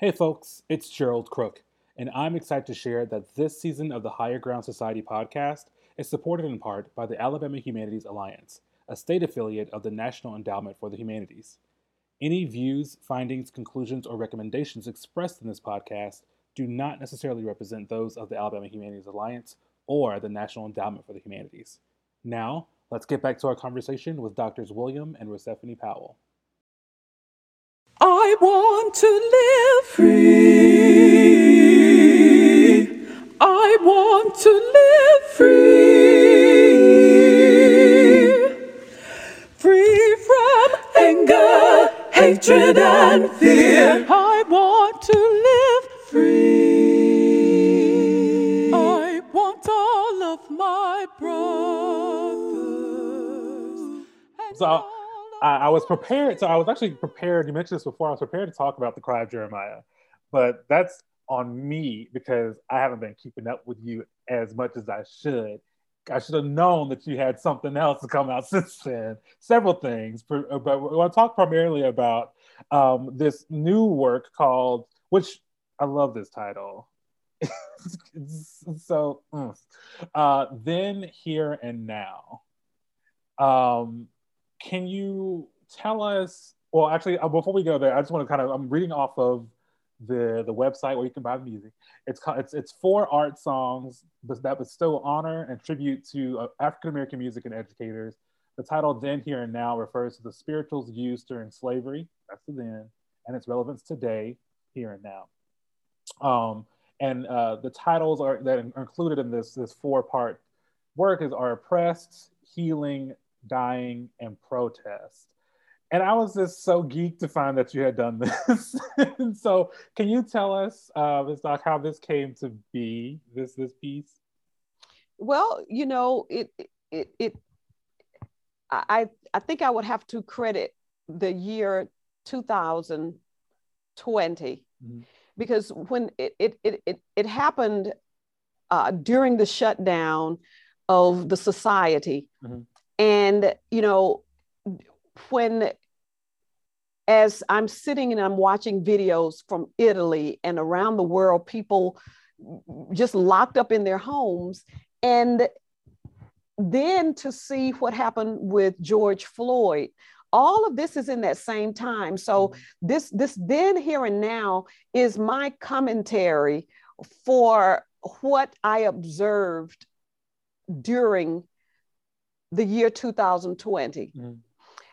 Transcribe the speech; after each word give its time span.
Hey 0.00 0.12
folks, 0.12 0.62
it's 0.66 0.88
Gerald 0.88 1.28
Crook, 1.28 1.62
and 1.94 2.08
I'm 2.14 2.34
excited 2.34 2.64
to 2.64 2.72
share 2.72 3.04
that 3.04 3.34
this 3.34 3.60
season 3.60 3.92
of 3.92 4.02
the 4.02 4.08
Higher 4.08 4.38
Ground 4.38 4.64
Society 4.64 5.02
podcast 5.02 5.66
is 5.98 6.08
supported 6.08 6.46
in 6.46 6.58
part 6.58 6.94
by 6.94 7.04
the 7.04 7.20
Alabama 7.20 7.58
Humanities 7.58 8.06
Alliance, 8.06 8.62
a 8.88 8.96
state 8.96 9.22
affiliate 9.22 9.68
of 9.74 9.82
the 9.82 9.90
National 9.90 10.34
Endowment 10.34 10.78
for 10.78 10.88
the 10.88 10.96
Humanities. 10.96 11.58
Any 12.18 12.46
views, 12.46 12.96
findings, 13.02 13.50
conclusions, 13.50 14.06
or 14.06 14.16
recommendations 14.16 14.88
expressed 14.88 15.42
in 15.42 15.48
this 15.48 15.60
podcast 15.60 16.22
do 16.54 16.66
not 16.66 16.98
necessarily 16.98 17.44
represent 17.44 17.90
those 17.90 18.16
of 18.16 18.30
the 18.30 18.38
Alabama 18.38 18.68
Humanities 18.68 19.06
Alliance 19.06 19.56
or 19.86 20.18
the 20.18 20.30
National 20.30 20.64
Endowment 20.64 21.04
for 21.04 21.12
the 21.12 21.20
Humanities. 21.20 21.78
Now, 22.24 22.68
let's 22.90 23.04
get 23.04 23.20
back 23.20 23.36
to 23.40 23.48
our 23.48 23.54
conversation 23.54 24.22
with 24.22 24.34
Doctors 24.34 24.72
William 24.72 25.14
and 25.20 25.30
Rosephanie 25.30 25.74
Powell. 25.74 26.16
I 28.30 28.34
want 28.40 28.94
to 28.94 29.10
live 29.36 29.86
free. 29.86 31.26
I 33.40 33.76
want 33.82 34.34
to 34.38 34.50
live 34.78 35.22
free. 35.32 35.80
Free 39.56 40.16
from 40.28 40.68
anger, 40.96 41.90
hatred, 42.12 42.78
and 42.78 43.28
fear. 43.32 44.06
I 44.08 44.44
want 44.48 45.02
to 45.02 45.18
live 45.48 45.86
free. 46.08 46.70
I 48.72 49.20
want 49.32 49.68
all 49.68 50.22
of 50.22 50.48
my 50.50 51.06
brothers. 51.18 51.40
So, 54.56 54.99
I, 55.40 55.56
I 55.56 55.68
was 55.68 55.84
prepared. 55.84 56.38
So 56.38 56.46
I 56.46 56.56
was 56.56 56.68
actually 56.68 56.92
prepared. 56.92 57.46
You 57.46 57.52
mentioned 57.52 57.76
this 57.76 57.84
before. 57.84 58.08
I 58.08 58.10
was 58.10 58.20
prepared 58.20 58.48
to 58.50 58.54
talk 58.56 58.78
about 58.78 58.94
the 58.94 59.00
cry 59.00 59.22
of 59.22 59.30
Jeremiah, 59.30 59.80
but 60.32 60.64
that's 60.68 61.02
on 61.28 61.68
me 61.68 62.08
because 62.12 62.56
I 62.68 62.78
haven't 62.78 63.00
been 63.00 63.14
keeping 63.14 63.46
up 63.46 63.66
with 63.66 63.78
you 63.82 64.04
as 64.28 64.54
much 64.54 64.72
as 64.76 64.88
I 64.88 65.04
should. 65.20 65.60
I 66.10 66.18
should 66.18 66.34
have 66.34 66.44
known 66.44 66.88
that 66.88 67.06
you 67.06 67.16
had 67.16 67.38
something 67.38 67.76
else 67.76 68.00
to 68.02 68.08
come 68.08 68.30
out 68.30 68.46
since 68.48 68.78
then. 68.78 69.16
Several 69.38 69.74
things, 69.74 70.24
but 70.28 70.50
I 70.50 70.56
want 70.56 71.12
to 71.12 71.14
talk 71.14 71.34
primarily 71.34 71.82
about 71.82 72.32
um, 72.70 73.10
this 73.14 73.44
new 73.48 73.84
work 73.84 74.30
called, 74.36 74.86
which 75.10 75.40
I 75.78 75.84
love 75.84 76.14
this 76.14 76.30
title. 76.30 76.88
So, 78.76 79.22
mm. 79.32 79.56
uh, 80.14 80.46
then, 80.52 81.10
here, 81.14 81.58
and 81.62 81.86
now. 81.86 82.42
Um, 83.38 84.08
can 84.62 84.86
you 84.86 85.48
tell 85.72 86.02
us 86.02 86.54
well 86.72 86.88
actually 86.88 87.18
uh, 87.18 87.28
before 87.28 87.52
we 87.52 87.62
go 87.62 87.78
there 87.78 87.96
i 87.96 88.00
just 88.00 88.10
want 88.10 88.22
to 88.22 88.28
kind 88.28 88.40
of 88.40 88.50
i'm 88.50 88.68
reading 88.68 88.92
off 88.92 89.18
of 89.18 89.46
the 90.06 90.42
the 90.46 90.54
website 90.54 90.96
where 90.96 91.04
you 91.04 91.10
can 91.10 91.22
buy 91.22 91.36
the 91.36 91.44
music. 91.44 91.72
It's 92.06 92.20
called 92.20 92.38
it's, 92.38 92.54
it's 92.54 92.72
four 92.72 93.12
art 93.12 93.38
songs 93.38 94.04
that 94.24 94.58
bestow 94.58 94.98
honor 95.00 95.44
and 95.44 95.62
tribute 95.62 96.06
to 96.12 96.38
uh, 96.40 96.46
african 96.60 96.90
american 96.90 97.18
music 97.18 97.44
and 97.44 97.54
educators. 97.54 98.16
The 98.56 98.62
title 98.64 98.94
then 98.94 99.20
here 99.20 99.42
and 99.42 99.52
now 99.52 99.78
refers 99.78 100.16
to 100.16 100.22
the 100.22 100.32
spirituals 100.32 100.90
used 100.90 101.28
during 101.28 101.50
slavery 101.50 102.08
that's 102.28 102.44
the 102.46 102.52
then 102.52 102.88
and 103.26 103.36
its 103.36 103.46
relevance 103.46 103.82
today 103.82 104.36
here 104.74 104.92
and 104.92 105.02
now. 105.02 105.28
Um, 106.26 106.66
and 107.00 107.26
uh, 107.26 107.56
the 107.56 107.70
titles 107.70 108.20
are 108.20 108.42
that 108.42 108.58
are 108.74 108.82
included 108.82 109.18
in 109.18 109.30
this 109.30 109.54
this 109.54 109.72
four 109.72 110.02
part 110.02 110.40
work 110.96 111.22
is 111.22 111.32
are 111.32 111.52
oppressed 111.52 112.30
healing 112.54 113.14
dying, 113.46 114.08
and 114.20 114.40
protest. 114.40 115.26
And 115.92 116.02
I 116.02 116.14
was 116.14 116.34
just 116.34 116.62
so 116.62 116.82
geeked 116.84 117.18
to 117.18 117.28
find 117.28 117.58
that 117.58 117.74
you 117.74 117.82
had 117.82 117.96
done 117.96 118.20
this. 118.20 118.76
so, 119.40 119.72
can 119.96 120.08
you 120.08 120.22
tell 120.22 120.54
us, 120.54 120.88
uh, 120.94 121.24
Ms. 121.26 121.40
Doc, 121.40 121.62
how 121.64 121.78
this 121.78 121.98
came 121.98 122.34
to 122.36 122.50
be? 122.72 123.18
This 123.34 123.54
this 123.54 123.72
piece. 123.72 124.20
Well, 125.18 125.64
you 125.68 125.86
know, 125.86 126.26
it 126.30 126.52
it 126.90 127.12
it. 127.18 127.36
I 128.70 129.08
I 129.34 129.38
think 129.40 129.62
I 129.62 129.70
would 129.70 129.84
have 129.84 130.06
to 130.08 130.22
credit 130.22 130.74
the 131.08 131.32
year 131.32 131.88
2020 132.26 134.64
Mhm. 134.82 135.04
because 135.36 135.72
when 135.72 136.10
it 136.18 136.34
it 136.38 136.58
it 136.62 136.82
it, 136.86 137.00
it 137.16 137.26
happened 137.26 137.92
uh, 138.70 138.92
during 138.92 139.36
the 139.36 139.46
shutdown 139.46 140.38
of 140.88 141.28
the 141.28 141.36
society, 141.36 142.28
Mhm. 142.44 142.66
And 143.00 143.54
you 143.70 143.80
know 143.80 144.22
when 145.30 145.72
as 147.08 147.42
I'm 147.48 147.66
sitting 147.66 148.12
and 148.12 148.20
I'm 148.20 148.36
watching 148.36 148.84
videos 148.84 149.42
from 149.48 149.66
Italy 149.78 150.38
and 150.44 150.58
around 150.58 150.96
the 150.96 151.02
world, 151.02 151.46
people 151.46 151.98
just 152.92 153.16
locked 153.16 153.56
up 153.58 153.72
in 153.72 153.82
their 153.82 153.98
homes. 153.98 154.64
And 155.02 155.48
then 156.56 157.14
to 157.16 157.32
see 157.32 157.70
what 157.70 157.94
happened 157.94 158.38
with 158.40 158.80
George 158.80 159.24
Floyd, 159.24 159.88
all 160.32 160.66
of 160.66 160.76
this 160.76 160.96
is 160.96 161.08
in 161.08 161.22
that 161.22 161.38
same 161.38 161.74
time. 161.74 162.16
So 162.16 162.54
this 162.80 163.10
this 163.10 163.36
then 163.40 163.76
here 163.76 164.04
and 164.04 164.20
now 164.20 164.66
is 164.92 165.18
my 165.18 165.50
commentary 165.58 166.68
for 167.24 167.84
what 168.20 168.54
I 168.62 168.80
observed 168.80 169.84
during 170.80 171.42
the 172.52 172.64
year 172.64 172.90
2020. 172.90 174.12
Mhm. 174.16 174.38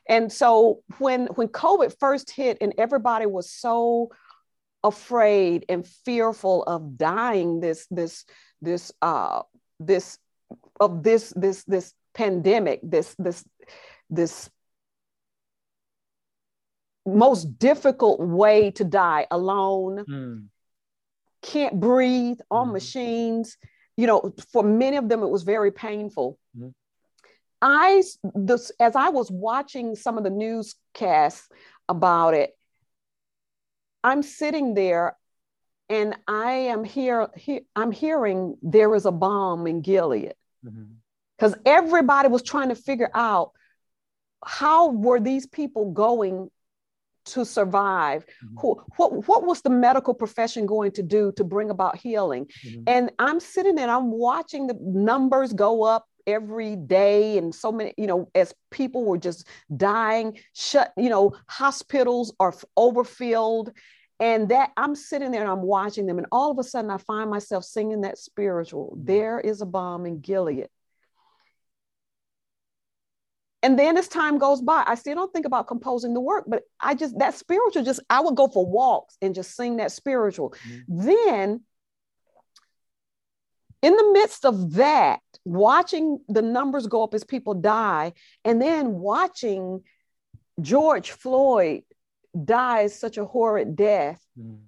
And 0.09 0.31
so 0.31 0.83
when 0.99 1.27
when 1.27 1.47
COVID 1.49 1.97
first 1.99 2.31
hit 2.31 2.57
and 2.61 2.73
everybody 2.77 3.25
was 3.25 3.51
so 3.51 4.09
afraid 4.83 5.65
and 5.69 5.85
fearful 5.85 6.63
of 6.63 6.97
dying 6.97 7.59
this 7.59 7.87
this 7.91 8.25
this 8.61 8.91
uh 9.01 9.41
this 9.79 10.17
of 10.79 11.03
this 11.03 11.33
this 11.35 11.63
this 11.65 11.93
pandemic 12.13 12.79
this 12.83 13.15
this 13.19 13.43
this 14.09 14.49
most 17.05 17.57
difficult 17.57 18.19
way 18.19 18.71
to 18.71 18.83
die 18.83 19.27
alone 19.31 20.05
Mm. 20.05 20.47
can't 21.41 21.79
breathe 21.79 22.39
on 22.51 22.67
Mhm. 22.69 22.73
machines 22.73 23.57
you 23.95 24.07
know 24.07 24.33
for 24.51 24.63
many 24.63 24.97
of 24.97 25.07
them 25.09 25.23
it 25.23 25.29
was 25.29 25.43
very 25.43 25.71
painful 25.71 26.37
Mhm. 26.57 26.73
I 27.61 28.03
this 28.35 28.71
as 28.79 28.95
i 28.95 29.09
was 29.09 29.31
watching 29.31 29.95
some 29.95 30.17
of 30.17 30.23
the 30.23 30.29
newscasts 30.29 31.49
about 31.89 32.33
it 32.33 32.51
i'm 34.03 34.21
sitting 34.21 34.73
there 34.73 35.17
and 35.89 36.15
i 36.27 36.51
am 36.51 36.83
here 36.83 37.29
he, 37.35 37.61
i'm 37.75 37.91
hearing 37.91 38.57
there 38.61 38.93
is 38.93 39.05
a 39.05 39.11
balm 39.11 39.65
in 39.67 39.81
gilead 39.81 40.33
because 41.37 41.55
everybody 41.65 42.27
was 42.29 42.43
trying 42.43 42.69
to 42.69 42.75
figure 42.75 43.09
out 43.13 43.51
how 44.45 44.89
were 44.91 45.19
these 45.19 45.47
people 45.47 45.91
going 45.91 46.49
to 47.25 47.43
survive 47.43 48.25
Mhm. 48.25 48.61
Who, 48.61 48.81
what, 48.97 49.27
what 49.27 49.45
was 49.45 49.61
the 49.61 49.69
medical 49.69 50.13
profession 50.13 50.65
going 50.65 50.91
to 50.93 51.03
do 51.03 51.31
to 51.37 51.43
bring 51.43 51.69
about 51.71 51.97
healing 51.97 52.45
Mhm. 52.65 52.83
and 52.87 53.11
i'm 53.19 53.39
sitting 53.39 53.75
there 53.75 53.89
i'm 53.89 54.11
watching 54.11 54.67
the 54.67 54.77
numbers 54.79 55.53
go 55.53 55.83
up 55.83 56.07
every 56.27 56.75
day 56.75 57.37
and 57.37 57.55
so 57.55 57.71
many 57.71 57.93
you 57.97 58.05
know 58.05 58.29
as 58.35 58.53
people 58.69 59.05
were 59.05 59.17
just 59.17 59.47
dying 59.75 60.37
shut 60.53 60.91
you 60.97 61.09
know 61.09 61.33
hospitals 61.47 62.33
are 62.39 62.53
overfilled 62.75 63.71
and 64.19 64.49
that 64.49 64.71
i'm 64.77 64.93
sitting 64.93 65.31
there 65.31 65.41
and 65.41 65.49
i'm 65.49 65.61
watching 65.61 66.05
them 66.05 66.17
and 66.17 66.27
all 66.31 66.51
of 66.51 66.59
a 66.59 66.63
sudden 66.63 66.91
i 66.91 66.97
find 66.97 67.29
myself 67.29 67.63
singing 67.63 68.01
that 68.01 68.17
spiritual 68.17 68.95
Mhm. 68.97 69.05
there 69.07 69.39
is 69.39 69.61
a 69.61 69.65
balm 69.65 70.05
in 70.05 70.19
gilead 70.19 70.67
and 73.63 73.77
then 73.79 73.97
as 73.97 74.07
time 74.07 74.37
goes 74.37 74.61
by 74.61 74.83
i 74.85 74.95
still 74.95 75.15
don't 75.15 75.33
think 75.33 75.45
about 75.45 75.67
composing 75.67 76.13
the 76.13 76.19
work 76.21 76.43
but 76.47 76.63
i 76.79 76.93
just 76.93 77.17
that 77.19 77.33
spiritual 77.35 77.83
just 77.83 77.99
i 78.09 78.19
would 78.19 78.35
go 78.35 78.47
for 78.47 78.65
walks 78.65 79.17
and 79.21 79.33
just 79.33 79.55
sing 79.55 79.77
that 79.77 79.91
spiritual 79.91 80.53
Mhm. 80.67 80.83
then 81.05 81.61
in 83.81 83.95
the 83.95 84.09
midst 84.13 84.45
of 84.45 84.73
that 84.73 85.19
watching 85.45 86.19
the 86.27 86.41
numbers 86.41 86.87
go 86.87 87.03
up 87.03 87.13
as 87.13 87.23
people 87.23 87.53
die 87.53 88.13
and 88.43 88.61
then 88.61 88.93
watching 88.93 89.81
george 90.61 91.11
floyd 91.11 91.83
die 92.43 92.87
such 92.87 93.17
a 93.17 93.25
horrid 93.25 93.75
death 93.75 94.21
Mhm. 94.37 94.59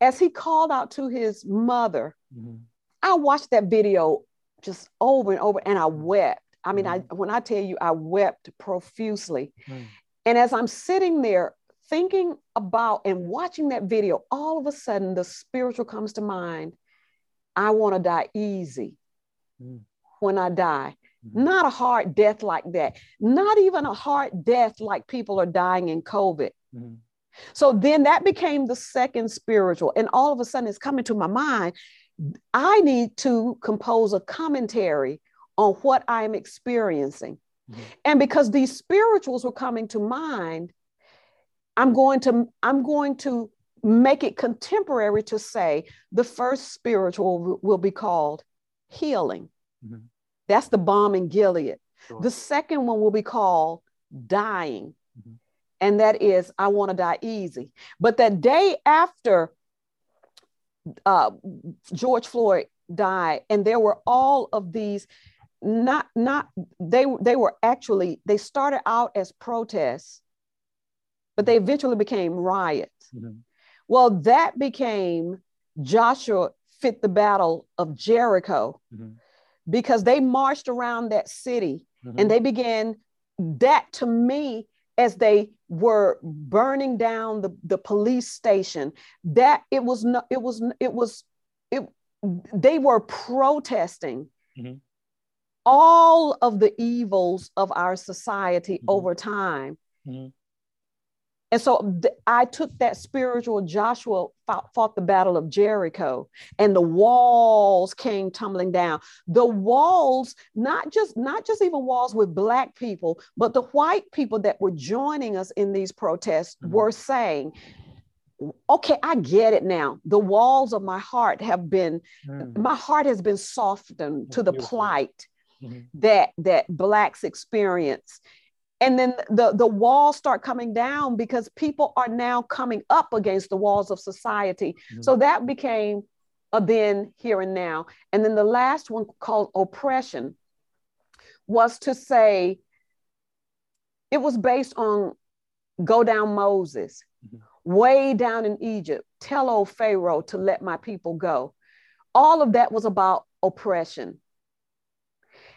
as 0.00 0.18
he 0.18 0.30
called 0.30 0.70
out 0.70 0.90
to 0.92 1.08
his 1.08 1.44
mother 1.44 2.14
Mhm. 2.36 2.60
I 3.02 3.14
watched 3.14 3.50
that 3.50 3.64
video 3.64 4.22
just 4.62 4.88
over 4.98 5.32
and 5.32 5.40
over 5.40 5.60
and 5.66 5.78
I 5.78 5.84
wept. 5.84 6.40
I 6.64 6.72
mean, 6.72 6.86
I 6.86 7.00
when 7.14 7.28
I 7.28 7.40
tell 7.40 7.62
you 7.62 7.76
I 7.78 7.90
wept 7.90 8.48
profusely. 8.56 9.52
And 10.24 10.38
as 10.38 10.54
I'm 10.54 10.66
sitting 10.66 11.20
there 11.20 11.54
thinking 11.90 12.38
about 12.56 13.02
and 13.04 13.28
watching 13.28 13.68
that 13.68 13.82
video, 13.82 14.24
all 14.30 14.56
of 14.58 14.66
a 14.66 14.72
sudden 14.72 15.12
the 15.14 15.22
spiritual 15.24 15.84
comes 15.84 16.14
to 16.14 16.22
mind. 16.22 16.72
I 17.56 17.70
want 17.70 17.94
to 17.94 18.00
die 18.00 18.28
easy 18.34 18.94
Mm. 19.62 19.80
when 20.20 20.36
I 20.36 20.48
die. 20.48 20.96
Mhm. 21.24 21.44
Not 21.44 21.66
a 21.66 21.70
hard 21.70 22.14
death 22.14 22.42
like 22.42 22.64
that. 22.72 22.96
Not 23.20 23.56
even 23.58 23.86
a 23.86 23.94
hard 23.94 24.44
death 24.44 24.80
like 24.80 25.06
people 25.06 25.40
are 25.40 25.46
dying 25.46 25.88
in 25.88 26.02
COVID. 26.02 26.50
Mhm. 26.74 26.98
So 27.52 27.72
then 27.72 28.04
that 28.04 28.24
became 28.24 28.66
the 28.66 28.76
second 28.76 29.30
spiritual. 29.30 29.92
And 29.96 30.08
all 30.12 30.32
of 30.32 30.40
a 30.40 30.44
sudden 30.44 30.68
it's 30.68 30.78
coming 30.78 31.04
to 31.04 31.14
my 31.14 31.26
mind. 31.26 31.74
I 32.52 32.80
need 32.80 33.16
to 33.18 33.58
compose 33.60 34.12
a 34.12 34.20
commentary 34.20 35.20
on 35.56 35.74
what 35.74 36.04
I'm 36.08 36.34
experiencing. 36.34 37.38
Mm-hmm. 37.70 37.82
And 38.04 38.18
because 38.20 38.50
these 38.50 38.76
spirituals 38.76 39.44
were 39.44 39.52
coming 39.52 39.88
to 39.88 39.98
mind, 39.98 40.72
I'm 41.76 41.92
going 41.92 42.20
to 42.20 42.48
I'm 42.62 42.82
going 42.82 43.16
to 43.18 43.50
make 43.84 44.24
it 44.24 44.36
contemporary 44.36 45.22
to 45.24 45.38
say 45.38 45.84
the 46.10 46.24
first 46.24 46.72
spiritual 46.72 47.60
will 47.62 47.78
be 47.78 47.90
called 47.90 48.42
healing. 48.88 49.50
Mm-hmm. 49.84 50.06
That's 50.48 50.68
the 50.68 50.78
balm 50.78 51.14
in 51.14 51.28
Gilead. 51.28 51.76
Sure. 52.08 52.20
The 52.20 52.30
second 52.30 52.86
one 52.86 53.00
will 53.00 53.10
be 53.10 53.22
called 53.22 53.80
dying. 54.26 54.94
Mm-hmm. 55.18 55.34
And 55.80 56.00
that 56.00 56.22
is, 56.22 56.50
I 56.58 56.68
want 56.68 56.90
to 56.90 56.96
die 56.96 57.18
easy. 57.20 57.70
But 58.00 58.16
that 58.16 58.40
day 58.40 58.76
after 58.86 59.52
uh, 61.04 61.32
George 61.92 62.26
Floyd 62.26 62.66
died, 62.94 63.42
and 63.50 63.64
there 63.64 63.80
were 63.80 63.98
all 64.06 64.48
of 64.52 64.72
these, 64.72 65.06
not, 65.60 66.06
not, 66.14 66.48
they, 66.80 67.04
they 67.20 67.36
were 67.36 67.56
actually, 67.62 68.20
they 68.24 68.38
started 68.38 68.80
out 68.86 69.12
as 69.14 69.32
protests, 69.32 70.22
but 71.36 71.46
they 71.46 71.56
eventually 71.56 71.96
became 71.96 72.32
riots. 72.32 73.08
Mm-hmm. 73.14 73.38
Well, 73.88 74.10
that 74.22 74.58
became 74.58 75.42
Joshua 75.80 76.50
fit 76.80 77.02
the 77.02 77.08
battle 77.08 77.66
of 77.78 77.94
Jericho 77.94 78.80
mm-hmm. 78.94 79.12
because 79.68 80.04
they 80.04 80.20
marched 80.20 80.68
around 80.68 81.10
that 81.10 81.28
city 81.28 81.86
mm-hmm. 82.04 82.18
and 82.18 82.30
they 82.30 82.40
began 82.40 82.96
that 83.38 83.86
to 83.92 84.06
me 84.06 84.66
as 84.96 85.16
they 85.16 85.50
were 85.68 86.18
burning 86.22 86.96
down 86.96 87.40
the, 87.40 87.56
the 87.64 87.78
police 87.78 88.30
station 88.30 88.92
that 89.24 89.62
it 89.70 89.82
was 89.82 90.04
not 90.04 90.26
it 90.30 90.40
was 90.40 90.62
it 90.78 90.92
was 90.92 91.24
it 91.70 91.88
they 92.52 92.78
were 92.78 93.00
protesting 93.00 94.28
mm-hmm. 94.56 94.74
all 95.66 96.36
of 96.40 96.60
the 96.60 96.72
evils 96.80 97.50
of 97.56 97.72
our 97.74 97.96
society 97.96 98.74
mm-hmm. 98.74 98.90
over 98.90 99.14
time 99.14 99.76
mm-hmm. 100.06 100.28
And 101.54 101.62
so 101.62 101.96
th- 102.02 102.14
I 102.26 102.46
took 102.46 102.76
that 102.80 102.96
spiritual 102.96 103.60
Joshua 103.60 104.26
fought, 104.44 104.74
fought, 104.74 104.96
the 104.96 105.02
battle 105.02 105.36
of 105.36 105.48
Jericho 105.48 106.28
and 106.58 106.74
the 106.74 106.80
walls 106.80 107.94
came 107.94 108.32
tumbling 108.32 108.72
down. 108.72 108.98
The 109.28 109.46
walls, 109.46 110.34
not 110.56 110.90
just 110.90 111.16
not 111.16 111.46
just 111.46 111.62
even 111.62 111.86
walls 111.86 112.12
with 112.12 112.34
black 112.34 112.74
people, 112.74 113.20
but 113.36 113.54
the 113.54 113.62
white 113.62 114.10
people 114.10 114.40
that 114.40 114.60
were 114.60 114.72
joining 114.72 115.36
us 115.36 115.52
in 115.52 115.72
these 115.72 115.92
protests 115.92 116.56
mm-hmm. 116.56 116.74
were 116.74 116.90
saying, 116.90 117.52
okay, 118.68 118.96
I 119.04 119.14
get 119.14 119.52
it 119.52 119.62
now. 119.62 120.00
The 120.06 120.18
walls 120.18 120.72
of 120.72 120.82
my 120.82 120.98
heart 120.98 121.40
have 121.40 121.70
been, 121.70 122.00
mm. 122.28 122.58
my 122.58 122.74
heart 122.74 123.06
has 123.06 123.22
been 123.22 123.36
softened 123.36 124.26
That's 124.26 124.34
to 124.34 124.42
the 124.42 124.50
beautiful. 124.50 124.76
plight 124.76 125.28
mm-hmm. 125.62 125.82
that 126.00 126.30
that 126.38 126.66
blacks 126.68 127.22
experience 127.22 128.20
and 128.84 128.98
then 128.98 129.14
the 129.30 129.52
the 129.52 129.66
walls 129.66 130.16
start 130.16 130.42
coming 130.42 130.74
down 130.74 131.16
because 131.16 131.48
people 131.56 131.92
are 131.96 132.08
now 132.08 132.42
coming 132.42 132.82
up 132.90 133.14
against 133.14 133.48
the 133.48 133.56
walls 133.56 133.90
of 133.90 133.98
society 133.98 134.76
mm-hmm. 134.92 135.02
so 135.02 135.16
that 135.16 135.46
became 135.46 136.02
a 136.52 136.60
then 136.60 137.12
here 137.16 137.40
and 137.40 137.54
now 137.54 137.86
and 138.12 138.24
then 138.24 138.34
the 138.34 138.44
last 138.44 138.90
one 138.90 139.06
called 139.18 139.50
oppression 139.54 140.34
was 141.46 141.78
to 141.78 141.94
say 141.94 142.58
it 144.10 144.18
was 144.18 144.36
based 144.36 144.74
on 144.76 145.12
go 145.82 146.04
down 146.04 146.34
moses 146.34 147.02
mm-hmm. 147.26 147.38
way 147.70 148.14
down 148.14 148.44
in 148.44 148.62
egypt 148.62 149.04
tell 149.20 149.48
old 149.48 149.68
pharaoh 149.68 150.20
to 150.20 150.36
let 150.36 150.62
my 150.62 150.76
people 150.76 151.14
go 151.14 151.54
all 152.14 152.42
of 152.42 152.52
that 152.52 152.70
was 152.70 152.84
about 152.84 153.24
oppression 153.42 154.18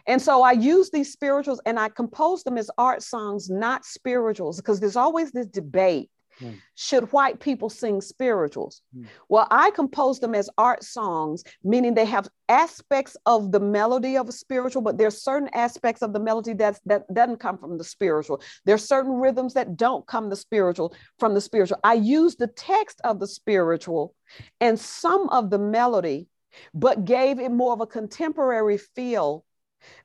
and 0.08 0.22
so 0.22 0.42
I 0.42 0.54
use 0.54 0.90
these 0.90 1.12
spirituals 1.12 1.62
and 1.66 1.78
I 1.78 1.90
compose 1.90 2.44
them 2.44 2.58
as 2.58 2.72
art 2.78 3.04
songs, 3.04 3.50
not 3.50 3.86
spirituals, 3.86 4.58
because 4.58 4.80
there's 4.80 4.96
always 4.96 5.32
this 5.32 5.48
debate. 5.48 6.10
Mm. 6.40 6.56
Should 6.76 7.12
white 7.12 7.40
people 7.40 7.70
sing 7.70 8.00
spirituals? 8.00 8.82
Mm. 8.96 9.08
Well, 9.28 9.48
I 9.50 9.72
compose 9.72 10.20
them 10.20 10.36
as 10.36 10.50
art 10.58 10.84
songs, 10.84 11.44
meaning 11.64 11.94
they 11.94 12.06
have 12.06 12.30
aspects 12.48 13.18
of 13.26 13.52
the 13.52 13.60
melody 13.60 14.18
of 14.18 14.30
a 14.30 14.32
spiritual, 14.32 14.82
but 14.84 14.98
there's 14.98 15.22
certain 15.22 15.50
aspects 15.54 16.02
of 16.02 16.14
the 16.14 16.20
melody 16.20 16.54
that's, 16.54 16.80
that 16.86 17.12
doesn't 17.14 17.40
come 17.40 17.58
from 17.58 17.78
the 17.78 17.84
spiritual. 17.84 18.42
There's 18.66 18.88
certain 18.88 19.14
rhythms 19.14 19.56
that 19.56 19.76
don't 19.76 20.06
come 20.06 20.30
the 20.30 20.36
spiritual 20.36 20.94
from 21.20 21.34
the 21.34 21.42
spiritual. 21.42 21.80
I 21.84 21.96
use 21.96 22.36
the 22.36 22.48
text 22.48 23.02
of 23.04 23.20
the 23.20 23.28
spiritual 23.28 24.14
and 24.62 24.80
some 24.80 25.30
of 25.30 25.50
the 25.50 25.60
melody, 25.60 26.28
but 26.74 27.04
gave 27.04 27.40
it 27.40 27.52
more 27.52 27.74
of 27.74 27.82
a 27.82 27.88
contemporary 27.88 28.78
feel 28.78 29.44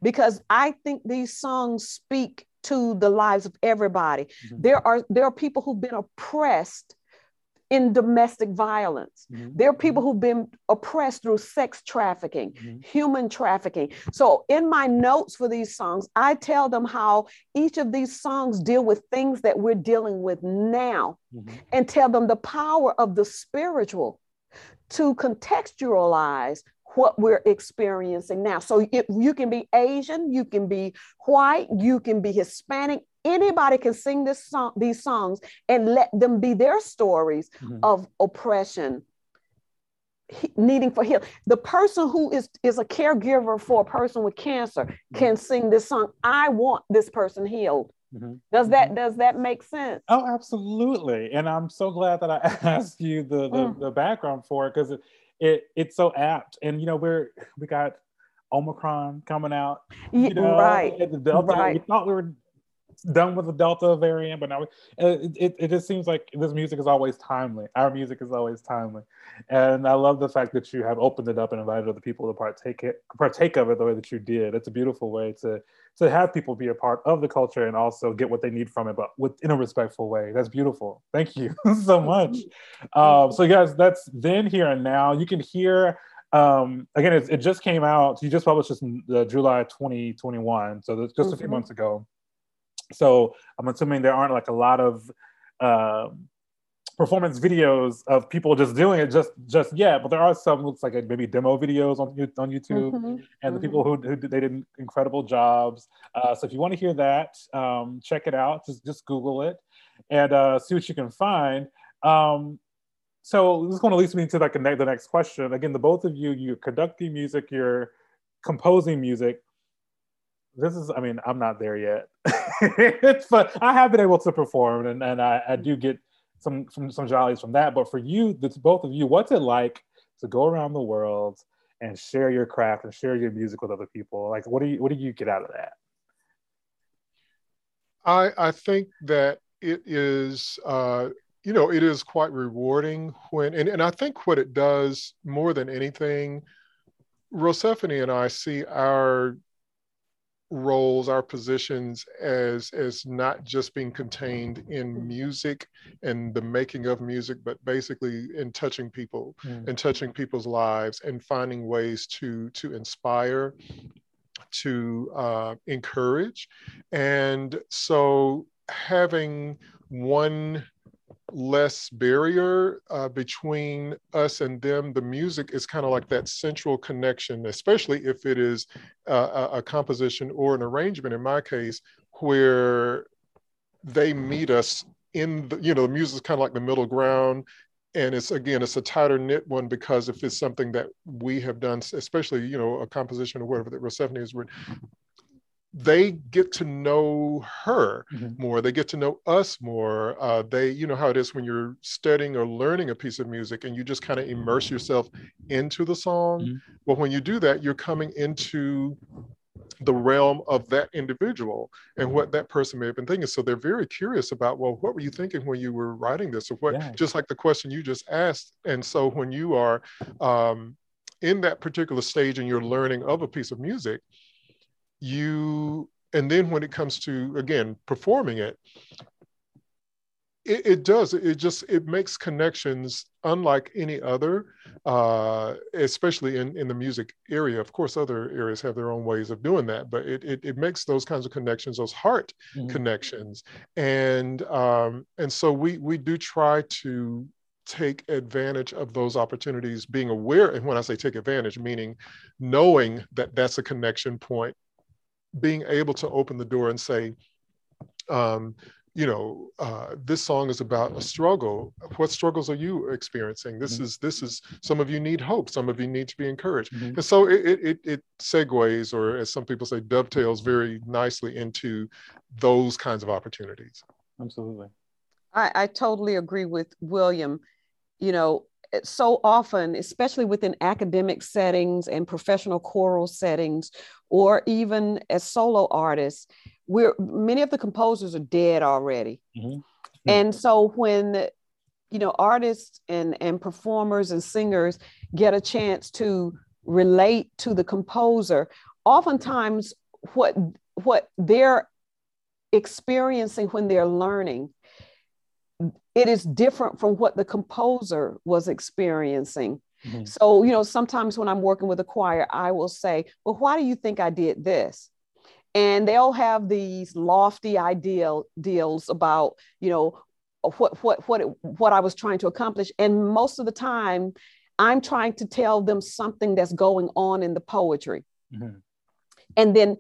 because 0.01 0.41
I 0.49 0.73
think 0.85 1.03
these 1.05 1.39
songs 1.39 1.89
speak 1.89 2.47
to 2.65 2.95
the 2.95 3.11
lives 3.11 3.47
of 3.47 3.55
everybody. 3.63 4.25
Mm-hmm. 4.25 4.57
There 4.61 4.87
are 4.87 5.05
there 5.09 5.25
are 5.25 5.33
people 5.33 5.63
who've 5.63 5.81
been 5.81 5.95
oppressed 5.95 6.95
in 7.73 7.95
domestic 7.95 8.51
violence. 8.51 9.27
Mm-hmm. 9.33 9.53
There 9.55 9.71
are 9.71 9.75
people 9.75 10.03
who've 10.03 10.21
been 10.21 10.49
oppressed 10.69 11.23
through 11.23 11.39
sex 11.39 11.83
trafficking, 11.83 12.53
mm-hmm. 12.53 12.81
human 12.83 13.31
trafficking. 13.31 13.93
So, 14.13 14.45
in 14.51 14.69
my 14.69 14.87
notes 14.87 15.37
for 15.37 15.49
these 15.49 15.75
songs, 15.75 16.07
I 16.15 16.35
tell 16.35 16.69
them 16.69 16.85
how 16.85 17.29
each 17.55 17.79
of 17.79 17.91
these 17.91 18.21
songs 18.21 18.61
deal 18.61 18.85
with 18.85 19.03
things 19.11 19.41
that 19.41 19.59
we're 19.59 19.75
dealing 19.75 20.21
with 20.21 20.43
now 20.43 21.17
mm-hmm. 21.35 21.57
and 21.73 21.89
tell 21.89 22.11
them 22.11 22.27
the 22.27 22.37
power 22.37 22.93
of 23.01 23.15
the 23.15 23.25
spiritual 23.25 24.21
to 24.91 25.15
contextualize 25.15 26.61
what 26.95 27.19
we're 27.19 27.43
experiencing 27.47 28.43
now. 28.43 28.59
So 28.59 28.87
it, 28.93 29.07
you 29.09 29.35
can 29.35 29.51
be 29.51 29.69
Asian, 29.75 30.33
you 30.33 30.45
can 30.45 30.69
be 30.69 30.95
white, 31.27 31.69
you 31.77 32.01
can 32.01 32.21
be 32.21 32.33
Hispanic. 32.33 33.01
Anybody 33.25 33.79
can 33.79 33.95
sing 33.95 34.25
this 34.25 34.45
song, 34.45 34.73
these 34.77 35.03
songs 35.03 35.41
and 35.69 35.87
let 35.87 36.11
them 36.13 36.41
be 36.41 36.55
their 36.55 36.81
stories 36.81 37.51
mm-hmm. 37.61 37.79
of 37.83 38.09
oppression, 38.19 39.03
needing 40.57 40.91
for 40.91 41.05
healing. 41.05 41.29
The 41.47 41.57
person 41.57 42.09
who 42.09 42.33
is, 42.33 42.49
is 42.63 42.79
a 42.79 42.85
caregiver 42.85 43.61
for 43.61 43.83
a 43.83 43.85
person 43.85 44.25
with 44.25 44.35
cancer 44.35 44.85
mm-hmm. 44.85 45.19
can 45.19 45.37
sing 45.37 45.71
this 45.71 45.89
song. 45.89 46.09
I 46.25 46.49
want 46.49 46.85
this 46.91 47.09
person 47.11 47.47
healed. 47.47 47.93
Mm-hmm. 48.15 48.35
Does 48.53 48.69
that 48.71 48.89
mm-hmm. 48.89 48.97
does 48.97 49.17
that 49.17 49.39
make 49.39 49.63
sense? 49.63 50.03
Oh, 50.09 50.27
absolutely. 50.27 51.31
And 51.33 51.49
I'm 51.49 51.71
so 51.71 51.91
glad 51.91 52.21
that 52.21 52.31
I 52.31 52.39
asked 52.63 53.01
you 53.01 53.23
the 53.23 53.49
the, 53.49 53.57
mm. 53.57 53.81
the 53.81 53.91
background 53.91 54.45
for 54.45 54.67
it 54.67 54.75
because 54.75 54.93
it, 55.41 55.47
it 55.47 55.65
it's 55.77 55.97
so 55.97 56.13
apt. 56.17 56.59
And 56.63 56.81
you 56.81 56.87
know, 56.87 56.97
we're 56.97 57.29
we 57.59 57.67
got 57.67 57.93
Omicron 58.53 59.23
coming 59.27 59.53
out. 59.53 59.81
You 60.13 60.35
know, 60.35 60.59
right. 60.59 60.99
The 60.99 61.19
Delta. 61.19 61.47
Right. 61.47 61.75
We 61.75 61.87
thought 61.87 62.07
we 62.07 62.13
were 62.13 62.35
done 63.13 63.35
with 63.35 63.47
the 63.47 63.53
Delta 63.53 63.97
variant, 63.97 64.41
but 64.41 64.49
now 64.49 64.63
it, 64.63 65.33
it, 65.37 65.55
it 65.59 65.69
just 65.69 65.87
seems 65.87 66.07
like 66.07 66.29
this 66.33 66.53
music 66.53 66.79
is 66.79 66.87
always 66.87 67.17
timely. 67.17 67.67
Our 67.77 67.91
music 67.91 68.19
is 68.21 68.33
always 68.33 68.61
timely, 68.61 69.03
and 69.49 69.87
I 69.87 69.95
love 69.95 70.21
the 70.21 70.29
fact 70.29 70.53
that 70.53 70.73
you 70.73 70.83
have 70.83 70.99
opened 70.99 71.29
it 71.29 71.39
up 71.39 71.53
and 71.53 71.61
invited 71.61 71.89
other 71.89 72.01
people 72.01 72.27
to 72.29 72.35
partake 72.37 72.83
it, 72.83 73.03
partake 73.17 73.57
of 73.57 73.71
it 73.71 73.79
the 73.79 73.85
way 73.85 73.95
that 73.95 74.13
you 74.13 74.19
did. 74.19 74.55
It's 74.55 74.69
a 74.69 74.73
beautiful 74.73 75.11
way 75.11 75.35
to 75.41 75.63
to 75.99 76.11
have 76.11 76.33
people 76.33 76.55
be 76.55 76.69
a 76.69 76.75
part 76.75 77.03
of 77.05 77.21
the 77.21 77.29
culture 77.29 77.67
and 77.67 77.77
also 77.77 78.13
get 78.13 78.29
what 78.31 78.41
they 78.41 78.51
need 78.51 78.71
from 78.71 78.89
it, 78.89 78.97
but 78.97 79.11
with 79.19 79.43
in 79.45 79.51
a 79.51 79.57
respectful 79.57 80.09
way. 80.09 80.33
That's 80.33 80.49
beautiful. 80.49 81.03
Thank 81.13 81.37
you 81.37 81.55
so 81.85 82.01
much. 82.01 82.39
Um, 82.95 83.33
so 83.33 83.47
guys, 83.47 83.75
that's 83.77 84.09
then 84.13 84.47
here 84.47 84.69
and 84.69 84.83
now. 84.83 85.13
You 85.13 85.27
can 85.27 85.41
hear 85.41 85.99
um, 86.33 86.89
again. 86.95 87.13
It, 87.13 87.29
it 87.31 87.37
just 87.39 87.63
came 87.63 87.85
out. 87.85 88.23
You 88.23 88.31
just 88.31 88.45
published 88.45 88.71
this 88.71 88.83
in 88.83 89.03
uh, 89.15 89.25
July 89.25 89.65
2021, 89.65 90.83
so 90.83 90.97
that's 90.97 91.13
just 91.13 91.27
mm-hmm. 91.27 91.35
a 91.35 91.37
few 91.37 91.45
mm-hmm. 91.45 91.53
months 91.53 91.71
ago. 91.71 92.07
So 92.93 93.35
I'm 93.59 93.69
assuming 93.69 94.03
there 94.03 94.15
aren't 94.15 94.33
like 94.33 94.49
a 94.49 94.53
lot 94.53 94.81
of 94.81 95.11
um, 95.61 96.29
performance 96.97 97.41
videos 97.41 98.03
of 98.07 98.29
people 98.29 98.55
just 98.55 98.77
doing 98.77 99.01
it 99.01 99.11
just 99.11 99.31
just 99.47 99.77
yet, 99.77 100.03
but 100.03 100.09
there 100.09 100.21
are 100.21 100.35
some 100.35 100.65
looks 100.65 100.83
like 100.83 100.95
maybe 101.07 101.27
demo 101.27 101.57
videos 101.57 101.99
on 101.99 102.09
on 102.39 102.51
YouTube, 102.51 102.93
mm-hmm. 102.93 103.07
and 103.07 103.19
mm-hmm. 103.19 103.55
the 103.55 103.61
people 103.61 103.83
who, 103.85 103.97
who 103.97 104.17
they 104.17 104.41
did 104.41 104.65
incredible 104.79 105.23
jobs. 105.23 105.89
Uh, 106.15 106.35
so 106.35 106.47
if 106.47 106.53
you 106.53 106.59
want 106.59 106.73
to 106.73 106.79
hear 106.79 106.95
that, 106.95 107.37
um, 107.55 108.01
check 108.03 108.23
it 108.27 108.35
out. 108.35 108.67
Just 108.67 108.85
just 108.85 109.05
Google 109.07 109.43
it 109.43 109.57
and 110.11 110.33
uh, 110.33 110.59
see 110.59 110.75
what 110.75 110.89
you 110.89 110.95
can 110.95 111.11
find. 111.11 111.67
Um, 112.03 112.59
so 113.23 113.67
this 113.67 113.75
is 113.75 113.81
going 113.81 113.93
to 113.93 113.97
lead 113.97 114.15
me 114.15 114.27
to 114.27 114.39
like 114.39 114.53
the 114.53 114.59
next 114.59 115.07
question. 115.07 115.53
Again, 115.53 115.73
the 115.73 115.79
both 115.79 116.05
of 116.05 116.17
you, 116.17 116.33
you're 116.33 116.57
conducting 116.57 117.13
music, 117.13 117.51
you're 117.51 117.93
composing 118.45 119.01
music 119.01 119.43
this 120.57 120.77
is 120.77 120.91
i 120.97 121.01
mean 121.01 121.19
i'm 121.27 121.39
not 121.39 121.59
there 121.59 121.77
yet 121.77 122.09
but 123.31 123.57
i 123.63 123.73
have 123.73 123.91
been 123.91 124.01
able 124.01 124.19
to 124.19 124.31
perform 124.33 124.87
and, 124.87 125.03
and 125.03 125.21
I, 125.21 125.43
I 125.49 125.57
do 125.57 125.77
get 125.77 125.99
some, 126.43 126.67
some 126.71 126.91
some 126.91 127.07
jollies 127.07 127.41
from 127.41 127.53
that. 127.53 127.75
But 127.75 127.91
for 127.91 127.99
you 127.99 128.35
the 128.35 128.49
both 128.61 128.85
of 128.85 128.93
you 128.93 129.07
what's 129.07 129.33
it 129.33 129.39
like 129.41 129.83
to 130.21 130.29
go 130.29 130.47
around 130.47 130.73
the 130.73 130.83
world 130.83 131.39
and 131.81 131.99
share 131.99 132.31
your 132.31 132.47
craft 132.47 132.85
and 132.85 132.93
share 132.93 133.17
your 133.17 133.31
music 133.31 133.63
with 133.63 133.71
other 133.71 133.87
people? 133.87 134.29
Like 134.29 134.47
what 134.47 134.63
do 134.63 134.69
you 134.69 134.83
what 134.83 134.93
do 134.93 134.99
you 134.99 135.13
get 135.13 135.29
out 135.29 135.43
of 135.43 135.51
that? 135.53 135.73
I 138.05 138.31
i 138.37 138.51
think 138.51 138.89
that 139.03 139.39
it 139.61 139.83
is 139.87 140.59
uh, 140.67 141.11
you 141.45 141.53
know, 141.53 141.73
it 141.73 141.83
is 141.83 142.05
quite 142.05 142.31
rewarding 142.31 143.13
when, 143.31 143.53
and, 143.55 143.69
and 143.69 143.83
I 143.83 143.91
think 143.91 144.29
what 144.29 144.39
it 144.39 144.55
does 144.55 145.15
more 145.25 145.53
than 145.53 145.69
anything, 145.69 146.43
Rosephine 147.33 148.03
and 148.03 148.13
I 148.13 148.29
see 148.29 148.65
our 148.65 149.37
roles, 150.53 151.09
our 151.09 151.23
positions 151.23 152.05
as 152.21 152.71
as 152.71 153.07
not 153.07 153.43
just 153.43 153.75
being 153.75 153.91
contained 153.91 154.65
in 154.69 155.07
music 155.09 155.67
and 156.03 156.35
the 156.35 156.43
making 156.43 156.87
of 156.87 157.01
music, 157.01 157.39
but 157.43 157.63
basically 157.65 158.29
in 158.37 158.53
touching 158.53 158.91
people 158.91 159.35
mm. 159.45 159.67
and 159.67 159.79
touching 159.79 160.13
people's 160.13 160.47
lives 160.47 161.01
and 161.05 161.25
finding 161.25 161.67
ways 161.67 162.07
to 162.07 162.51
to 162.51 162.75
inspire, 162.75 163.55
to 164.51 165.11
uh, 165.17 165.55
encourage, 165.67 166.49
and 166.93 167.59
so 167.71 168.47
having 168.69 169.57
one 169.89 170.65
less 171.33 171.89
barrier 171.91 172.83
uh, 172.91 173.09
between 173.09 173.97
us 174.13 174.41
and 174.41 174.61
them. 174.61 174.93
The 174.93 175.01
music 175.01 175.51
is 175.53 175.67
kind 175.67 175.85
of 175.85 175.91
like 175.91 176.09
that 176.09 176.29
central 176.29 176.77
connection, 176.77 177.47
especially 177.47 178.05
if 178.05 178.27
it 178.27 178.39
is 178.39 178.67
uh, 179.09 179.49
a, 179.53 179.63
composition 179.63 180.31
or 180.35 180.55
an 180.55 180.63
arrangement, 180.63 181.15
in 181.15 181.23
my 181.23 181.41
case, 181.41 181.81
where 182.21 183.07
they 183.83 184.13
meet 184.13 184.51
us 184.51 184.85
in 185.15 185.49
the, 185.49 185.59
you 185.61 185.75
know, 185.75 185.83
the 185.83 185.93
music 185.93 186.17
is 186.17 186.21
kind 186.21 186.39
of 186.39 186.43
like 186.43 186.55
the 186.55 186.61
middle 186.61 186.87
ground. 186.87 187.45
And 187.95 188.15
it's 188.15 188.31
again, 188.31 188.63
it's 188.63 188.77
a 188.79 188.83
tighter 188.83 189.19
knit 189.19 189.47
one 189.49 189.69
because 189.69 190.09
if 190.09 190.25
it's 190.25 190.39
something 190.39 190.73
that 190.73 190.87
we 191.05 191.41
have 191.43 191.61
done, 191.61 191.81
especially 191.93 192.47
you 192.47 192.57
know 192.57 192.81
a 192.81 192.87
composition 192.87 193.43
or 193.43 193.45
whatever 193.45 193.69
that 193.69 193.81
Rosephine 193.81 194.17
has 194.17 194.33
written, 194.33 194.55
they 195.75 196.13
get 196.13 196.53
to 196.53 196.65
know 196.65 197.45
her 197.65 198.05
mm-hmm. 198.13 198.41
more 198.41 198.61
they 198.61 198.73
get 198.73 198.89
to 198.89 198.97
know 198.97 199.21
us 199.27 199.61
more 199.61 200.21
uh, 200.23 200.43
they 200.43 200.71
you 200.71 200.87
know 200.87 200.97
how 200.97 201.09
it 201.09 201.17
is 201.17 201.35
when 201.35 201.45
you're 201.45 201.77
studying 201.81 202.37
or 202.37 202.47
learning 202.47 202.91
a 202.91 202.95
piece 202.95 203.19
of 203.19 203.27
music 203.27 203.65
and 203.65 203.75
you 203.75 203.83
just 203.83 204.03
kind 204.03 204.21
of 204.21 204.29
immerse 204.29 204.71
yourself 204.71 205.09
into 205.49 205.85
the 205.85 205.97
song 205.97 206.41
mm-hmm. 206.41 206.57
but 206.87 206.99
when 206.99 207.11
you 207.11 207.21
do 207.21 207.39
that 207.39 207.63
you're 207.63 207.75
coming 207.75 208.13
into 208.17 208.97
the 209.81 209.95
realm 209.95 210.43
of 210.47 210.69
that 210.69 210.89
individual 210.93 211.71
and 211.97 212.11
what 212.11 212.31
that 212.31 212.49
person 212.49 212.79
may 212.79 212.87
have 212.87 212.97
been 212.97 213.07
thinking 213.07 213.27
so 213.27 213.41
they're 213.41 213.57
very 213.57 213.87
curious 213.87 214.31
about 214.33 214.59
well 214.59 214.77
what 214.83 214.95
were 214.95 215.01
you 215.01 215.11
thinking 215.11 215.45
when 215.47 215.59
you 215.59 215.73
were 215.73 215.97
writing 215.97 216.31
this 216.31 216.51
or 216.51 216.55
what 216.57 216.75
yeah. 216.75 216.93
just 216.95 217.15
like 217.15 217.27
the 217.29 217.35
question 217.35 217.71
you 217.71 217.83
just 217.83 218.09
asked 218.11 218.53
and 218.67 218.85
so 218.85 219.09
when 219.09 219.33
you 219.33 219.55
are 219.55 219.83
um, 220.21 220.77
in 221.23 221.41
that 221.41 221.61
particular 221.61 222.03
stage 222.03 222.39
and 222.39 222.47
you're 222.47 222.63
learning 222.63 223.03
of 223.05 223.23
a 223.23 223.29
piece 223.29 223.51
of 223.51 223.59
music 223.59 224.01
you 225.03 225.91
and 226.13 226.31
then 226.31 226.49
when 226.49 226.63
it 226.63 226.71
comes 226.71 227.01
to 227.01 227.37
again 227.37 227.77
performing 227.87 228.39
it 228.39 228.57
it, 230.45 230.67
it, 230.67 230.83
does 230.85 231.13
it 231.15 231.37
just 231.37 231.65
it 231.69 231.87
makes 231.87 232.17
connections 232.17 233.07
unlike 233.25 233.71
any 233.77 234.01
other 234.01 234.47
uh, 234.85 235.55
especially 235.75 236.39
in, 236.39 236.57
in 236.57 236.69
the 236.69 236.75
music 236.75 237.15
area 237.31 237.61
of 237.61 237.73
course 237.73 237.97
other 237.97 238.31
areas 238.31 238.61
have 238.61 238.77
their 238.77 238.93
own 238.93 239.05
ways 239.05 239.31
of 239.31 239.43
doing 239.43 239.67
that 239.67 239.91
but 239.91 240.07
it, 240.07 240.23
it, 240.23 240.41
it 240.45 240.57
makes 240.57 240.85
those 240.85 241.05
kinds 241.05 241.27
of 241.27 241.33
connections 241.33 241.79
those 241.79 241.93
heart 241.93 242.33
mm-hmm. 242.57 242.69
connections 242.69 243.43
and 243.77 244.43
um, 244.43 245.05
and 245.19 245.33
so 245.33 245.53
we 245.53 245.79
we 245.79 245.99
do 245.99 246.17
try 246.17 246.63
to 246.69 247.27
take 247.67 248.05
advantage 248.09 248.73
of 248.73 248.93
those 248.93 249.17
opportunities 249.17 249.85
being 249.85 250.11
aware 250.11 250.51
and 250.51 250.65
when 250.65 250.77
i 250.77 250.81
say 250.81 250.97
take 250.97 251.15
advantage 251.15 251.59
meaning 251.59 251.97
knowing 252.41 253.03
that 253.13 253.35
that's 253.35 253.59
a 253.59 253.63
connection 253.63 254.19
point 254.19 254.57
being 255.41 255.65
able 255.69 255.95
to 255.95 256.09
open 256.09 256.37
the 256.37 256.45
door 256.45 256.71
and 256.71 256.81
say, 256.81 257.15
um, 258.09 258.55
you 258.95 259.07
know, 259.07 259.49
uh, 259.59 259.95
this 260.05 260.23
song 260.23 260.51
is 260.51 260.61
about 260.61 260.95
a 260.97 261.01
struggle. 261.01 261.73
What 261.97 262.11
struggles 262.11 262.51
are 262.51 262.55
you 262.55 262.91
experiencing? 262.91 263.59
This 263.59 263.75
mm-hmm. 263.75 263.85
is 263.85 263.97
this 263.97 264.23
is 264.23 264.43
some 264.63 264.81
of 264.81 264.91
you 264.91 265.01
need 265.01 265.21
hope. 265.21 265.49
Some 265.49 265.71
of 265.71 265.81
you 265.81 265.87
need 265.87 266.09
to 266.09 266.17
be 266.19 266.29
encouraged. 266.29 266.75
Mm-hmm. 266.75 266.97
And 266.97 267.05
so 267.05 267.27
it, 267.27 267.61
it 267.63 267.79
it 267.85 268.03
segues, 268.19 268.93
or 268.93 269.17
as 269.17 269.33
some 269.33 269.47
people 269.47 269.67
say, 269.67 269.81
dovetails 269.81 270.43
very 270.43 270.81
nicely 270.87 271.37
into 271.37 271.89
those 272.39 272.77
kinds 272.77 273.03
of 273.03 273.09
opportunities. 273.09 273.83
Absolutely. 274.21 274.69
I, 275.33 275.51
I 275.55 275.67
totally 275.69 276.17
agree 276.17 276.45
with 276.45 276.75
William. 276.81 277.41
You 277.99 278.13
know, 278.13 278.45
so 278.83 279.21
often, 279.23 279.75
especially 279.75 280.25
within 280.25 280.57
academic 280.61 281.23
settings 281.23 281.89
and 281.89 282.07
professional 282.07 282.59
choral 282.59 283.07
settings, 283.07 283.71
or 284.09 284.43
even 284.47 285.01
as 285.11 285.23
solo 285.23 285.69
artists, 285.71 286.27
we're 286.67 286.95
many 286.99 287.43
of 287.43 287.51
the 287.51 287.59
composers 287.59 288.15
are 288.15 288.21
dead 288.21 288.63
already. 288.63 289.21
Mm-hmm. 289.37 289.61
And 290.07 290.35
so 290.35 290.69
when 290.75 291.29
you 291.91 291.99
know 291.99 292.15
artists 292.19 292.81
and 292.89 293.17
and 293.21 293.41
performers 293.41 294.11
and 294.11 294.23
singers 294.23 294.79
get 295.15 295.35
a 295.35 295.41
chance 295.41 295.91
to 295.93 296.33
relate 296.65 297.31
to 297.39 297.55
the 297.55 297.65
composer, 297.65 298.49
oftentimes 298.85 299.75
what 300.15 300.35
what 300.75 301.11
they're 301.19 301.69
experiencing 302.53 303.49
when 303.49 303.69
they're 303.69 303.87
learning 303.87 304.51
it 305.95 306.09
is 306.09 306.25
different 306.25 306.81
from 306.81 306.97
what 306.97 307.17
the 307.17 307.25
composer 307.25 308.19
was 308.25 308.49
experiencing. 308.49 309.61
Mm-hmm. 309.87 310.05
So, 310.05 310.43
you 310.43 310.53
know, 310.53 310.63
sometimes 310.63 311.19
when 311.19 311.29
I'm 311.29 311.43
working 311.43 311.69
with 311.69 311.81
a 311.81 311.85
choir, 311.85 312.27
I 312.31 312.53
will 312.53 312.69
say, 312.69 313.07
Well, 313.25 313.35
why 313.35 313.59
do 313.59 313.65
you 313.65 313.75
think 313.75 314.01
I 314.01 314.11
did 314.11 314.45
this? 314.45 314.91
And 315.55 315.87
they'll 315.87 316.13
have 316.13 316.49
these 316.49 316.97
lofty 316.97 317.59
ideal 317.59 318.25
deals 318.41 318.89
about, 318.89 319.35
you 319.61 319.71
know, 319.71 319.99
what 320.43 320.83
what 320.83 321.09
what 321.09 321.21
it, 321.21 321.27
what 321.43 321.73
I 321.73 321.81
was 321.81 321.95
trying 321.95 322.19
to 322.19 322.27
accomplish. 322.27 322.73
And 322.79 323.09
most 323.09 323.39
of 323.39 323.47
the 323.47 323.53
time, 323.53 324.15
I'm 324.59 324.81
trying 324.81 325.15
to 325.15 325.27
tell 325.27 325.61
them 325.61 325.81
something 325.81 326.35
that's 326.35 326.53
going 326.53 326.89
on 326.97 327.23
in 327.23 327.35
the 327.35 327.41
poetry. 327.41 328.05
Mm-hmm. 328.35 328.59
And 329.37 329.57
then 329.57 329.79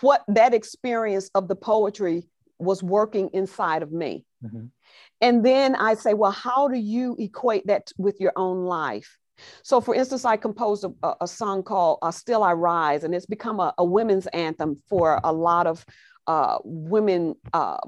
what 0.00 0.24
that 0.28 0.54
experience 0.54 1.30
of 1.34 1.48
the 1.48 1.56
poetry 1.56 2.24
was 2.58 2.82
working 2.82 3.30
inside 3.32 3.82
of 3.82 3.92
me. 3.92 4.24
Mm-hmm. 4.44 4.66
And 5.20 5.44
then 5.44 5.74
I 5.74 5.94
say, 5.94 6.14
well, 6.14 6.30
how 6.30 6.68
do 6.68 6.76
you 6.76 7.16
equate 7.18 7.66
that 7.66 7.92
with 7.98 8.20
your 8.20 8.32
own 8.36 8.64
life? 8.64 9.18
So, 9.62 9.80
for 9.80 9.94
instance, 9.94 10.24
I 10.24 10.36
composed 10.36 10.84
a, 11.02 11.14
a 11.20 11.26
song 11.26 11.62
called 11.62 11.98
uh, 12.02 12.10
Still 12.10 12.42
I 12.42 12.52
Rise, 12.52 13.04
and 13.04 13.14
it's 13.14 13.26
become 13.26 13.60
a, 13.60 13.74
a 13.78 13.84
women's 13.84 14.26
anthem 14.28 14.76
for 14.88 15.20
a 15.24 15.32
lot 15.32 15.66
of 15.66 15.84
uh, 16.26 16.58
women, 16.64 17.34
uh, 17.52 17.78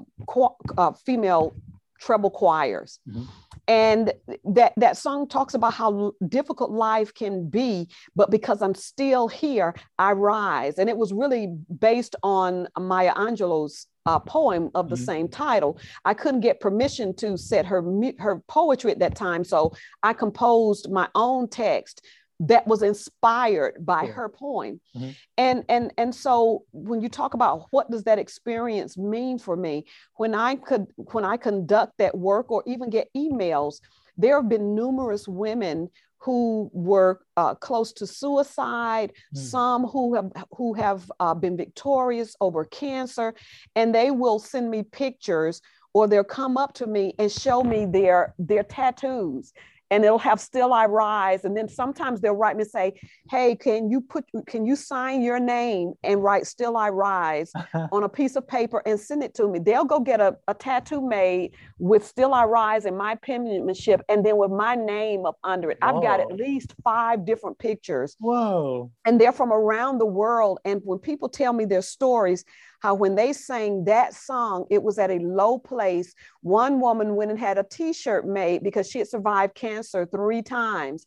uh, 0.77 0.91
female 0.91 1.55
treble 1.99 2.29
choirs. 2.29 2.99
Mm-hmm. 3.09 3.23
And 3.69 4.13
that, 4.45 4.73
that 4.77 4.95
song 4.95 5.27
talks 5.27 5.53
about 5.53 5.73
how 5.73 6.13
difficult 6.29 6.71
life 6.71 7.13
can 7.13 7.49
be, 7.49 7.89
but 8.15 8.31
because 8.31 8.61
I'm 8.61 8.75
still 8.75 9.27
here, 9.27 9.73
I 9.99 10.13
rise. 10.13 10.77
And 10.77 10.89
it 10.89 10.97
was 10.97 11.11
really 11.11 11.53
based 11.79 12.15
on 12.23 12.67
Maya 12.79 13.13
Angelou's 13.15 13.87
uh, 14.07 14.19
poem 14.19 14.71
of 14.73 14.89
the 14.89 14.95
mm-hmm. 14.95 15.05
same 15.05 15.27
title. 15.27 15.77
I 16.05 16.13
couldn't 16.13 16.39
get 16.39 16.59
permission 16.59 17.13
to 17.17 17.37
set 17.37 17.65
her 17.65 17.83
her 18.17 18.39
poetry 18.47 18.91
at 18.91 18.99
that 18.99 19.15
time, 19.15 19.43
so 19.43 19.73
I 20.01 20.13
composed 20.13 20.89
my 20.89 21.09
own 21.13 21.49
text 21.49 22.05
that 22.39 22.67
was 22.67 22.83
inspired 22.83 23.83
by 23.83 24.03
yeah. 24.03 24.11
her 24.11 24.29
poem 24.29 24.79
mm-hmm. 24.95 25.09
and 25.39 25.65
and 25.69 25.91
and 25.97 26.13
so 26.13 26.63
when 26.71 27.01
you 27.01 27.09
talk 27.09 27.33
about 27.33 27.65
what 27.71 27.89
does 27.89 28.03
that 28.03 28.19
experience 28.19 28.95
mean 28.95 29.39
for 29.39 29.55
me 29.55 29.83
when 30.17 30.35
i 30.35 30.55
could 30.55 30.85
when 30.97 31.25
i 31.25 31.35
conduct 31.35 31.93
that 31.97 32.15
work 32.15 32.51
or 32.51 32.63
even 32.67 32.91
get 32.91 33.09
emails 33.17 33.79
there 34.17 34.35
have 34.35 34.49
been 34.49 34.75
numerous 34.75 35.27
women 35.27 35.89
who 36.19 36.69
were 36.73 37.21
uh, 37.35 37.55
close 37.55 37.93
to 37.93 38.07
suicide, 38.07 39.13
mm. 39.35 39.37
some 39.37 39.85
who 39.85 40.15
have 40.15 40.31
who 40.51 40.73
have 40.73 41.11
uh, 41.19 41.33
been 41.33 41.57
victorious 41.57 42.35
over 42.41 42.65
cancer, 42.65 43.33
and 43.75 43.93
they 43.93 44.11
will 44.11 44.39
send 44.39 44.69
me 44.69 44.83
pictures 44.83 45.61
or 45.93 46.07
they'll 46.07 46.23
come 46.23 46.57
up 46.57 46.73
to 46.73 46.85
me 46.85 47.13
and 47.17 47.31
show 47.31 47.63
me 47.63 47.85
their 47.85 48.35
their 48.37 48.63
tattoos 48.63 49.53
and 49.89 50.03
it'll 50.03 50.19
have 50.19 50.39
still 50.39 50.73
I 50.73 50.85
rise. 50.85 51.45
And 51.45 51.55
then 51.55 51.67
sometimes 51.67 52.21
they'll 52.21 52.33
write 52.33 52.55
me 52.55 52.63
and 52.63 52.71
say, 52.71 52.99
Hey, 53.29 53.55
can 53.55 53.89
you 53.89 54.01
put 54.01 54.25
can 54.45 54.65
you 54.65 54.75
sign 54.75 55.21
your 55.21 55.39
name 55.39 55.93
and 56.03 56.23
write 56.23 56.47
still 56.47 56.77
I 56.77 56.89
rise 56.89 57.51
on 57.91 58.03
a 58.03 58.09
piece 58.09 58.35
of 58.35 58.47
paper 58.47 58.81
and 58.85 58.99
send 58.99 59.23
it 59.23 59.33
to 59.35 59.47
me? 59.47 59.59
They'll 59.59 59.85
go 59.85 59.99
get 59.99 60.19
a, 60.19 60.35
a 60.47 60.53
tattoo 60.53 61.07
made 61.07 61.53
with 61.79 62.05
still 62.05 62.33
I 62.33 62.45
rise 62.45 62.85
and 62.85 62.97
my 62.97 63.15
penmanship 63.15 64.01
and 64.09 64.25
then 64.25 64.37
with 64.37 64.51
my 64.51 64.75
name 64.75 65.25
up 65.25 65.37
under 65.43 65.71
it. 65.71 65.77
Whoa. 65.81 65.97
I've 65.97 66.03
got 66.03 66.19
at 66.19 66.31
least 66.33 66.73
five 66.83 67.25
different 67.25 67.57
pictures. 67.59 68.15
Whoa. 68.19 68.91
And 69.05 69.19
they're 69.19 69.31
from 69.31 69.51
around 69.51 69.99
the 69.99 70.05
world. 70.05 70.59
And 70.65 70.81
when 70.83 70.99
people 70.99 71.29
tell 71.29 71.53
me 71.53 71.65
their 71.65 71.81
stories, 71.81 72.43
how 72.79 72.93
when 72.93 73.15
they 73.15 73.33
sang 73.33 73.85
that 73.85 74.13
song, 74.13 74.65
it 74.69 74.81
was 74.81 74.99
at 74.99 75.09
a 75.09 75.19
low 75.19 75.57
place. 75.57 76.13
One 76.41 76.79
woman 76.79 77.15
went 77.15 77.31
and 77.31 77.39
had 77.39 77.57
a 77.57 77.63
t 77.63 77.93
shirt 77.93 78.27
made 78.27 78.63
because 78.63 78.89
she 78.89 78.99
had 78.99 79.07
survived 79.07 79.55
cancer 79.55 80.05
three 80.05 80.41
times. 80.41 81.05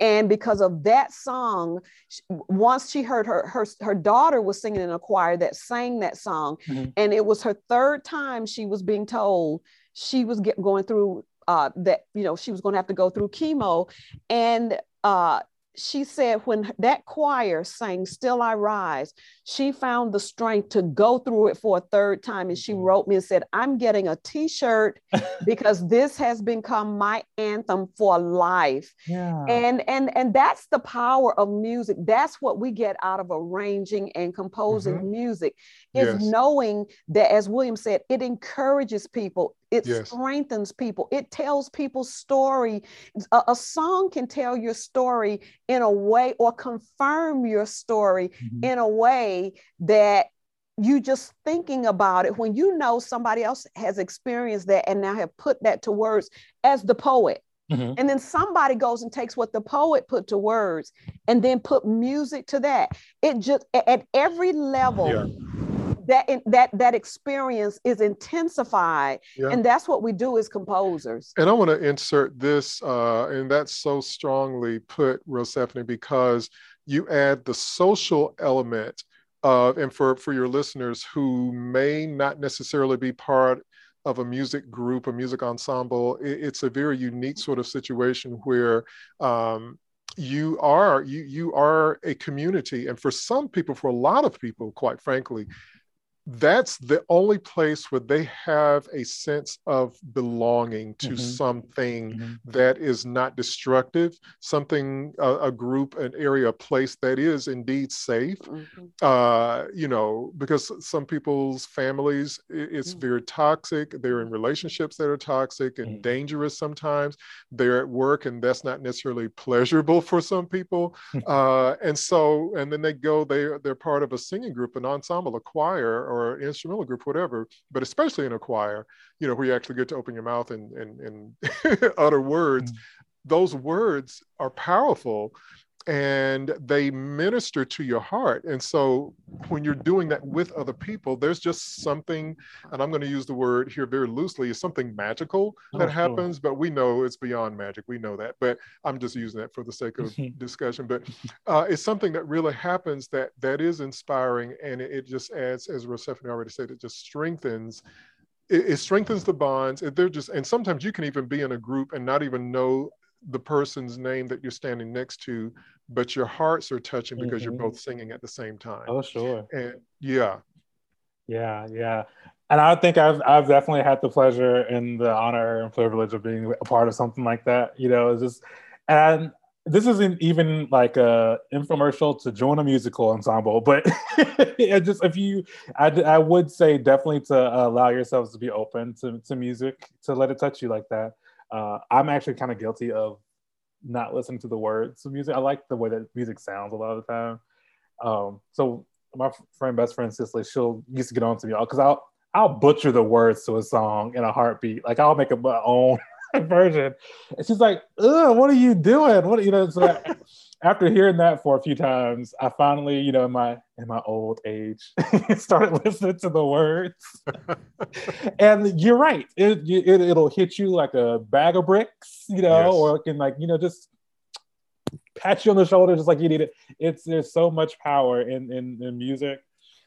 And 0.00 0.28
because 0.28 0.60
of 0.60 0.82
that 0.84 1.12
song, 1.12 1.80
once 2.28 2.90
she 2.90 3.02
heard 3.02 3.26
her, 3.26 3.46
her, 3.48 3.66
her 3.80 3.94
daughter 3.94 4.40
was 4.40 4.60
singing 4.60 4.80
in 4.80 4.90
a 4.90 4.98
choir 4.98 5.36
that 5.36 5.56
sang 5.56 6.00
that 6.00 6.16
song. 6.16 6.56
Mm-hmm. 6.68 6.90
And 6.96 7.12
it 7.12 7.24
was 7.24 7.42
her 7.42 7.60
third 7.68 8.04
time 8.04 8.46
she 8.46 8.66
was 8.66 8.82
being 8.82 9.06
told 9.06 9.60
she 9.92 10.24
was 10.24 10.40
get, 10.40 10.60
going 10.60 10.84
through 10.84 11.24
uh, 11.48 11.70
that 11.76 12.06
you 12.14 12.22
know 12.22 12.36
she 12.36 12.52
was 12.52 12.60
going 12.60 12.72
to 12.74 12.78
have 12.78 12.86
to 12.86 12.94
go 12.94 13.10
through 13.10 13.28
chemo, 13.28 13.90
and 14.28 14.78
uh, 15.02 15.40
she 15.76 16.04
said 16.04 16.40
when 16.44 16.72
that 16.78 17.04
choir 17.04 17.64
sang 17.64 18.04
Still 18.04 18.42
I 18.42 18.54
Rise, 18.54 19.12
she 19.44 19.72
found 19.72 20.12
the 20.12 20.20
strength 20.20 20.70
to 20.70 20.82
go 20.82 21.18
through 21.18 21.48
it 21.48 21.58
for 21.58 21.78
a 21.78 21.80
third 21.80 22.22
time. 22.22 22.48
And 22.48 22.58
she 22.58 22.72
mm-hmm. 22.72 22.82
wrote 22.82 23.08
me 23.08 23.16
and 23.16 23.24
said, 23.24 23.44
I'm 23.52 23.78
getting 23.78 24.08
a 24.08 24.16
t 24.16 24.48
shirt 24.48 25.00
because 25.46 25.86
this 25.88 26.16
has 26.16 26.42
become 26.42 26.98
my 26.98 27.22
anthem 27.38 27.88
for 27.96 28.18
life. 28.18 28.92
Yeah. 29.06 29.44
And, 29.48 29.88
and, 29.88 30.16
and 30.16 30.34
that's 30.34 30.66
the 30.70 30.80
power 30.80 31.38
of 31.38 31.48
music. 31.48 31.96
That's 32.00 32.36
what 32.40 32.58
we 32.58 32.72
get 32.72 32.96
out 33.02 33.20
of 33.20 33.28
arranging 33.30 34.12
and 34.12 34.34
composing 34.34 34.96
mm-hmm. 34.96 35.10
music 35.10 35.54
is 35.94 36.06
yes. 36.06 36.22
knowing 36.22 36.86
that, 37.08 37.32
as 37.32 37.48
William 37.48 37.76
said, 37.76 38.02
it 38.08 38.22
encourages 38.22 39.06
people, 39.06 39.56
it 39.70 39.86
yes. 39.86 40.08
strengthens 40.08 40.72
people, 40.72 41.08
it 41.10 41.30
tells 41.30 41.68
people's 41.68 42.12
story. 42.12 42.82
A, 43.32 43.42
a, 43.48 43.56
song 43.56 44.10
can 44.10 44.26
tell 44.26 44.56
your 44.56 44.74
story 44.74 45.40
in 45.68 45.82
a 45.82 45.90
way 45.90 46.34
or 46.38 46.52
confirm 46.52 47.44
your 47.44 47.66
story 47.66 48.28
mm-hmm. 48.28 48.64
in 48.64 48.78
a 48.78 48.88
way 48.88 49.52
that 49.80 50.26
you 50.76 51.00
just 51.00 51.32
thinking 51.44 51.86
about 51.86 52.24
it 52.24 52.38
when 52.38 52.54
you 52.54 52.78
know 52.78 52.98
somebody 52.98 53.42
else 53.42 53.66
has 53.76 53.98
experienced 53.98 54.68
that 54.68 54.88
and 54.88 55.00
now 55.00 55.14
have 55.14 55.36
put 55.36 55.62
that 55.62 55.82
to 55.82 55.92
words 55.92 56.30
as 56.64 56.82
the 56.82 56.94
poet. 56.94 57.42
Mm-hmm. 57.70 57.94
And 57.98 58.08
then 58.08 58.18
somebody 58.18 58.74
goes 58.74 59.02
and 59.02 59.12
takes 59.12 59.36
what 59.36 59.52
the 59.52 59.60
poet 59.60 60.08
put 60.08 60.28
to 60.28 60.38
words 60.38 60.92
and 61.28 61.40
then 61.42 61.60
put 61.60 61.86
music 61.86 62.48
to 62.48 62.60
that. 62.60 62.90
It 63.22 63.38
just 63.38 63.64
at 63.72 64.06
every 64.12 64.52
level, 64.52 65.08
yeah 65.08 65.59
that 66.10 66.42
that 66.46 66.70
that 66.72 66.94
experience 66.94 67.78
is 67.84 68.00
intensified 68.00 69.18
yeah. 69.36 69.48
and 69.48 69.64
that's 69.64 69.86
what 69.88 70.02
we 70.02 70.12
do 70.12 70.38
as 70.38 70.48
composers 70.48 71.32
and 71.38 71.48
i 71.48 71.52
want 71.52 71.70
to 71.70 71.78
insert 71.88 72.38
this 72.38 72.82
uh, 72.82 73.28
and 73.28 73.50
that's 73.50 73.74
so 73.76 74.00
strongly 74.00 74.78
put 74.78 75.20
Rosephanie, 75.26 75.84
because 75.84 76.50
you 76.86 77.08
add 77.08 77.44
the 77.44 77.54
social 77.54 78.34
element 78.38 79.04
of 79.42 79.78
and 79.78 79.92
for 79.92 80.16
for 80.16 80.32
your 80.32 80.48
listeners 80.48 81.04
who 81.14 81.52
may 81.52 82.06
not 82.06 82.40
necessarily 82.40 82.96
be 82.96 83.12
part 83.12 83.64
of 84.06 84.18
a 84.18 84.24
music 84.24 84.70
group, 84.70 85.06
a 85.06 85.12
music 85.12 85.42
ensemble, 85.42 86.18
it's 86.22 86.62
a 86.62 86.70
very 86.70 86.96
unique 86.96 87.38
sort 87.38 87.58
of 87.58 87.66
situation 87.66 88.32
where 88.44 88.84
um, 89.20 89.78
you 90.16 90.58
are 90.60 91.02
you 91.02 91.22
you 91.22 91.52
are 91.54 92.00
a 92.04 92.14
community, 92.14 92.88
and 92.88 92.98
for 92.98 93.10
some 93.10 93.48
people, 93.48 93.74
for 93.74 93.88
a 93.88 93.94
lot 93.94 94.24
of 94.24 94.38
people, 94.40 94.72
quite 94.72 95.00
frankly, 95.00 95.46
that's 96.26 96.76
the 96.78 97.02
only 97.08 97.38
place 97.38 97.90
where 97.90 98.00
they 98.00 98.28
have 98.44 98.86
a 98.92 99.04
sense 99.04 99.58
of 99.66 99.96
belonging 100.12 100.94
to 100.96 101.08
mm-hmm. 101.08 101.16
something 101.16 102.12
mm-hmm. 102.12 102.32
that 102.44 102.78
is 102.78 103.06
not 103.06 103.36
destructive, 103.36 104.16
something, 104.40 105.14
a, 105.18 105.36
a, 105.38 105.52
group, 105.52 105.96
an 105.98 106.12
area, 106.16 106.48
a 106.48 106.52
place 106.52 106.96
that 107.02 107.18
is 107.18 107.48
indeed 107.48 107.90
safe. 107.90 108.38
Mm-hmm. 108.40 108.84
Uh, 109.02 109.64
you 109.74 109.88
know, 109.88 110.32
because 110.38 110.70
some 110.86 111.06
people's 111.06 111.66
families, 111.66 112.38
it's 112.48 112.94
mm. 112.94 113.00
very 113.00 113.22
toxic. 113.22 113.90
They're 114.00 114.20
in 114.20 114.30
relationships 114.30 114.96
that 114.96 115.08
are 115.08 115.16
toxic 115.16 115.78
and 115.78 115.98
mm. 115.98 116.02
dangerous 116.02 116.58
sometimes. 116.58 117.16
They're 117.50 117.80
at 117.80 117.88
work, 117.88 118.26
and 118.26 118.42
that's 118.42 118.64
not 118.64 118.82
necessarily 118.82 119.28
pleasurable 119.28 120.00
for 120.00 120.20
some 120.20 120.46
people. 120.46 120.94
uh, 121.26 121.76
and 121.82 121.98
so, 121.98 122.52
and 122.56 122.72
then 122.72 122.82
they 122.82 122.92
go, 122.92 123.24
they, 123.24 123.48
they're 123.62 123.74
part 123.74 124.02
of 124.02 124.12
a 124.12 124.18
singing 124.18 124.52
group, 124.52 124.76
an 124.76 124.84
ensemble, 124.84 125.34
a 125.36 125.40
choir, 125.40 126.09
or 126.10 126.40
instrumental 126.40 126.84
group, 126.84 127.06
whatever, 127.06 127.48
but 127.70 127.82
especially 127.82 128.26
in 128.26 128.32
a 128.32 128.38
choir, 128.38 128.86
you 129.18 129.28
know, 129.28 129.34
where 129.34 129.46
you 129.46 129.54
actually 129.54 129.76
get 129.76 129.88
to 129.88 129.96
open 129.96 130.14
your 130.14 130.22
mouth 130.22 130.50
and, 130.50 130.72
and, 130.72 131.00
and 131.00 131.92
utter 131.98 132.20
words, 132.20 132.72
mm-hmm. 132.72 132.78
those 133.24 133.54
words 133.54 134.22
are 134.38 134.50
powerful 134.50 135.32
and 135.90 136.54
they 136.60 136.88
minister 136.88 137.64
to 137.64 137.82
your 137.82 137.98
heart. 137.98 138.44
And 138.44 138.62
so 138.62 139.12
when 139.48 139.64
you're 139.64 139.74
doing 139.74 140.08
that 140.10 140.24
with 140.24 140.52
other 140.52 140.72
people, 140.72 141.16
there's 141.16 141.40
just 141.40 141.82
something, 141.82 142.36
and 142.70 142.80
I'm 142.80 142.90
going 142.90 143.00
to 143.00 143.08
use 143.08 143.26
the 143.26 143.34
word 143.34 143.72
here 143.72 143.86
very 143.86 144.06
loosely, 144.06 144.50
is 144.50 144.60
something 144.60 144.94
magical 144.94 145.56
oh, 145.74 145.78
that 145.78 145.90
happens, 145.90 146.38
but 146.38 146.54
we 146.54 146.70
know 146.70 147.02
it's 147.02 147.16
beyond 147.16 147.58
magic. 147.58 147.86
We 147.88 147.98
know 147.98 148.16
that, 148.18 148.36
but 148.40 148.58
I'm 148.84 149.00
just 149.00 149.16
using 149.16 149.40
that 149.40 149.52
for 149.52 149.64
the 149.64 149.72
sake 149.72 149.98
of 149.98 150.14
discussion. 150.38 150.86
But 150.86 151.02
uh, 151.48 151.66
it's 151.68 151.82
something 151.82 152.12
that 152.12 152.22
really 152.28 152.54
happens 152.54 153.08
that 153.08 153.30
that 153.40 153.60
is 153.60 153.80
inspiring, 153.80 154.54
and 154.62 154.80
it, 154.80 154.92
it 154.92 155.06
just 155.08 155.32
adds, 155.32 155.66
as 155.66 155.88
Rosephanie 155.88 156.30
already 156.30 156.50
said, 156.50 156.70
it 156.70 156.80
just 156.80 157.00
strengthens 157.00 157.82
it, 158.48 158.76
strengthens 158.78 159.24
the 159.24 159.32
bonds. 159.32 159.82
They're 159.94 160.08
just, 160.08 160.28
and 160.28 160.44
sometimes 160.44 160.84
you 160.84 160.92
can 160.92 161.04
even 161.04 161.26
be 161.26 161.40
in 161.40 161.52
a 161.52 161.58
group 161.58 161.92
and 161.92 162.04
not 162.04 162.22
even 162.22 162.50
know 162.50 162.90
the 163.28 163.38
person's 163.38 163.98
name 163.98 164.26
that 164.28 164.42
you're 164.42 164.50
standing 164.50 164.92
next 164.92 165.18
to, 165.24 165.52
but 165.88 166.16
your 166.16 166.26
hearts 166.26 166.72
are 166.72 166.80
touching 166.80 167.18
because 167.18 167.42
mm-hmm. 167.42 167.50
you're 167.50 167.58
both 167.58 167.78
singing 167.78 168.10
at 168.12 168.20
the 168.20 168.28
same 168.28 168.58
time. 168.58 168.84
Oh, 168.88 169.02
sure. 169.02 169.46
And 169.52 169.74
yeah. 170.00 170.38
Yeah, 171.26 171.66
yeah. 171.70 172.04
And 172.48 172.60
I 172.60 172.74
think 172.74 172.98
I've 172.98 173.22
I've 173.24 173.46
definitely 173.46 173.82
had 173.82 174.00
the 174.02 174.08
pleasure 174.08 174.62
and 174.62 175.00
the 175.00 175.14
honor 175.14 175.62
and 175.62 175.72
privilege 175.72 176.12
of 176.12 176.24
being 176.24 176.52
a 176.60 176.64
part 176.64 176.88
of 176.88 176.94
something 176.94 177.22
like 177.22 177.44
that. 177.44 177.78
You 177.78 177.88
know, 177.88 178.10
it's 178.10 178.22
just 178.22 178.42
and 178.88 179.30
this 179.66 179.86
isn't 179.86 180.20
even 180.20 180.66
like 180.70 180.96
a 180.96 181.38
infomercial 181.52 182.20
to 182.22 182.32
join 182.32 182.58
a 182.58 182.64
musical 182.64 183.10
ensemble, 183.10 183.60
but 183.60 183.84
just 184.58 185.04
if 185.04 185.16
you, 185.16 185.44
I, 185.76 185.88
I 185.88 186.18
would 186.18 186.50
say 186.50 186.78
definitely 186.78 187.20
to 187.22 187.66
allow 187.66 187.90
yourselves 187.90 188.32
to 188.32 188.38
be 188.38 188.50
open 188.50 188.94
to, 189.02 189.20
to 189.26 189.36
music, 189.36 189.88
to 190.04 190.14
let 190.14 190.30
it 190.30 190.38
touch 190.38 190.62
you 190.62 190.68
like 190.68 190.88
that. 190.90 191.12
Uh, 191.52 191.78
I'm 191.90 192.08
actually 192.08 192.34
kind 192.34 192.52
of 192.52 192.58
guilty 192.58 192.92
of 192.92 193.18
not 193.86 194.14
listening 194.14 194.38
to 194.40 194.48
the 194.48 194.58
words 194.58 195.04
of 195.06 195.12
music. 195.12 195.34
I 195.34 195.38
like 195.38 195.66
the 195.68 195.76
way 195.76 195.88
that 195.88 196.06
music 196.14 196.38
sounds 196.38 196.72
a 196.72 196.76
lot 196.76 196.96
of 196.96 197.04
the 197.04 197.12
time. 197.12 197.40
Um, 198.02 198.40
so 198.52 198.86
my 199.14 199.30
friend, 199.58 199.76
best 199.76 199.94
friend 199.94 200.12
Cicely, 200.12 200.44
she'll 200.44 200.82
used 200.92 201.08
to 201.08 201.14
get 201.14 201.22
on 201.22 201.36
to 201.38 201.46
me 201.46 201.54
because 201.58 201.78
I'll 201.78 202.04
I'll 202.32 202.48
butcher 202.48 202.92
the 202.92 203.02
words 203.02 203.44
to 203.46 203.56
a 203.56 203.62
song 203.62 204.14
in 204.14 204.22
a 204.22 204.32
heartbeat. 204.32 204.84
Like 204.84 204.98
I'll 204.98 205.14
make 205.14 205.32
up 205.32 205.40
my 205.40 205.60
own 205.64 205.98
version, 206.36 206.94
and 207.36 207.46
she's 207.46 207.58
like, 207.58 207.82
"Ugh, 207.98 208.36
what 208.36 208.50
are 208.50 208.54
you 208.54 208.74
doing? 208.74 209.24
What 209.26 209.42
you 209.44 209.50
know?" 209.50 209.68
So 209.68 209.80
that, 209.80 210.18
after 210.62 210.90
hearing 210.90 211.16
that 211.16 211.42
for 211.42 211.56
a 211.56 211.62
few 211.62 211.74
times, 211.74 212.34
I 212.40 212.50
finally, 212.50 213.00
you 213.00 213.12
know, 213.12 213.24
in 213.24 213.32
my 213.32 213.58
in 213.78 213.86
my 213.86 214.00
old 214.06 214.40
age, 214.44 214.92
started 215.36 215.84
listening 215.84 216.18
to 216.18 216.28
the 216.28 216.44
words. 216.44 217.22
and 218.38 218.78
you're 218.80 218.98
right; 218.98 219.26
it, 219.36 219.60
it 219.66 220.00
it'll 220.00 220.28
hit 220.28 220.58
you 220.58 220.68
like 220.68 220.94
a 220.94 221.18
bag 221.18 221.56
of 221.56 221.66
bricks, 221.66 222.24
you 222.28 222.42
know, 222.42 222.66
yes. 222.66 222.74
or 222.74 222.98
can 222.98 223.16
like 223.16 223.36
you 223.38 223.46
know 223.46 223.56
just 223.56 223.88
pat 225.18 225.44
you 225.44 225.50
on 225.50 225.56
the 225.56 225.64
shoulder 225.64 225.94
just 225.96 226.08
like 226.08 226.20
you 226.20 226.28
need 226.28 226.42
it. 226.42 226.52
It's 226.78 227.04
there's 227.04 227.32
so 227.32 227.50
much 227.50 227.78
power 227.78 228.20
in 228.20 228.52
in, 228.52 228.78
in 228.82 228.98
music. 228.98 229.40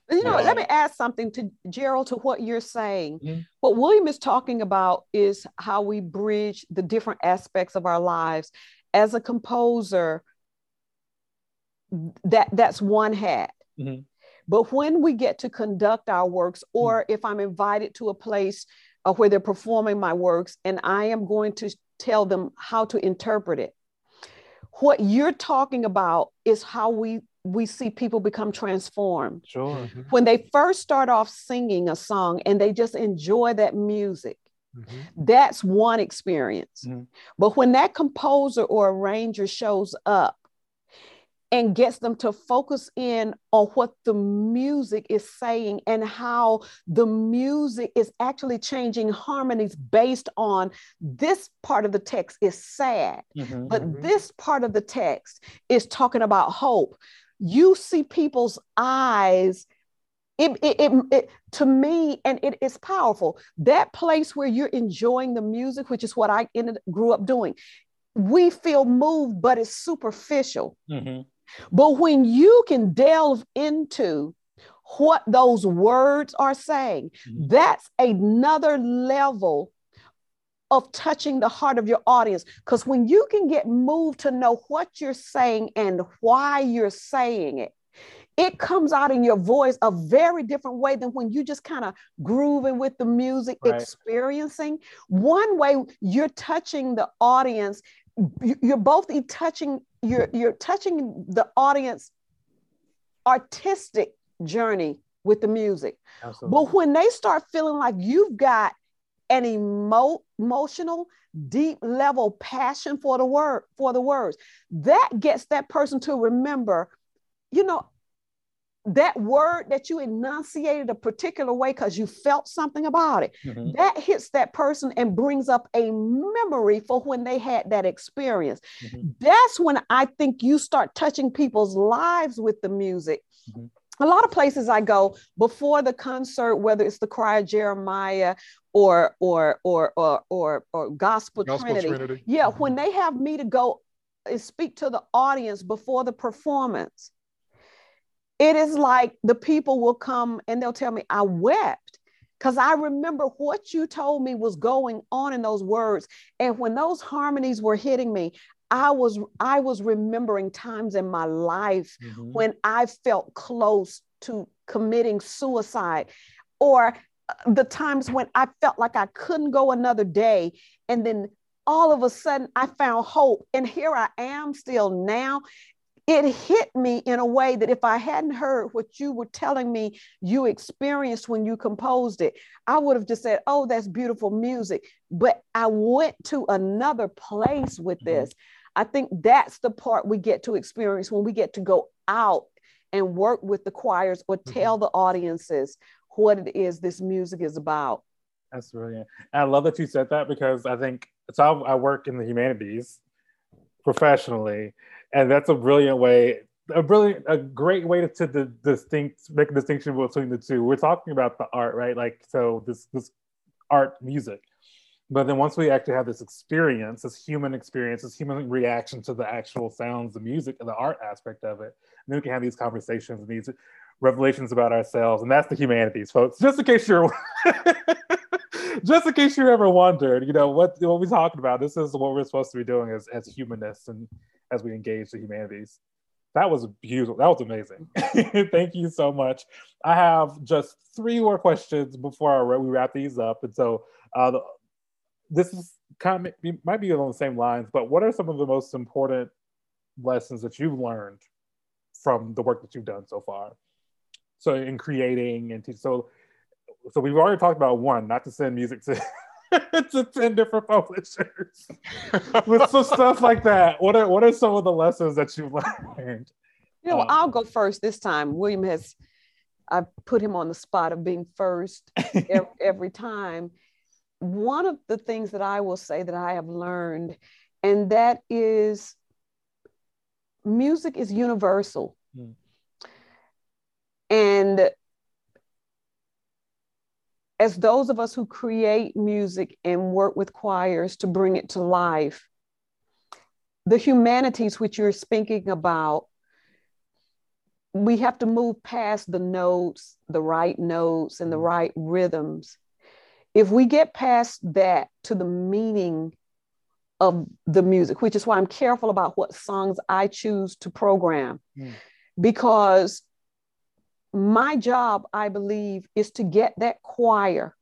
You 0.09 0.23
know, 0.23 0.37
yeah. 0.37 0.45
let 0.45 0.57
me 0.57 0.65
add 0.69 0.93
something 0.93 1.31
to 1.33 1.51
Gerald 1.69 2.07
to 2.07 2.15
what 2.15 2.41
you're 2.41 2.59
saying. 2.59 3.19
Mm-hmm. 3.19 3.41
What 3.61 3.77
William 3.77 4.07
is 4.07 4.17
talking 4.17 4.61
about 4.61 5.05
is 5.13 5.47
how 5.57 5.81
we 5.81 6.01
bridge 6.01 6.65
the 6.69 6.81
different 6.81 7.21
aspects 7.23 7.75
of 7.75 7.85
our 7.85 7.99
lives. 7.99 8.51
As 8.93 9.13
a 9.13 9.21
composer, 9.21 10.23
that 12.23 12.49
that's 12.53 12.81
one 12.81 13.13
hat 13.13 13.51
mm-hmm. 13.79 14.01
but 14.47 14.71
when 14.71 15.01
we 15.01 15.13
get 15.13 15.39
to 15.39 15.49
conduct 15.49 16.09
our 16.09 16.27
works 16.27 16.63
or 16.73 17.01
mm-hmm. 17.01 17.13
if 17.13 17.23
i'm 17.25 17.39
invited 17.39 17.93
to 17.95 18.09
a 18.09 18.13
place 18.13 18.65
uh, 19.05 19.13
where 19.13 19.29
they're 19.29 19.39
performing 19.39 19.99
my 19.99 20.13
works 20.13 20.57
and 20.65 20.79
i 20.83 21.05
am 21.05 21.25
going 21.25 21.53
to 21.53 21.69
tell 21.99 22.25
them 22.25 22.51
how 22.57 22.85
to 22.85 23.03
interpret 23.05 23.59
it 23.59 23.75
what 24.79 24.99
you're 24.99 25.31
talking 25.31 25.85
about 25.85 26.29
is 26.45 26.63
how 26.63 26.89
we 26.89 27.19
we 27.43 27.65
see 27.65 27.89
people 27.89 28.19
become 28.19 28.51
transformed 28.51 29.43
sure 29.45 29.75
mm-hmm. 29.75 30.01
when 30.09 30.23
they 30.23 30.49
first 30.51 30.81
start 30.81 31.09
off 31.09 31.29
singing 31.29 31.89
a 31.89 31.95
song 31.95 32.41
and 32.45 32.59
they 32.59 32.73
just 32.73 32.95
enjoy 32.95 33.53
that 33.53 33.75
music 33.75 34.37
Mm-hmm. 34.75 35.25
That's 35.25 35.63
one 35.63 35.99
experience. 35.99 36.83
Mm-hmm. 36.85 37.03
But 37.37 37.55
when 37.55 37.73
that 37.73 37.93
composer 37.93 38.63
or 38.63 38.89
arranger 38.89 39.45
shows 39.45 39.95
up 40.05 40.35
and 41.53 41.75
gets 41.75 41.99
them 41.99 42.15
to 42.15 42.33
focus 42.33 42.89
in 42.95 43.35
on 43.51 43.67
what 43.75 43.93
the 44.05 44.13
music 44.13 45.05
is 45.07 45.29
saying 45.29 45.79
and 45.85 46.03
how 46.03 46.61
the 46.87 47.05
music 47.05 47.91
is 47.95 48.11
actually 48.19 48.57
changing 48.57 49.09
harmonies 49.09 49.75
based 49.75 50.29
on 50.35 50.71
this 50.99 51.51
part 51.61 51.85
of 51.85 51.91
the 51.91 51.99
text 51.99 52.39
is 52.41 52.61
sad, 52.61 53.21
mm-hmm, 53.37 53.67
but 53.67 53.83
mm-hmm. 53.83 54.01
this 54.01 54.31
part 54.39 54.63
of 54.63 54.73
the 54.73 54.81
text 54.81 55.43
is 55.69 55.85
talking 55.85 56.23
about 56.23 56.51
hope. 56.51 56.97
You 57.37 57.75
see 57.75 58.03
people's 58.03 58.57
eyes. 58.75 59.67
It, 60.39 60.57
it, 60.63 60.81
it, 60.81 60.91
it, 61.11 61.29
to 61.51 61.65
me 61.67 62.19
and 62.25 62.39
it 62.41 62.57
is 62.59 62.79
powerful 62.79 63.37
that 63.59 63.93
place 63.93 64.35
where 64.35 64.47
you're 64.47 64.65
enjoying 64.65 65.35
the 65.35 65.43
music 65.43 65.91
which 65.91 66.03
is 66.03 66.17
what 66.17 66.31
i 66.31 66.47
ended, 66.55 66.79
grew 66.89 67.11
up 67.11 67.23
doing 67.23 67.53
we 68.15 68.49
feel 68.49 68.83
moved 68.83 69.39
but 69.43 69.59
it's 69.59 69.75
superficial 69.75 70.75
mm-hmm. 70.89 71.21
But 71.71 71.97
when 71.97 72.25
you 72.25 72.63
can 72.67 72.93
delve 72.93 73.43
into 73.55 74.35
what 74.97 75.23
those 75.27 75.65
words 75.65 76.35
are 76.37 76.53
saying, 76.53 77.11
mm-hmm. 77.27 77.47
that's 77.47 77.89
another 77.97 78.77
level 78.77 79.71
of 80.71 80.91
touching 80.91 81.39
the 81.39 81.49
heart 81.49 81.77
of 81.77 81.87
your 81.87 82.01
audience. 82.07 82.45
Because 82.65 82.85
when 82.85 83.07
you 83.07 83.27
can 83.29 83.47
get 83.47 83.67
moved 83.67 84.21
to 84.21 84.31
know 84.31 84.61
what 84.67 84.99
you're 84.99 85.13
saying 85.13 85.69
and 85.75 86.01
why 86.19 86.61
you're 86.61 86.89
saying 86.89 87.59
it, 87.59 87.73
it 88.35 88.57
comes 88.57 88.91
out 88.91 89.11
in 89.11 89.23
your 89.23 89.37
voice 89.37 89.77
a 89.83 89.91
very 89.91 90.41
different 90.43 90.77
way 90.77 90.95
than 90.95 91.09
when 91.09 91.31
you 91.31 91.43
just 91.43 91.63
kind 91.63 91.85
of 91.85 91.93
grooving 92.23 92.79
with 92.79 92.97
the 92.97 93.05
music, 93.05 93.59
right. 93.63 93.79
experiencing. 93.79 94.79
One 95.07 95.59
way 95.59 95.75
you're 96.01 96.29
touching 96.29 96.95
the 96.95 97.09
audience, 97.21 97.81
you're 98.61 98.77
both 98.77 99.07
touching, 99.27 99.81
you're, 100.01 100.29
you're 100.33 100.53
touching 100.53 101.25
the 101.27 101.47
audience 101.57 102.11
artistic 103.25 104.11
journey 104.43 104.99
with 105.23 105.41
the 105.41 105.47
music. 105.47 105.97
Absolutely. 106.23 106.65
But 106.65 106.73
when 106.73 106.93
they 106.93 107.07
start 107.09 107.43
feeling 107.51 107.77
like 107.77 107.95
you've 107.97 108.37
got 108.37 108.73
an 109.29 109.45
emo- 109.45 110.23
emotional, 110.37 111.07
deep 111.49 111.79
level 111.81 112.31
passion 112.39 112.97
for 112.97 113.17
the 113.17 113.25
word, 113.25 113.63
for 113.77 113.93
the 113.93 114.01
words, 114.01 114.37
that 114.71 115.09
gets 115.19 115.45
that 115.45 115.69
person 115.69 115.99
to 116.01 116.15
remember, 116.15 116.89
you 117.51 117.63
know, 117.63 117.87
that 118.85 119.17
word 119.19 119.65
that 119.69 119.89
you 119.89 119.99
enunciated 119.99 120.89
a 120.89 120.95
particular 120.95 121.53
way 121.53 121.69
because 121.69 121.97
you 121.97 122.05
felt 122.05 122.47
something 122.47 122.85
about 122.85 123.23
it 123.23 123.33
mm-hmm. 123.45 123.71
that 123.77 123.97
hits 123.97 124.29
that 124.29 124.51
person 124.53 124.91
and 124.97 125.15
brings 125.15 125.47
up 125.47 125.69
a 125.73 125.89
memory 125.91 126.81
for 126.81 126.99
when 127.01 127.23
they 127.23 127.37
had 127.37 127.69
that 127.69 127.85
experience 127.85 128.59
mm-hmm. 128.83 129.09
that's 129.19 129.59
when 129.59 129.81
i 129.89 130.05
think 130.05 130.43
you 130.43 130.57
start 130.57 130.93
touching 130.95 131.31
people's 131.31 131.75
lives 131.75 132.39
with 132.39 132.59
the 132.61 132.67
music 132.67 133.21
mm-hmm. 133.49 133.65
a 134.03 134.05
lot 134.05 134.25
of 134.25 134.31
places 134.31 134.67
i 134.67 134.81
go 134.81 135.15
before 135.37 135.81
the 135.81 135.93
concert 135.93 136.57
whether 136.57 136.85
it's 136.85 136.99
the 136.99 137.07
choir 137.07 137.41
jeremiah 137.41 138.35
or 138.73 139.15
or 139.21 139.59
or 139.63 139.93
or 139.95 140.23
or, 140.29 140.65
or 140.73 140.89
gospel, 140.89 141.45
gospel 141.45 141.69
trinity. 141.69 141.87
trinity. 141.87 142.23
yeah 142.25 142.47
mm-hmm. 142.47 142.59
when 142.59 142.75
they 142.75 142.91
have 142.91 143.15
me 143.15 143.37
to 143.37 143.45
go 143.45 143.79
and 144.25 144.41
speak 144.41 144.75
to 144.75 144.89
the 144.89 145.01
audience 145.13 145.63
before 145.63 146.03
the 146.03 146.13
performance 146.13 147.11
it 148.43 148.57
is 148.57 148.77
like 148.77 149.13
the 149.23 149.35
people 149.35 149.79
will 149.79 149.93
come 149.93 150.41
and 150.49 150.61
they'll 150.61 150.73
tell 150.73 150.91
me, 150.91 151.03
I 151.09 151.21
wept 151.21 151.99
because 152.37 152.57
I 152.57 152.73
remember 152.73 153.27
what 153.37 153.73
you 153.73 153.87
told 153.87 154.21
me 154.21 154.35
was 154.35 154.57
going 154.57 155.01
on 155.13 155.31
in 155.31 155.41
those 155.41 155.63
words. 155.63 156.09
And 156.41 156.59
when 156.59 156.75
those 156.75 156.99
harmonies 156.99 157.61
were 157.61 157.77
hitting 157.77 158.11
me, 158.11 158.33
I 158.69 158.91
was 158.91 159.17
I 159.39 159.61
was 159.61 159.81
remembering 159.81 160.51
times 160.51 160.95
in 160.95 161.09
my 161.09 161.23
life 161.23 161.95
mm-hmm. 162.03 162.33
when 162.33 162.53
I 162.65 162.87
felt 162.87 163.33
close 163.33 164.01
to 164.21 164.45
committing 164.67 165.21
suicide 165.21 166.07
or 166.59 166.97
uh, 167.29 167.51
the 167.53 167.63
times 167.63 168.11
when 168.11 168.27
I 168.35 168.47
felt 168.59 168.77
like 168.77 168.97
I 168.97 169.05
couldn't 169.05 169.51
go 169.51 169.71
another 169.71 170.03
day 170.03 170.51
and 170.89 171.05
then 171.05 171.29
all 171.65 171.93
of 171.93 172.03
a 172.03 172.09
sudden 172.09 172.49
I 172.57 172.65
found 172.65 173.05
hope 173.05 173.47
and 173.53 173.65
here 173.65 173.93
I 173.95 174.09
am 174.17 174.53
still 174.53 174.89
now 174.89 175.41
it 176.05 176.35
hit 176.35 176.69
me 176.75 176.97
in 177.05 177.19
a 177.19 177.25
way 177.25 177.55
that 177.55 177.69
if 177.69 177.83
I 177.83 177.97
hadn't 177.97 178.33
heard 178.33 178.69
what 178.73 178.99
you 178.99 179.13
were 179.13 179.25
telling 179.25 179.71
me 179.71 179.99
you 180.21 180.45
experienced 180.45 181.29
when 181.29 181.45
you 181.45 181.55
composed 181.55 182.21
it, 182.21 182.33
I 182.67 182.77
would 182.77 182.97
have 182.97 183.07
just 183.07 183.23
said, 183.23 183.39
Oh, 183.47 183.65
that's 183.65 183.87
beautiful 183.87 184.29
music. 184.29 184.85
But 185.09 185.41
I 185.55 185.67
went 185.67 186.15
to 186.25 186.45
another 186.49 187.07
place 187.07 187.79
with 187.79 187.99
mm-hmm. 187.99 188.15
this. 188.15 188.33
I 188.75 188.83
think 188.83 189.09
that's 189.11 189.59
the 189.59 189.69
part 189.69 190.07
we 190.07 190.17
get 190.17 190.43
to 190.43 190.55
experience 190.55 191.11
when 191.11 191.23
we 191.23 191.31
get 191.31 191.53
to 191.53 191.61
go 191.61 191.89
out 192.07 192.45
and 192.91 193.15
work 193.15 193.41
with 193.41 193.63
the 193.63 193.71
choirs 193.71 194.23
or 194.27 194.37
mm-hmm. 194.37 194.51
tell 194.51 194.77
the 194.77 194.87
audiences 194.87 195.77
what 196.15 196.39
it 196.39 196.55
is 196.55 196.79
this 196.79 196.99
music 196.99 197.41
is 197.41 197.55
about. 197.55 198.03
That's 198.51 198.71
brilliant. 198.71 199.07
And 199.31 199.41
I 199.41 199.45
love 199.45 199.63
that 199.63 199.79
you 199.79 199.87
said 199.87 200.09
that 200.09 200.27
because 200.27 200.65
I 200.65 200.75
think 200.75 201.07
so. 201.31 201.63
I 201.63 201.75
work 201.75 202.07
in 202.07 202.17
the 202.17 202.25
humanities 202.25 202.99
professionally 203.83 204.73
and 205.13 205.29
that's 205.29 205.49
a 205.49 205.55
brilliant 205.55 205.97
way 205.97 206.39
a 206.73 206.81
brilliant 206.81 207.25
a 207.27 207.37
great 207.37 207.85
way 207.85 208.01
to, 208.01 208.27
to 208.27 208.45
distinct 208.63 209.29
make 209.29 209.51
a 209.51 209.53
distinction 209.53 209.95
between 209.97 210.29
the 210.29 210.37
two. 210.37 210.63
We're 210.63 210.75
talking 210.75 211.11
about 211.11 211.37
the 211.37 211.45
art 211.53 211.75
right? 211.75 211.95
Like 211.95 212.21
so 212.27 212.63
this 212.65 212.87
this 212.93 213.11
art 213.69 213.95
music. 214.01 214.41
But 215.09 215.27
then 215.27 215.37
once 215.37 215.57
we 215.57 215.69
actually 215.69 215.95
have 215.95 216.05
this 216.05 216.21
experience 216.21 217.01
this 217.01 217.23
human 217.23 217.53
experience 217.53 218.01
this 218.01 218.17
human 218.17 218.49
reaction 218.49 219.01
to 219.03 219.13
the 219.13 219.29
actual 219.29 219.69
sounds 219.69 220.13
the 220.13 220.19
music 220.19 220.55
and 220.59 220.69
the 220.69 220.75
art 220.75 220.97
aspect 221.03 221.43
of 221.43 221.61
it 221.61 221.75
then 222.07 222.17
we 222.17 222.21
can 222.21 222.31
have 222.31 222.41
these 222.41 222.55
conversations 222.55 223.19
and 223.19 223.27
these 223.27 223.49
revelations 224.01 224.51
about 224.51 224.73
ourselves. 224.73 225.21
And 225.21 225.31
that's 225.31 225.47
the 225.47 225.55
humanities 225.55 226.11
folks 226.11 226.39
just 226.39 226.59
in 226.59 226.65
case 226.65 226.87
you're 226.87 227.13
just 228.85 229.05
in 229.05 229.13
case 229.13 229.37
you 229.37 229.47
ever 229.49 229.69
wondered 229.69 230.25
you 230.25 230.33
know 230.33 230.49
what 230.49 230.75
what 230.79 230.99
we're 230.99 231.05
talking 231.05 231.39
about 231.39 231.59
this 231.59 231.77
is 231.77 231.93
what 231.93 232.13
we're 232.13 232.23
supposed 232.23 232.51
to 232.51 232.57
be 232.57 232.63
doing 232.63 232.91
as, 232.91 233.07
as 233.13 233.27
humanists 233.27 233.87
and 233.87 234.07
as 234.53 234.63
we 234.63 234.73
engage 234.73 235.11
the 235.11 235.17
humanities. 235.17 235.79
That 236.35 236.49
was 236.49 236.65
beautiful. 236.81 237.15
That 237.17 237.27
was 237.27 237.41
amazing. 237.41 237.87
Thank 238.51 238.73
you 238.73 238.89
so 238.89 239.11
much. 239.11 239.43
I 239.85 239.95
have 239.95 240.43
just 240.43 240.75
three 240.95 241.19
more 241.19 241.37
questions 241.37 241.95
before 241.95 242.59
we 242.59 242.69
wrap 242.69 242.93
these 242.93 243.19
up. 243.19 243.43
And 243.43 243.53
so 243.53 243.83
uh, 244.15 244.31
the, 244.31 244.41
this 245.29 245.53
is 245.53 245.73
kind 245.99 246.27
of 246.27 246.33
might 246.63 246.81
be 246.81 246.89
along 246.89 247.09
the 247.09 247.17
same 247.17 247.37
lines, 247.37 247.67
but 247.71 247.89
what 247.89 248.03
are 248.03 248.11
some 248.11 248.29
of 248.29 248.37
the 248.37 248.45
most 248.45 248.73
important 248.73 249.29
lessons 250.01 250.41
that 250.41 250.57
you've 250.57 250.79
learned 250.79 251.19
from 252.01 252.33
the 252.33 252.41
work 252.41 252.61
that 252.61 252.73
you've 252.73 252.85
done 252.85 253.07
so 253.07 253.21
far? 253.21 253.51
So 254.39 254.55
in 254.55 254.77
creating 254.77 255.51
and 255.51 255.65
so 255.79 256.09
so 256.91 257.01
we've 257.01 257.15
already 257.15 257.39
talked 257.39 257.57
about 257.57 257.79
one, 257.79 258.07
not 258.07 258.23
to 258.25 258.31
send 258.31 258.55
music 258.55 258.83
to 258.83 259.01
to 259.91 260.03
10 260.03 260.35
different 260.35 260.67
publishers 260.67 261.67
with 262.45 262.69
some 262.69 262.83
stuff 262.83 263.21
like 263.21 263.43
that. 263.43 263.81
What 263.81 263.95
are 263.95 264.07
what 264.07 264.23
are 264.23 264.31
some 264.31 264.55
of 264.55 264.63
the 264.63 264.71
lessons 264.71 265.15
that 265.15 265.37
you've 265.37 265.53
learned? 265.53 266.31
You 266.83 266.91
know, 266.91 267.01
um, 267.01 267.07
I'll 267.09 267.29
go 267.29 267.43
first 267.43 267.81
this 267.81 267.99
time. 267.99 268.35
William 268.35 268.63
has 268.63 268.95
I 269.71 269.83
put 270.05 270.21
him 270.21 270.35
on 270.35 270.49
the 270.49 270.53
spot 270.53 270.91
of 270.91 271.03
being 271.03 271.25
first 271.35 271.89
every, 272.13 272.47
every 272.59 272.89
time. 272.89 273.51
One 274.19 274.65
of 274.65 274.77
the 274.87 274.97
things 274.97 275.31
that 275.31 275.41
I 275.41 275.61
will 275.61 275.77
say 275.77 276.03
that 276.03 276.15
I 276.15 276.33
have 276.33 276.47
learned, 276.47 277.17
and 277.61 277.89
that 277.91 278.21
is 278.29 278.95
music 280.45 280.97
is 280.97 281.11
universal. 281.11 281.95
Hmm. 282.15 282.31
And 284.09 284.69
as 287.43 287.57
those 287.57 287.89
of 287.89 287.99
us 287.99 288.13
who 288.13 288.25
create 288.25 288.95
music 288.95 289.57
and 289.65 289.91
work 289.91 290.15
with 290.15 290.31
choirs 290.31 290.95
to 290.95 291.07
bring 291.07 291.35
it 291.35 291.49
to 291.49 291.59
life, 291.59 292.25
the 293.65 293.77
humanities 293.77 294.61
which 294.61 294.77
you're 294.77 294.93
speaking 294.93 295.49
about, 295.49 296.05
we 297.73 297.97
have 297.97 298.17
to 298.19 298.25
move 298.25 298.63
past 298.63 299.11
the 299.11 299.19
notes, 299.19 299.97
the 300.07 300.21
right 300.21 300.57
notes, 300.57 301.19
and 301.19 301.29
the 301.29 301.35
mm-hmm. 301.35 301.45
right 301.45 301.71
rhythms. 301.75 302.57
If 303.33 303.49
we 303.49 303.65
get 303.65 303.93
past 303.93 304.39
that 304.53 304.87
to 305.05 305.15
the 305.15 305.25
meaning 305.25 306.13
of 307.01 307.25
the 307.45 307.63
music, 307.63 308.01
which 308.01 308.15
is 308.15 308.25
why 308.25 308.37
I'm 308.37 308.47
careful 308.47 308.89
about 308.89 309.17
what 309.17 309.35
songs 309.35 309.79
I 309.89 310.07
choose 310.07 310.55
to 310.57 310.69
program, 310.69 311.41
mm. 311.57 311.73
because 312.17 313.01
my 314.13 314.55
job, 314.55 315.07
I 315.11 315.29
believe, 315.29 315.87
is 315.95 316.11
to 316.11 316.23
get 316.23 316.53
that 316.57 316.81
choir 316.81 317.55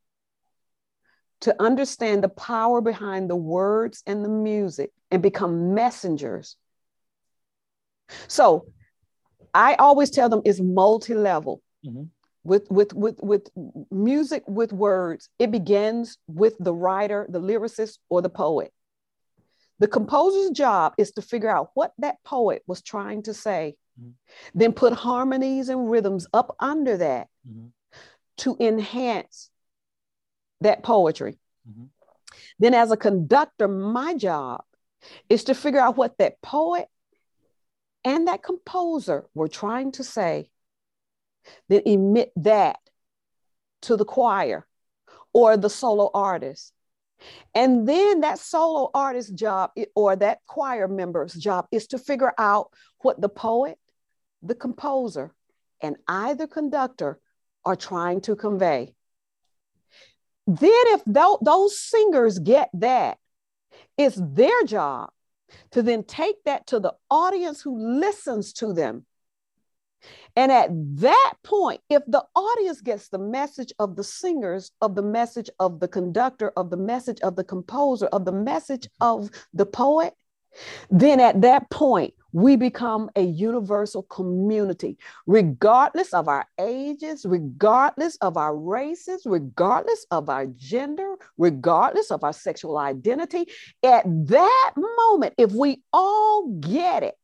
to 1.42 1.56
understand 1.62 2.24
the 2.24 2.30
power 2.30 2.82
behind 2.82 3.30
the 3.30 3.36
words 3.36 4.04
and 4.06 4.24
the 4.24 4.30
music 4.30 4.92
and 5.10 5.22
become 5.24 5.74
messengers. 5.74 6.56
So 8.28 8.66
I 9.54 9.76
always 9.76 10.12
tell 10.12 10.30
them 10.30 10.42
it's 10.46 10.60
multi-level. 10.60 11.62
Mm-hmm. 11.86 12.04
With, 12.44 12.72
with, 12.72 12.94
with, 12.94 13.20
with 13.22 13.50
music 13.92 14.44
with 14.48 14.74
words, 14.74 15.30
it 15.38 15.52
begins 15.52 16.18
with 16.28 16.56
the 16.60 16.74
writer, 16.74 17.28
the 17.30 17.40
lyricist, 17.40 18.00
or 18.10 18.24
the 18.24 18.30
poet. 18.30 18.74
The 19.78 19.88
composer's 19.88 20.50
job 20.50 20.94
is 20.98 21.12
to 21.14 21.22
figure 21.22 21.50
out 21.50 21.70
what 21.76 21.94
that 22.00 22.18
poet 22.24 22.64
was 22.66 22.82
trying 22.82 23.24
to 23.24 23.34
say 23.34 23.76
Mm-hmm. 24.00 24.12
Then 24.54 24.74
put 24.74 24.94
harmonies 24.94 25.70
and 25.70 25.90
rhythms 25.90 26.28
up 26.34 26.56
under 26.60 26.98
that 26.98 27.28
mm-hmm. 27.48 27.68
to 28.38 28.58
enhance 28.60 29.50
that 30.62 30.84
poetry. 30.84 31.38
Mm-hmm. 31.70 31.86
Then, 32.60 32.74
as 32.74 32.92
a 32.92 32.98
conductor, 32.98 33.68
my 33.68 34.16
job 34.16 34.64
is 35.30 35.46
to 35.46 35.56
figure 35.56 35.80
out 35.80 35.98
what 35.98 36.18
that 36.20 36.42
poet 36.42 36.88
and 38.04 38.28
that 38.28 38.44
composer 38.44 39.26
were 39.34 39.48
trying 39.48 39.92
to 39.94 40.04
say, 40.04 40.50
then 41.70 41.82
emit 41.86 42.32
that 42.38 42.80
to 43.84 43.96
the 43.96 44.06
choir 44.06 44.66
or 45.34 45.58
the 45.58 45.70
solo 45.70 46.10
artist. 46.14 46.74
And 47.54 47.88
then 47.88 48.22
that 48.22 48.40
solo 48.40 48.90
artist's 48.94 49.32
job 49.32 49.72
or 49.96 50.16
that 50.16 50.40
choir 50.48 50.88
member's 50.88 51.34
job 51.34 51.68
is 51.72 51.88
to 51.88 51.98
figure 51.98 52.34
out 52.38 52.72
what 53.00 53.20
the 53.20 53.30
poet 53.30 53.78
the 54.42 54.56
composer 54.56 55.34
and 55.82 55.98
either 56.08 56.48
conductor 56.48 57.20
are 57.64 57.76
trying 57.76 58.22
to 58.22 58.36
convey. 58.36 58.94
then 60.48 60.84
if 60.88 61.02
those 61.06 61.80
singers 61.80 62.40
get 62.40 62.70
that, 62.74 63.18
it's 63.98 64.20
their 64.20 64.64
job 64.64 65.12
to 65.72 65.82
then 65.82 66.04
take 66.04 66.44
that 66.46 66.66
to 66.68 66.80
the 66.80 66.94
audience 67.10 67.62
who 67.62 67.78
listens 68.00 68.54
to 68.54 68.74
them. 68.74 69.06
And 70.36 70.52
at 70.52 70.70
that 70.98 71.34
point, 71.44 71.82
if 71.90 72.04
the 72.08 72.24
audience 72.36 72.82
gets 72.82 73.10
the 73.10 73.20
message 73.20 73.74
of 73.80 73.96
the 73.96 74.04
singers, 74.04 74.72
of 74.82 74.96
the 74.96 75.04
message 75.04 75.50
of 75.60 75.80
the 75.80 75.88
conductor, 75.88 76.52
of 76.56 76.70
the 76.70 76.78
message 76.78 77.20
of 77.22 77.36
the 77.36 77.44
composer, 77.44 78.08
of 78.08 78.26
the 78.26 78.32
message 78.32 78.88
mm-hmm. 79.02 79.26
of 79.26 79.30
the 79.54 79.66
poet, 79.66 80.14
then 80.90 81.20
at 81.20 81.42
that 81.42 81.70
point, 81.70 82.14
we 82.34 82.56
become 82.56 83.10
a 83.16 83.24
universal 83.24 84.04
community, 84.04 84.98
regardless 85.28 86.14
of 86.14 86.28
our 86.28 86.46
ages, 86.60 87.26
regardless 87.26 88.16
of 88.18 88.38
our 88.38 88.56
races, 88.56 89.24
regardless 89.26 90.06
of 90.12 90.30
our 90.30 90.46
gender, 90.46 91.16
regardless 91.38 92.10
of 92.10 92.24
our 92.24 92.34
sexual 92.34 92.78
identity. 92.78 93.48
At 93.84 94.04
that 94.28 94.74
moment, 94.76 95.34
if 95.38 95.52
we 95.52 95.82
all 95.92 96.48
get 96.60 97.04
it, 97.04 97.16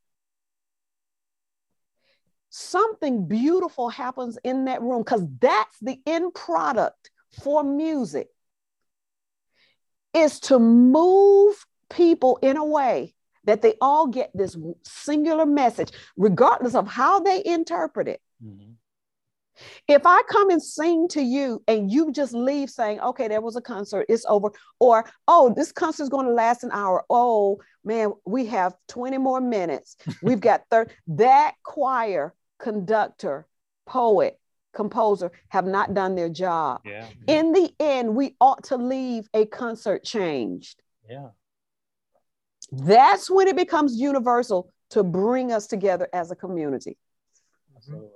something 2.50 3.28
beautiful 3.28 3.90
happens 3.90 4.38
in 4.44 4.66
that 4.66 4.82
room 4.82 5.02
because 5.02 5.26
that's 5.40 5.78
the 5.80 6.00
end 6.06 6.34
product 6.34 7.12
for 7.42 7.64
music 7.64 8.30
is 10.14 10.40
to 10.40 10.60
move 10.60 11.66
people 11.90 12.40
in 12.42 12.58
a 12.58 12.66
way 12.66 13.14
that 13.44 13.62
they 13.62 13.76
all 13.80 14.08
get 14.08 14.30
this 14.34 14.58
singular 14.84 15.46
message, 15.46 15.92
regardless 16.18 16.76
of 16.76 16.88
how 16.88 17.20
they 17.20 17.42
interpret 17.46 18.08
it. 18.08 18.22
Mm-hmm. 18.44 18.72
If 19.88 20.06
I 20.06 20.22
come 20.30 20.50
and 20.50 20.62
sing 20.62 21.08
to 21.10 21.22
you 21.22 21.64
and 21.68 21.92
you 21.92 22.12
just 22.12 22.34
leave 22.34 22.70
saying, 22.70 23.00
okay, 23.00 23.28
there 23.28 23.42
was 23.42 23.56
a 23.56 23.62
concert, 23.62 24.06
it's 24.10 24.26
over, 24.28 24.52
or 24.80 25.10
oh, 25.28 25.54
this 25.56 25.72
concert 25.72 26.04
is 26.04 26.10
going 26.10 26.26
to 26.26 26.34
last 26.34 26.64
an 26.64 26.72
hour. 26.72 27.06
Oh 27.10 27.60
man, 27.84 28.14
we 28.26 28.46
have 28.48 28.74
20 28.90 29.18
more 29.18 29.42
minutes. 29.42 29.98
We've 30.22 30.40
got 30.40 30.64
30. 30.70 30.94
that 31.08 31.56
choir, 31.64 32.34
conductor, 32.60 33.48
poet, 33.86 34.40
composer 34.74 35.32
have 35.50 35.66
not 35.66 35.94
done 35.94 36.16
their 36.16 36.30
job. 36.30 36.82
Yeah. 36.86 37.08
In 37.26 37.52
the 37.52 37.74
end, 37.80 38.16
we 38.16 38.36
ought 38.40 38.66
to 38.66 38.78
leave 38.78 39.28
a 39.34 39.46
concert 39.46 40.04
changed. 40.04 40.82
Yeah. 41.10 41.30
That's 42.72 43.30
when 43.30 43.48
it 43.48 43.56
becomes 43.56 44.00
universal 44.00 44.72
to 44.92 45.04
bring 45.04 45.52
us 45.52 45.68
together 45.68 46.08
as 46.14 46.32
a 46.32 46.36
community. 46.36 46.98
Absolutely. 47.76 48.10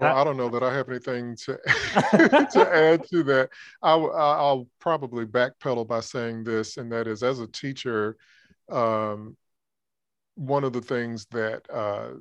Well, 0.00 0.16
I 0.16 0.24
don't 0.24 0.36
know 0.36 0.48
that 0.48 0.62
I 0.62 0.74
have 0.74 0.88
anything 0.88 1.36
to 1.44 1.58
to 2.52 2.70
add 2.72 3.04
to 3.08 3.22
that. 3.24 3.50
I, 3.82 3.94
will 3.96 4.68
probably 4.78 5.26
backpedal 5.26 5.86
by 5.86 6.00
saying 6.00 6.44
this, 6.44 6.76
and 6.76 6.90
that 6.92 7.06
is, 7.06 7.22
as 7.22 7.40
a 7.40 7.46
teacher, 7.46 8.16
um, 8.70 9.36
one 10.36 10.64
of 10.64 10.72
the 10.72 10.80
things 10.80 11.26
that 11.32 11.68
uh, 11.70 12.12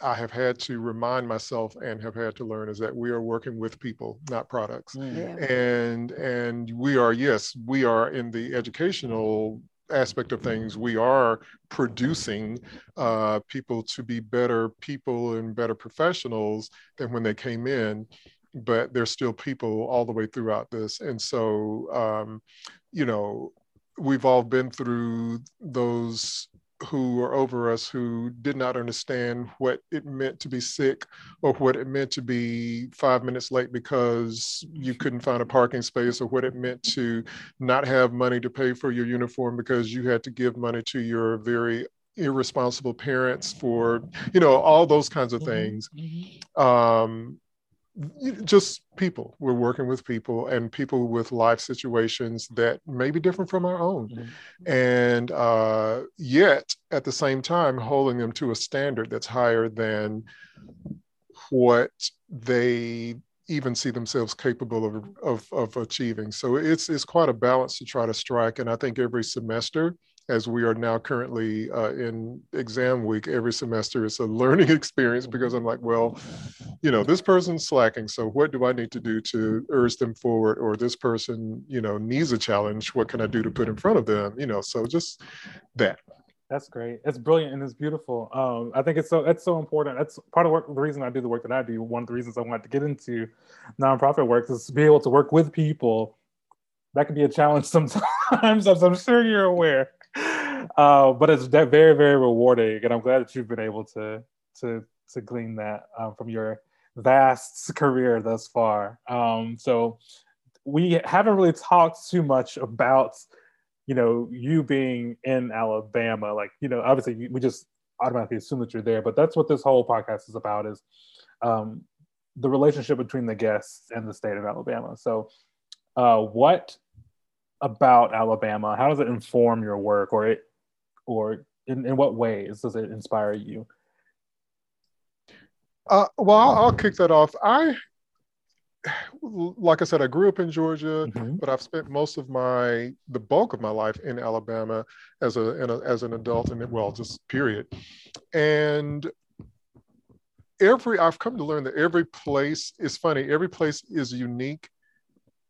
I 0.00 0.14
have 0.14 0.30
had 0.30 0.58
to 0.60 0.78
remind 0.78 1.26
myself 1.26 1.74
and 1.76 2.00
have 2.02 2.14
had 2.14 2.36
to 2.36 2.44
learn 2.44 2.68
is 2.68 2.78
that 2.78 2.94
we 2.94 3.10
are 3.10 3.22
working 3.22 3.58
with 3.58 3.80
people, 3.80 4.20
not 4.30 4.48
products. 4.48 4.94
Mm. 4.94 5.16
Yeah. 5.16 5.46
And 5.46 6.10
and 6.12 6.70
we 6.72 6.96
are 6.96 7.12
yes, 7.12 7.56
we 7.66 7.84
are 7.84 8.10
in 8.10 8.30
the 8.30 8.54
educational 8.54 9.60
aspect 9.90 10.32
of 10.32 10.42
things, 10.42 10.76
we 10.76 10.96
are 10.96 11.40
producing 11.68 12.58
uh, 12.96 13.40
people 13.48 13.82
to 13.82 14.02
be 14.02 14.20
better 14.20 14.70
people 14.80 15.36
and 15.36 15.54
better 15.54 15.74
professionals 15.74 16.70
than 16.96 17.12
when 17.12 17.22
they 17.22 17.34
came 17.34 17.66
in, 17.66 18.06
but 18.54 18.92
they're 18.92 19.06
still 19.06 19.32
people 19.32 19.84
all 19.84 20.04
the 20.04 20.12
way 20.12 20.26
throughout 20.26 20.70
this. 20.70 21.00
And 21.00 21.20
so, 21.20 21.88
um, 21.92 22.42
you 22.92 23.04
know, 23.04 23.52
we've 23.98 24.24
all 24.24 24.42
been 24.42 24.70
through 24.70 25.40
those 25.60 26.48
who 26.84 27.16
were 27.16 27.34
over 27.34 27.72
us 27.72 27.88
who 27.88 28.30
did 28.42 28.56
not 28.56 28.76
understand 28.76 29.48
what 29.58 29.80
it 29.90 30.06
meant 30.06 30.38
to 30.40 30.48
be 30.48 30.60
sick 30.60 31.06
or 31.42 31.52
what 31.54 31.76
it 31.76 31.86
meant 31.86 32.10
to 32.10 32.22
be 32.22 32.88
five 32.92 33.24
minutes 33.24 33.50
late 33.50 33.72
because 33.72 34.64
you 34.72 34.94
couldn't 34.94 35.20
find 35.20 35.42
a 35.42 35.46
parking 35.46 35.82
space 35.82 36.20
or 36.20 36.26
what 36.26 36.44
it 36.44 36.54
meant 36.54 36.82
to 36.82 37.24
not 37.58 37.86
have 37.86 38.12
money 38.12 38.38
to 38.38 38.50
pay 38.50 38.72
for 38.72 38.92
your 38.92 39.06
uniform 39.06 39.56
because 39.56 39.92
you 39.92 40.08
had 40.08 40.22
to 40.22 40.30
give 40.30 40.56
money 40.56 40.82
to 40.82 41.00
your 41.00 41.38
very 41.38 41.86
irresponsible 42.16 42.94
parents 42.94 43.52
for 43.52 44.02
you 44.32 44.40
know 44.40 44.56
all 44.56 44.86
those 44.86 45.08
kinds 45.08 45.32
of 45.32 45.40
mm-hmm. 45.40 45.50
things 45.50 45.88
mm-hmm. 45.96 46.60
um, 46.60 47.38
just 48.44 48.82
people. 48.96 49.36
We're 49.38 49.52
working 49.52 49.86
with 49.86 50.04
people 50.04 50.48
and 50.48 50.70
people 50.70 51.08
with 51.08 51.32
life 51.32 51.60
situations 51.60 52.48
that 52.48 52.80
may 52.86 53.10
be 53.10 53.20
different 53.20 53.50
from 53.50 53.64
our 53.64 53.80
own. 53.80 54.08
Mm-hmm. 54.08 54.72
And 54.72 55.30
uh, 55.32 56.02
yet, 56.16 56.74
at 56.90 57.04
the 57.04 57.12
same 57.12 57.42
time, 57.42 57.76
holding 57.76 58.18
them 58.18 58.32
to 58.32 58.50
a 58.50 58.54
standard 58.54 59.10
that's 59.10 59.26
higher 59.26 59.68
than 59.68 60.24
what 61.50 61.90
they 62.28 63.16
even 63.48 63.74
see 63.74 63.90
themselves 63.90 64.34
capable 64.34 64.84
of, 64.84 65.04
of, 65.22 65.52
of 65.52 65.76
achieving. 65.76 66.30
So 66.30 66.56
it's, 66.56 66.88
it's 66.88 67.04
quite 67.04 67.30
a 67.30 67.34
balance 67.34 67.78
to 67.78 67.84
try 67.84 68.04
to 68.04 68.14
strike. 68.14 68.58
And 68.58 68.68
I 68.68 68.76
think 68.76 68.98
every 68.98 69.24
semester, 69.24 69.96
as 70.28 70.46
we 70.46 70.62
are 70.62 70.74
now 70.74 70.98
currently 70.98 71.70
uh, 71.70 71.92
in 71.92 72.40
exam 72.52 73.04
week, 73.04 73.28
every 73.28 73.52
semester 73.52 74.04
it's 74.04 74.18
a 74.18 74.24
learning 74.24 74.70
experience 74.76 75.26
because 75.26 75.54
I'm 75.54 75.64
like, 75.64 75.80
well, 75.80 76.18
you 76.82 76.90
know, 76.90 77.02
this 77.02 77.22
person's 77.22 77.66
slacking. 77.66 78.08
So 78.08 78.28
what 78.28 78.52
do 78.52 78.66
I 78.66 78.72
need 78.72 78.90
to 78.92 79.00
do 79.00 79.20
to 79.22 79.66
urge 79.70 79.96
them 79.96 80.14
forward? 80.14 80.58
Or 80.58 80.76
this 80.76 80.96
person, 80.96 81.64
you 81.66 81.80
know, 81.80 81.96
needs 81.96 82.32
a 82.32 82.38
challenge. 82.38 82.94
What 82.94 83.08
can 83.08 83.20
I 83.20 83.26
do 83.26 83.42
to 83.42 83.50
put 83.50 83.68
in 83.68 83.76
front 83.76 83.98
of 83.98 84.06
them? 84.06 84.34
You 84.38 84.46
know, 84.46 84.60
so 84.60 84.86
just 84.86 85.22
that. 85.76 85.98
That's 86.50 86.68
great. 86.68 87.00
It's 87.04 87.18
brilliant 87.18 87.52
and 87.52 87.62
it's 87.62 87.74
beautiful. 87.74 88.30
Um, 88.32 88.72
I 88.74 88.82
think 88.82 88.96
it's 88.96 89.10
so 89.10 89.24
it's 89.24 89.44
so 89.44 89.58
important. 89.58 89.98
That's 89.98 90.18
part 90.32 90.46
of 90.46 90.52
work, 90.52 90.66
the 90.66 90.80
reason 90.80 91.02
I 91.02 91.10
do 91.10 91.20
the 91.20 91.28
work 91.28 91.42
that 91.42 91.52
I 91.52 91.62
do. 91.62 91.82
One 91.82 92.02
of 92.02 92.06
the 92.06 92.14
reasons 92.14 92.38
I 92.38 92.40
wanted 92.42 92.62
to 92.62 92.68
get 92.70 92.82
into 92.82 93.28
nonprofit 93.80 94.26
work 94.26 94.48
is 94.48 94.66
to 94.66 94.72
be 94.72 94.82
able 94.82 95.00
to 95.00 95.10
work 95.10 95.30
with 95.30 95.52
people. 95.52 96.16
That 96.94 97.04
can 97.04 97.14
be 97.14 97.24
a 97.24 97.28
challenge 97.28 97.64
sometimes, 97.66 98.66
as 98.66 98.82
I'm 98.82 98.96
sure 98.96 99.24
you're 99.24 99.44
aware 99.44 99.90
uh, 100.76 101.12
but 101.12 101.30
it's 101.30 101.44
very 101.44 101.94
very 101.94 102.16
rewarding, 102.16 102.80
and 102.84 102.92
I'm 102.92 103.00
glad 103.00 103.20
that 103.20 103.34
you've 103.34 103.48
been 103.48 103.60
able 103.60 103.84
to 103.84 104.22
to 104.60 104.84
to 105.12 105.20
glean 105.20 105.56
that 105.56 105.84
um, 105.98 106.14
from 106.16 106.28
your 106.28 106.60
vast 106.96 107.74
career 107.76 108.20
thus 108.20 108.48
far. 108.48 108.98
Um, 109.08 109.56
so 109.58 109.98
we 110.64 111.00
haven't 111.04 111.34
really 111.34 111.52
talked 111.52 112.08
too 112.10 112.22
much 112.22 112.56
about 112.56 113.16
you 113.86 113.94
know 113.94 114.28
you 114.30 114.62
being 114.62 115.16
in 115.24 115.50
Alabama. 115.52 116.34
Like 116.34 116.50
you 116.60 116.68
know, 116.68 116.80
obviously 116.80 117.28
we 117.28 117.40
just 117.40 117.66
automatically 118.00 118.36
assume 118.36 118.60
that 118.60 118.72
you're 118.72 118.82
there, 118.82 119.02
but 119.02 119.16
that's 119.16 119.36
what 119.36 119.48
this 119.48 119.62
whole 119.62 119.86
podcast 119.86 120.28
is 120.28 120.34
about 120.34 120.66
is 120.66 120.82
um, 121.42 121.82
the 122.36 122.48
relationship 122.48 122.98
between 122.98 123.26
the 123.26 123.34
guests 123.34 123.90
and 123.90 124.08
the 124.08 124.14
state 124.14 124.36
of 124.36 124.44
Alabama. 124.44 124.96
So, 124.96 125.30
uh, 125.96 126.18
what 126.18 126.76
about 127.60 128.14
Alabama? 128.14 128.76
How 128.76 128.88
does 128.88 129.00
it 129.00 129.08
inform 129.08 129.62
your 129.62 129.78
work, 129.78 130.12
or 130.12 130.28
it, 130.28 130.42
or 131.08 131.46
in, 131.66 131.86
in 131.86 131.96
what 131.96 132.14
ways 132.14 132.60
does 132.60 132.76
it 132.76 132.90
inspire 132.90 133.32
you? 133.32 133.66
Uh, 135.88 136.06
well, 136.18 136.36
I'll, 136.36 136.64
I'll, 136.64 136.72
kick 136.72 136.96
that 136.96 137.10
off. 137.10 137.34
I, 137.42 137.74
like 139.22 139.80
I 139.80 139.86
said, 139.86 140.02
I 140.02 140.06
grew 140.06 140.28
up 140.28 140.38
in 140.38 140.50
Georgia, 140.50 141.08
mm-hmm. 141.08 141.36
but 141.36 141.48
I've 141.48 141.62
spent 141.62 141.88
most 141.88 142.18
of 142.18 142.28
my, 142.28 142.92
the 143.08 143.20
bulk 143.20 143.54
of 143.54 143.62
my 143.62 143.70
life 143.70 143.98
in 144.04 144.18
Alabama 144.18 144.84
as 145.22 145.38
a, 145.38 145.40
a 145.40 145.80
as 145.84 146.02
an 146.02 146.12
adult, 146.12 146.50
and 146.50 146.70
well, 146.70 146.92
just 146.92 147.26
period. 147.28 147.66
And 148.34 149.10
every 150.60 150.98
I've 150.98 151.18
come 151.18 151.38
to 151.38 151.44
learn 151.44 151.64
that 151.64 151.74
every 151.74 152.04
place 152.04 152.74
is 152.78 152.98
funny. 152.98 153.30
Every 153.30 153.48
place 153.48 153.82
is 153.88 154.12
unique 154.12 154.68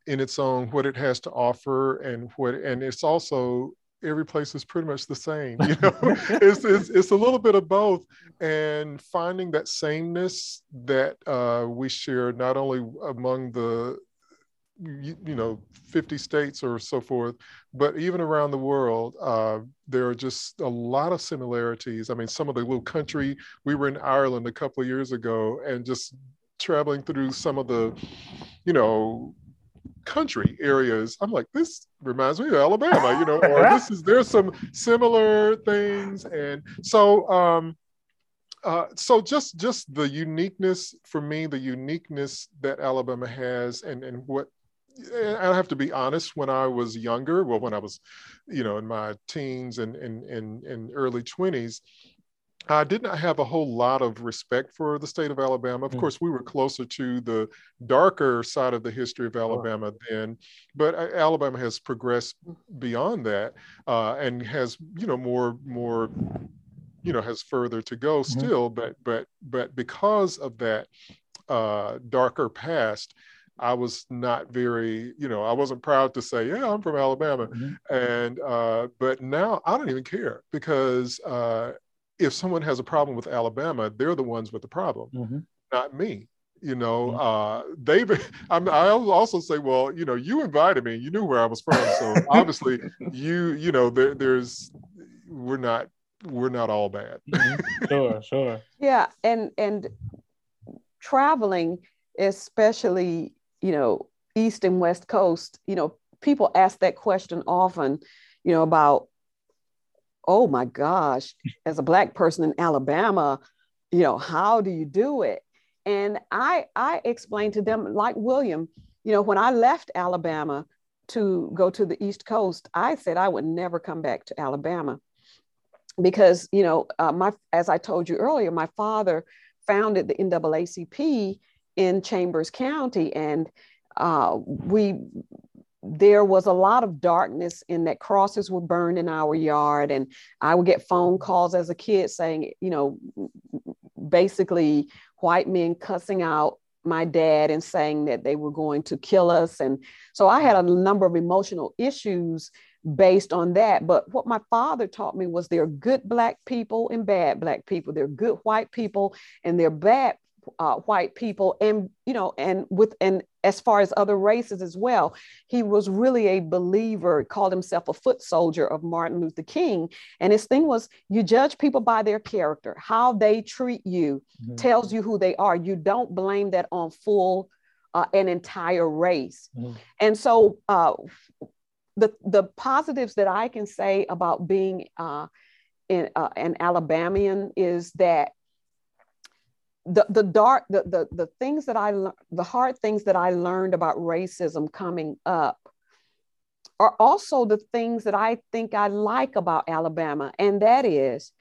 in 0.07 0.21
its 0.21 0.38
own 0.38 0.71
what 0.71 0.87
it 0.87 0.97
has 0.97 1.18
to 1.21 1.31
offer 1.31 1.99
and 1.99 2.31
what 2.37 2.55
and 2.55 2.83
it's 2.83 3.05
also 3.05 3.73
every 4.02 4.24
place 4.24 4.54
is 4.54 4.64
pretty 4.64 4.87
much 4.87 5.06
the 5.06 5.14
same 5.14 5.58
you 5.62 5.76
know? 5.82 5.96
It's, 6.02 6.64
it's, 6.64 6.90
it's 6.90 7.11
a 7.11 7.16
little 7.16 7.38
bit 7.38 7.54
of 7.54 7.68
both 7.68 8.04
and 8.40 9.00
finding 9.00 9.50
that 9.52 9.68
sameness 9.68 10.62
that 10.84 11.16
uh, 11.26 11.66
we 11.68 11.88
share 11.88 12.32
not 12.32 12.56
only 12.56 12.84
among 13.06 13.52
the 13.52 13.98
you, 14.80 15.16
you, 15.26 15.34
know 15.34 15.61
50 15.88 16.16
states 16.18 16.62
or 16.62 16.78
so 16.78 17.00
forth 17.00 17.34
but 17.74 17.98
even 17.98 18.20
around 18.20 18.52
the 18.52 18.58
world 18.58 19.16
uh, 19.20 19.58
there 19.88 20.08
are 20.08 20.14
just 20.14 20.61
a 20.61 20.68
lot 20.68 21.12
of 21.12 21.20
similarities. 21.20 22.11
I 22.11 22.14
mean 22.14 22.28
some 22.28 22.48
of 22.48 22.54
the 22.54 22.61
little 22.61 22.80
country 22.80 23.37
we 23.64 23.74
were 23.74 23.88
in 23.88 23.96
ireland 23.98 24.46
a 24.46 24.52
couple 24.52 24.82
of 24.82 24.87
years 24.87 25.11
ago 25.12 25.61
and 25.66 25.84
just 25.84 26.14
traveling 26.58 27.02
through 27.02 27.32
some 27.32 27.58
of 27.58 27.66
the 27.66 27.92
you 28.64 28.72
know 28.72 29.34
country 30.09 30.57
areas. 30.61 31.16
I'm 31.21 31.31
like, 31.31 31.47
this 31.53 31.87
reminds 32.01 32.40
me 32.40 32.49
of 32.49 32.55
Alabama, 32.55 33.18
you 33.18 33.27
know, 33.27 33.38
or 33.38 33.68
this 33.68 33.90
is 33.90 34.03
there's 34.03 34.29
some 34.29 34.53
similar 34.73 35.57
things, 35.57 36.25
and 36.25 36.62
so 36.83 37.29
um, 37.29 37.77
uh, 38.64 38.87
so 38.97 39.21
just 39.21 39.57
just 39.57 39.92
the 39.94 40.09
uniqueness 40.09 40.94
for 41.05 41.21
me, 41.21 41.47
the 41.47 41.59
uniqueness 41.59 42.49
that 42.61 42.81
Alabama 42.81 43.29
has, 43.29 43.83
and 43.83 44.03
and 44.03 44.27
what 44.27 44.49
I 45.14 45.55
have 45.55 45.68
to 45.68 45.77
be 45.77 45.92
honest, 45.92 46.37
when 46.37 46.51
I 46.51 46.66
was 46.66 46.97
younger, 46.97 47.44
well, 47.44 47.61
when 47.61 47.75
I 47.75 47.79
was, 47.79 48.01
you 48.49 48.64
know, 48.64 48.79
in 48.79 48.87
my 48.87 49.14
teens 49.29 49.79
and 49.79 49.94
in, 49.94 50.25
in, 50.25 50.62
in 50.66 50.90
early 50.92 51.23
20s, 51.23 51.81
I 52.68 52.85
did 52.85 53.03
not 53.03 53.18
have 53.18 53.38
a 53.38 53.44
whole 53.44 53.75
lot 53.75 54.03
of 54.03 54.21
respect 54.21 54.75
for 54.75 54.99
the 54.99 55.07
state 55.07 55.31
of 55.31 55.38
Alabama. 55.38 55.87
Of 55.87 55.92
mm. 55.92 56.01
course, 56.01 56.21
we 56.21 56.31
were 56.31 56.42
closer 56.42 56.85
to 56.85 57.21
the 57.21 57.49
darker 57.87 58.42
side 58.42 58.75
of 58.75 58.83
the 58.83 58.90
history 58.90 59.27
of 59.27 59.37
Alabama 59.37 59.92
then, 60.11 60.37
but 60.75 60.94
uh, 60.94 61.09
Alabama 61.14 61.59
has 61.59 61.79
progressed 61.79 62.37
beyond 62.79 63.25
that 63.27 63.55
uh, 63.87 64.16
and 64.18 64.42
has, 64.42 64.77
you 64.97 65.07
know, 65.07 65.16
more 65.16 65.57
more, 65.64 66.11
you 67.03 67.12
know, 67.12 67.23
has 67.23 67.42
further 67.42 67.81
to 67.83 67.97
go 67.97 68.21
mm-hmm. 68.21 68.38
still. 68.38 68.68
But 68.68 68.97
but 69.03 69.27
but 69.40 69.75
because 69.75 70.37
of 70.38 70.59
that 70.59 70.88
uh, 71.49 71.99
darker 72.11 72.49
past, 72.51 73.14
I 73.59 73.75
was 73.75 74.07
not 74.09 74.53
very, 74.53 75.14
you 75.18 75.29
know, 75.29 75.42
I 75.42 75.53
wasn't 75.53 75.83
proud 75.83 76.14
to 76.14 76.23
say, 76.23 76.49
yeah, 76.49 76.71
I'm 76.71 76.83
from 76.83 76.97
Alabama. 76.97 77.47
Mm-hmm. 77.49 77.94
And, 77.94 78.40
uh, 78.40 78.88
but 78.99 79.21
now 79.21 79.61
I 79.66 79.77
don't 79.77 79.90
even 79.90 80.05
care 80.05 80.42
because 80.53 81.18
uh, 81.21 81.73
if 82.18 82.33
someone 82.33 82.62
has 82.62 82.78
a 82.78 82.85
problem 82.85 83.16
with 83.16 83.26
Alabama, 83.26 83.90
they're 83.90 84.14
the 84.14 84.22
ones 84.22 84.52
with 84.52 84.62
the 84.62 84.68
problem, 84.68 85.11
mm-hmm. 85.14 85.38
not 85.72 85.94
me. 85.94 86.28
You 86.61 86.74
know, 86.74 87.11
mm-hmm. 87.11 87.20
uh, 87.20 87.74
they've. 87.81 88.33
I'm, 88.50 88.68
I 88.68 88.88
also 88.88 89.38
say, 89.38 89.59
well, 89.59 89.92
you 89.92 90.04
know, 90.04 90.16
you 90.16 90.42
invited 90.42 90.85
me. 90.85 90.96
You 90.96 91.11
knew 91.11 91.24
where 91.24 91.38
I 91.38 91.46
was 91.46 91.61
from, 91.61 91.78
so 91.98 92.14
obviously, 92.31 92.81
you, 93.12 93.52
you 93.52 93.70
know, 93.70 93.90
there, 93.90 94.14
there's, 94.14 94.72
we're 95.28 95.57
not, 95.57 95.87
we're 96.24 96.48
not 96.48 96.68
all 96.68 96.88
bad. 96.88 97.20
Mm-hmm. 97.31 97.87
sure, 97.88 98.22
sure. 98.22 98.61
Yeah, 98.81 99.07
and 99.22 99.52
and 99.57 99.88
traveling, 101.00 101.78
especially, 102.18 103.35
you 103.62 103.70
know, 103.70 104.09
east 104.35 104.64
and 104.64 104.81
west 104.81 105.07
coast. 105.07 105.61
You 105.68 105.76
know, 105.76 105.94
people 106.20 106.50
ask 106.57 106.81
that 106.81 106.96
question 106.96 107.44
often. 107.46 108.00
You 108.42 108.52
know 108.52 108.62
about 108.62 109.09
oh 110.29 110.47
my 110.47 110.67
gosh, 110.67 111.35
as 111.67 111.79
a 111.79 111.83
black 111.83 112.14
person 112.14 112.45
in 112.45 112.55
Alabama, 112.59 113.41
you 113.91 114.01
know, 114.01 114.19
how 114.19 114.61
do 114.61 114.71
you 114.71 114.85
do 114.85 115.23
it? 115.23 115.43
And 115.87 116.19
I 116.31 116.67
I 116.77 117.01
explained 117.05 117.55
to 117.55 117.62
them, 117.62 117.95
like 117.95 118.14
William, 118.17 118.69
you 119.03 119.12
know, 119.12 119.23
when 119.23 119.38
I 119.38 119.51
left 119.51 119.91
Alabama 119.95 120.67
to 121.09 121.51
go 121.55 121.71
to 121.71 121.87
the 121.87 122.03
East 122.05 122.27
Coast, 122.27 122.69
I 122.75 122.97
said 122.97 123.17
I 123.17 123.29
would 123.29 123.47
never 123.47 123.81
come 123.81 124.03
back 124.03 124.27
to 124.27 124.38
Alabama 124.38 125.01
because 126.01 126.49
you 126.53 126.62
know 126.62 126.87
uh, 126.99 127.11
my 127.12 127.33
as 127.53 127.71
I 127.71 127.79
told 127.79 128.09
you 128.09 128.17
earlier, 128.17 128.51
my 128.51 128.69
father 128.77 129.25
founded 129.67 130.09
the 130.09 130.14
NAACP 130.14 131.38
in 131.77 132.03
Chambers 132.03 132.51
County, 132.51 133.14
and 133.17 133.49
uh, 133.97 134.37
we 134.45 134.95
there 135.96 136.24
was 136.24 136.46
a 136.46 136.53
lot 136.53 136.85
of 136.85 137.01
darkness 137.01 137.62
in 137.68 137.85
that 137.85 137.98
crosses 137.98 138.51
were 138.51 138.61
burned 138.61 138.98
in 138.98 139.09
our 139.09 139.35
yard. 139.35 139.90
And 139.90 140.12
i 140.40 140.55
would 140.55 140.66
get 140.66 140.87
phone 140.88 141.18
calls 141.18 141.55
as 141.55 141.70
a 141.70 141.74
kid 141.74 142.11
saying 142.11 142.53
you 142.61 142.70
know 142.70 142.98
basically 144.09 144.88
white 145.18 145.48
men 145.48 145.74
cussing 145.74 146.22
out 146.22 146.59
my 146.85 147.05
dad 147.05 147.51
and 147.51 147.62
saying 147.62 148.07
that 148.07 148.24
they 148.24 148.37
were 148.37 148.51
going 148.51 148.83
to 148.85 148.96
kill 148.96 149.31
us. 149.31 149.61
And 149.61 149.83
so 150.12 150.29
i 150.29 150.40
had 150.40 150.57
a 150.57 150.62
number 150.62 151.07
of 151.07 151.16
emotional 151.16 151.74
issues 151.79 152.51
based 152.94 153.33
on 153.33 153.55
that. 153.55 153.87
But 153.87 154.12
what 154.12 154.27
my 154.27 154.40
father 154.51 154.87
taught 154.87 155.16
me 155.16 155.27
was 155.27 155.48
there 155.48 155.62
are 155.62 155.66
good 155.66 156.03
black 156.05 156.37
people 156.46 156.88
and 156.90 157.05
bad 157.05 157.40
black 157.40 157.66
people. 157.66 157.92
There 157.92 158.05
are 158.05 158.09
good 158.09 158.38
white 158.44 158.70
people 158.70 159.14
and 159.44 159.59
there 159.59 159.66
are 159.66 159.70
bad 159.70 160.16
uh, 160.58 160.76
white 160.76 161.14
people 161.14 161.56
and 161.61 161.90
you 162.06 162.12
know 162.12 162.32
and 162.38 162.66
with 162.70 162.94
and 163.00 163.22
as 163.44 163.61
far 163.61 163.80
as 163.80 163.92
other 163.96 164.18
races 164.18 164.62
as 164.62 164.76
well 164.76 165.14
he 165.46 165.62
was 165.62 165.88
really 165.88 166.26
a 166.28 166.40
believer 166.40 167.24
called 167.24 167.52
himself 167.52 167.88
a 167.88 167.94
foot 167.94 168.22
soldier 168.22 168.66
of 168.66 168.82
martin 168.82 169.20
luther 169.20 169.42
king 169.42 169.88
and 170.20 170.32
his 170.32 170.46
thing 170.46 170.66
was 170.66 170.88
you 171.08 171.22
judge 171.22 171.58
people 171.58 171.80
by 171.80 172.02
their 172.02 172.18
character 172.18 172.76
how 172.78 173.12
they 173.12 173.42
treat 173.42 173.84
you 173.84 174.22
mm-hmm. 174.42 174.56
tells 174.56 174.92
you 174.92 175.02
who 175.02 175.18
they 175.18 175.34
are 175.37 175.56
you 175.56 175.76
don't 175.76 176.14
blame 176.14 176.50
that 176.50 176.66
on 176.72 176.90
full 176.90 177.48
uh, 177.94 178.06
an 178.12 178.28
entire 178.28 178.88
race 178.88 179.48
mm-hmm. 179.56 179.72
and 180.00 180.16
so 180.16 180.58
uh, 180.68 180.92
the 181.96 182.12
the 182.24 182.44
positives 182.56 183.14
that 183.14 183.28
i 183.28 183.48
can 183.48 183.66
say 183.66 184.06
about 184.08 184.46
being 184.46 184.87
uh, 184.96 185.26
in, 185.88 186.11
uh, 186.16 186.28
an 186.37 186.56
alabamian 186.61 187.50
is 187.56 187.92
that 187.92 188.32
the 189.88 190.05
the 190.09 190.22
dark 190.22 190.64
the 190.68 190.83
the, 190.83 191.09
the 191.12 191.27
things 191.38 191.66
that 191.66 191.77
i 191.77 191.92
the 192.31 192.42
hard 192.42 192.79
things 192.79 193.05
that 193.05 193.16
i 193.16 193.31
learned 193.31 193.74
about 193.74 193.96
racism 193.96 194.70
coming 194.70 195.16
up 195.24 195.59
are 196.79 196.94
also 196.98 197.44
the 197.44 197.57
things 197.72 198.05
that 198.05 198.14
i 198.14 198.38
think 198.53 198.74
i 198.74 198.88
like 198.88 199.35
about 199.35 199.64
alabama 199.68 200.33
and 200.38 200.62
that 200.62 200.85
is 200.85 201.33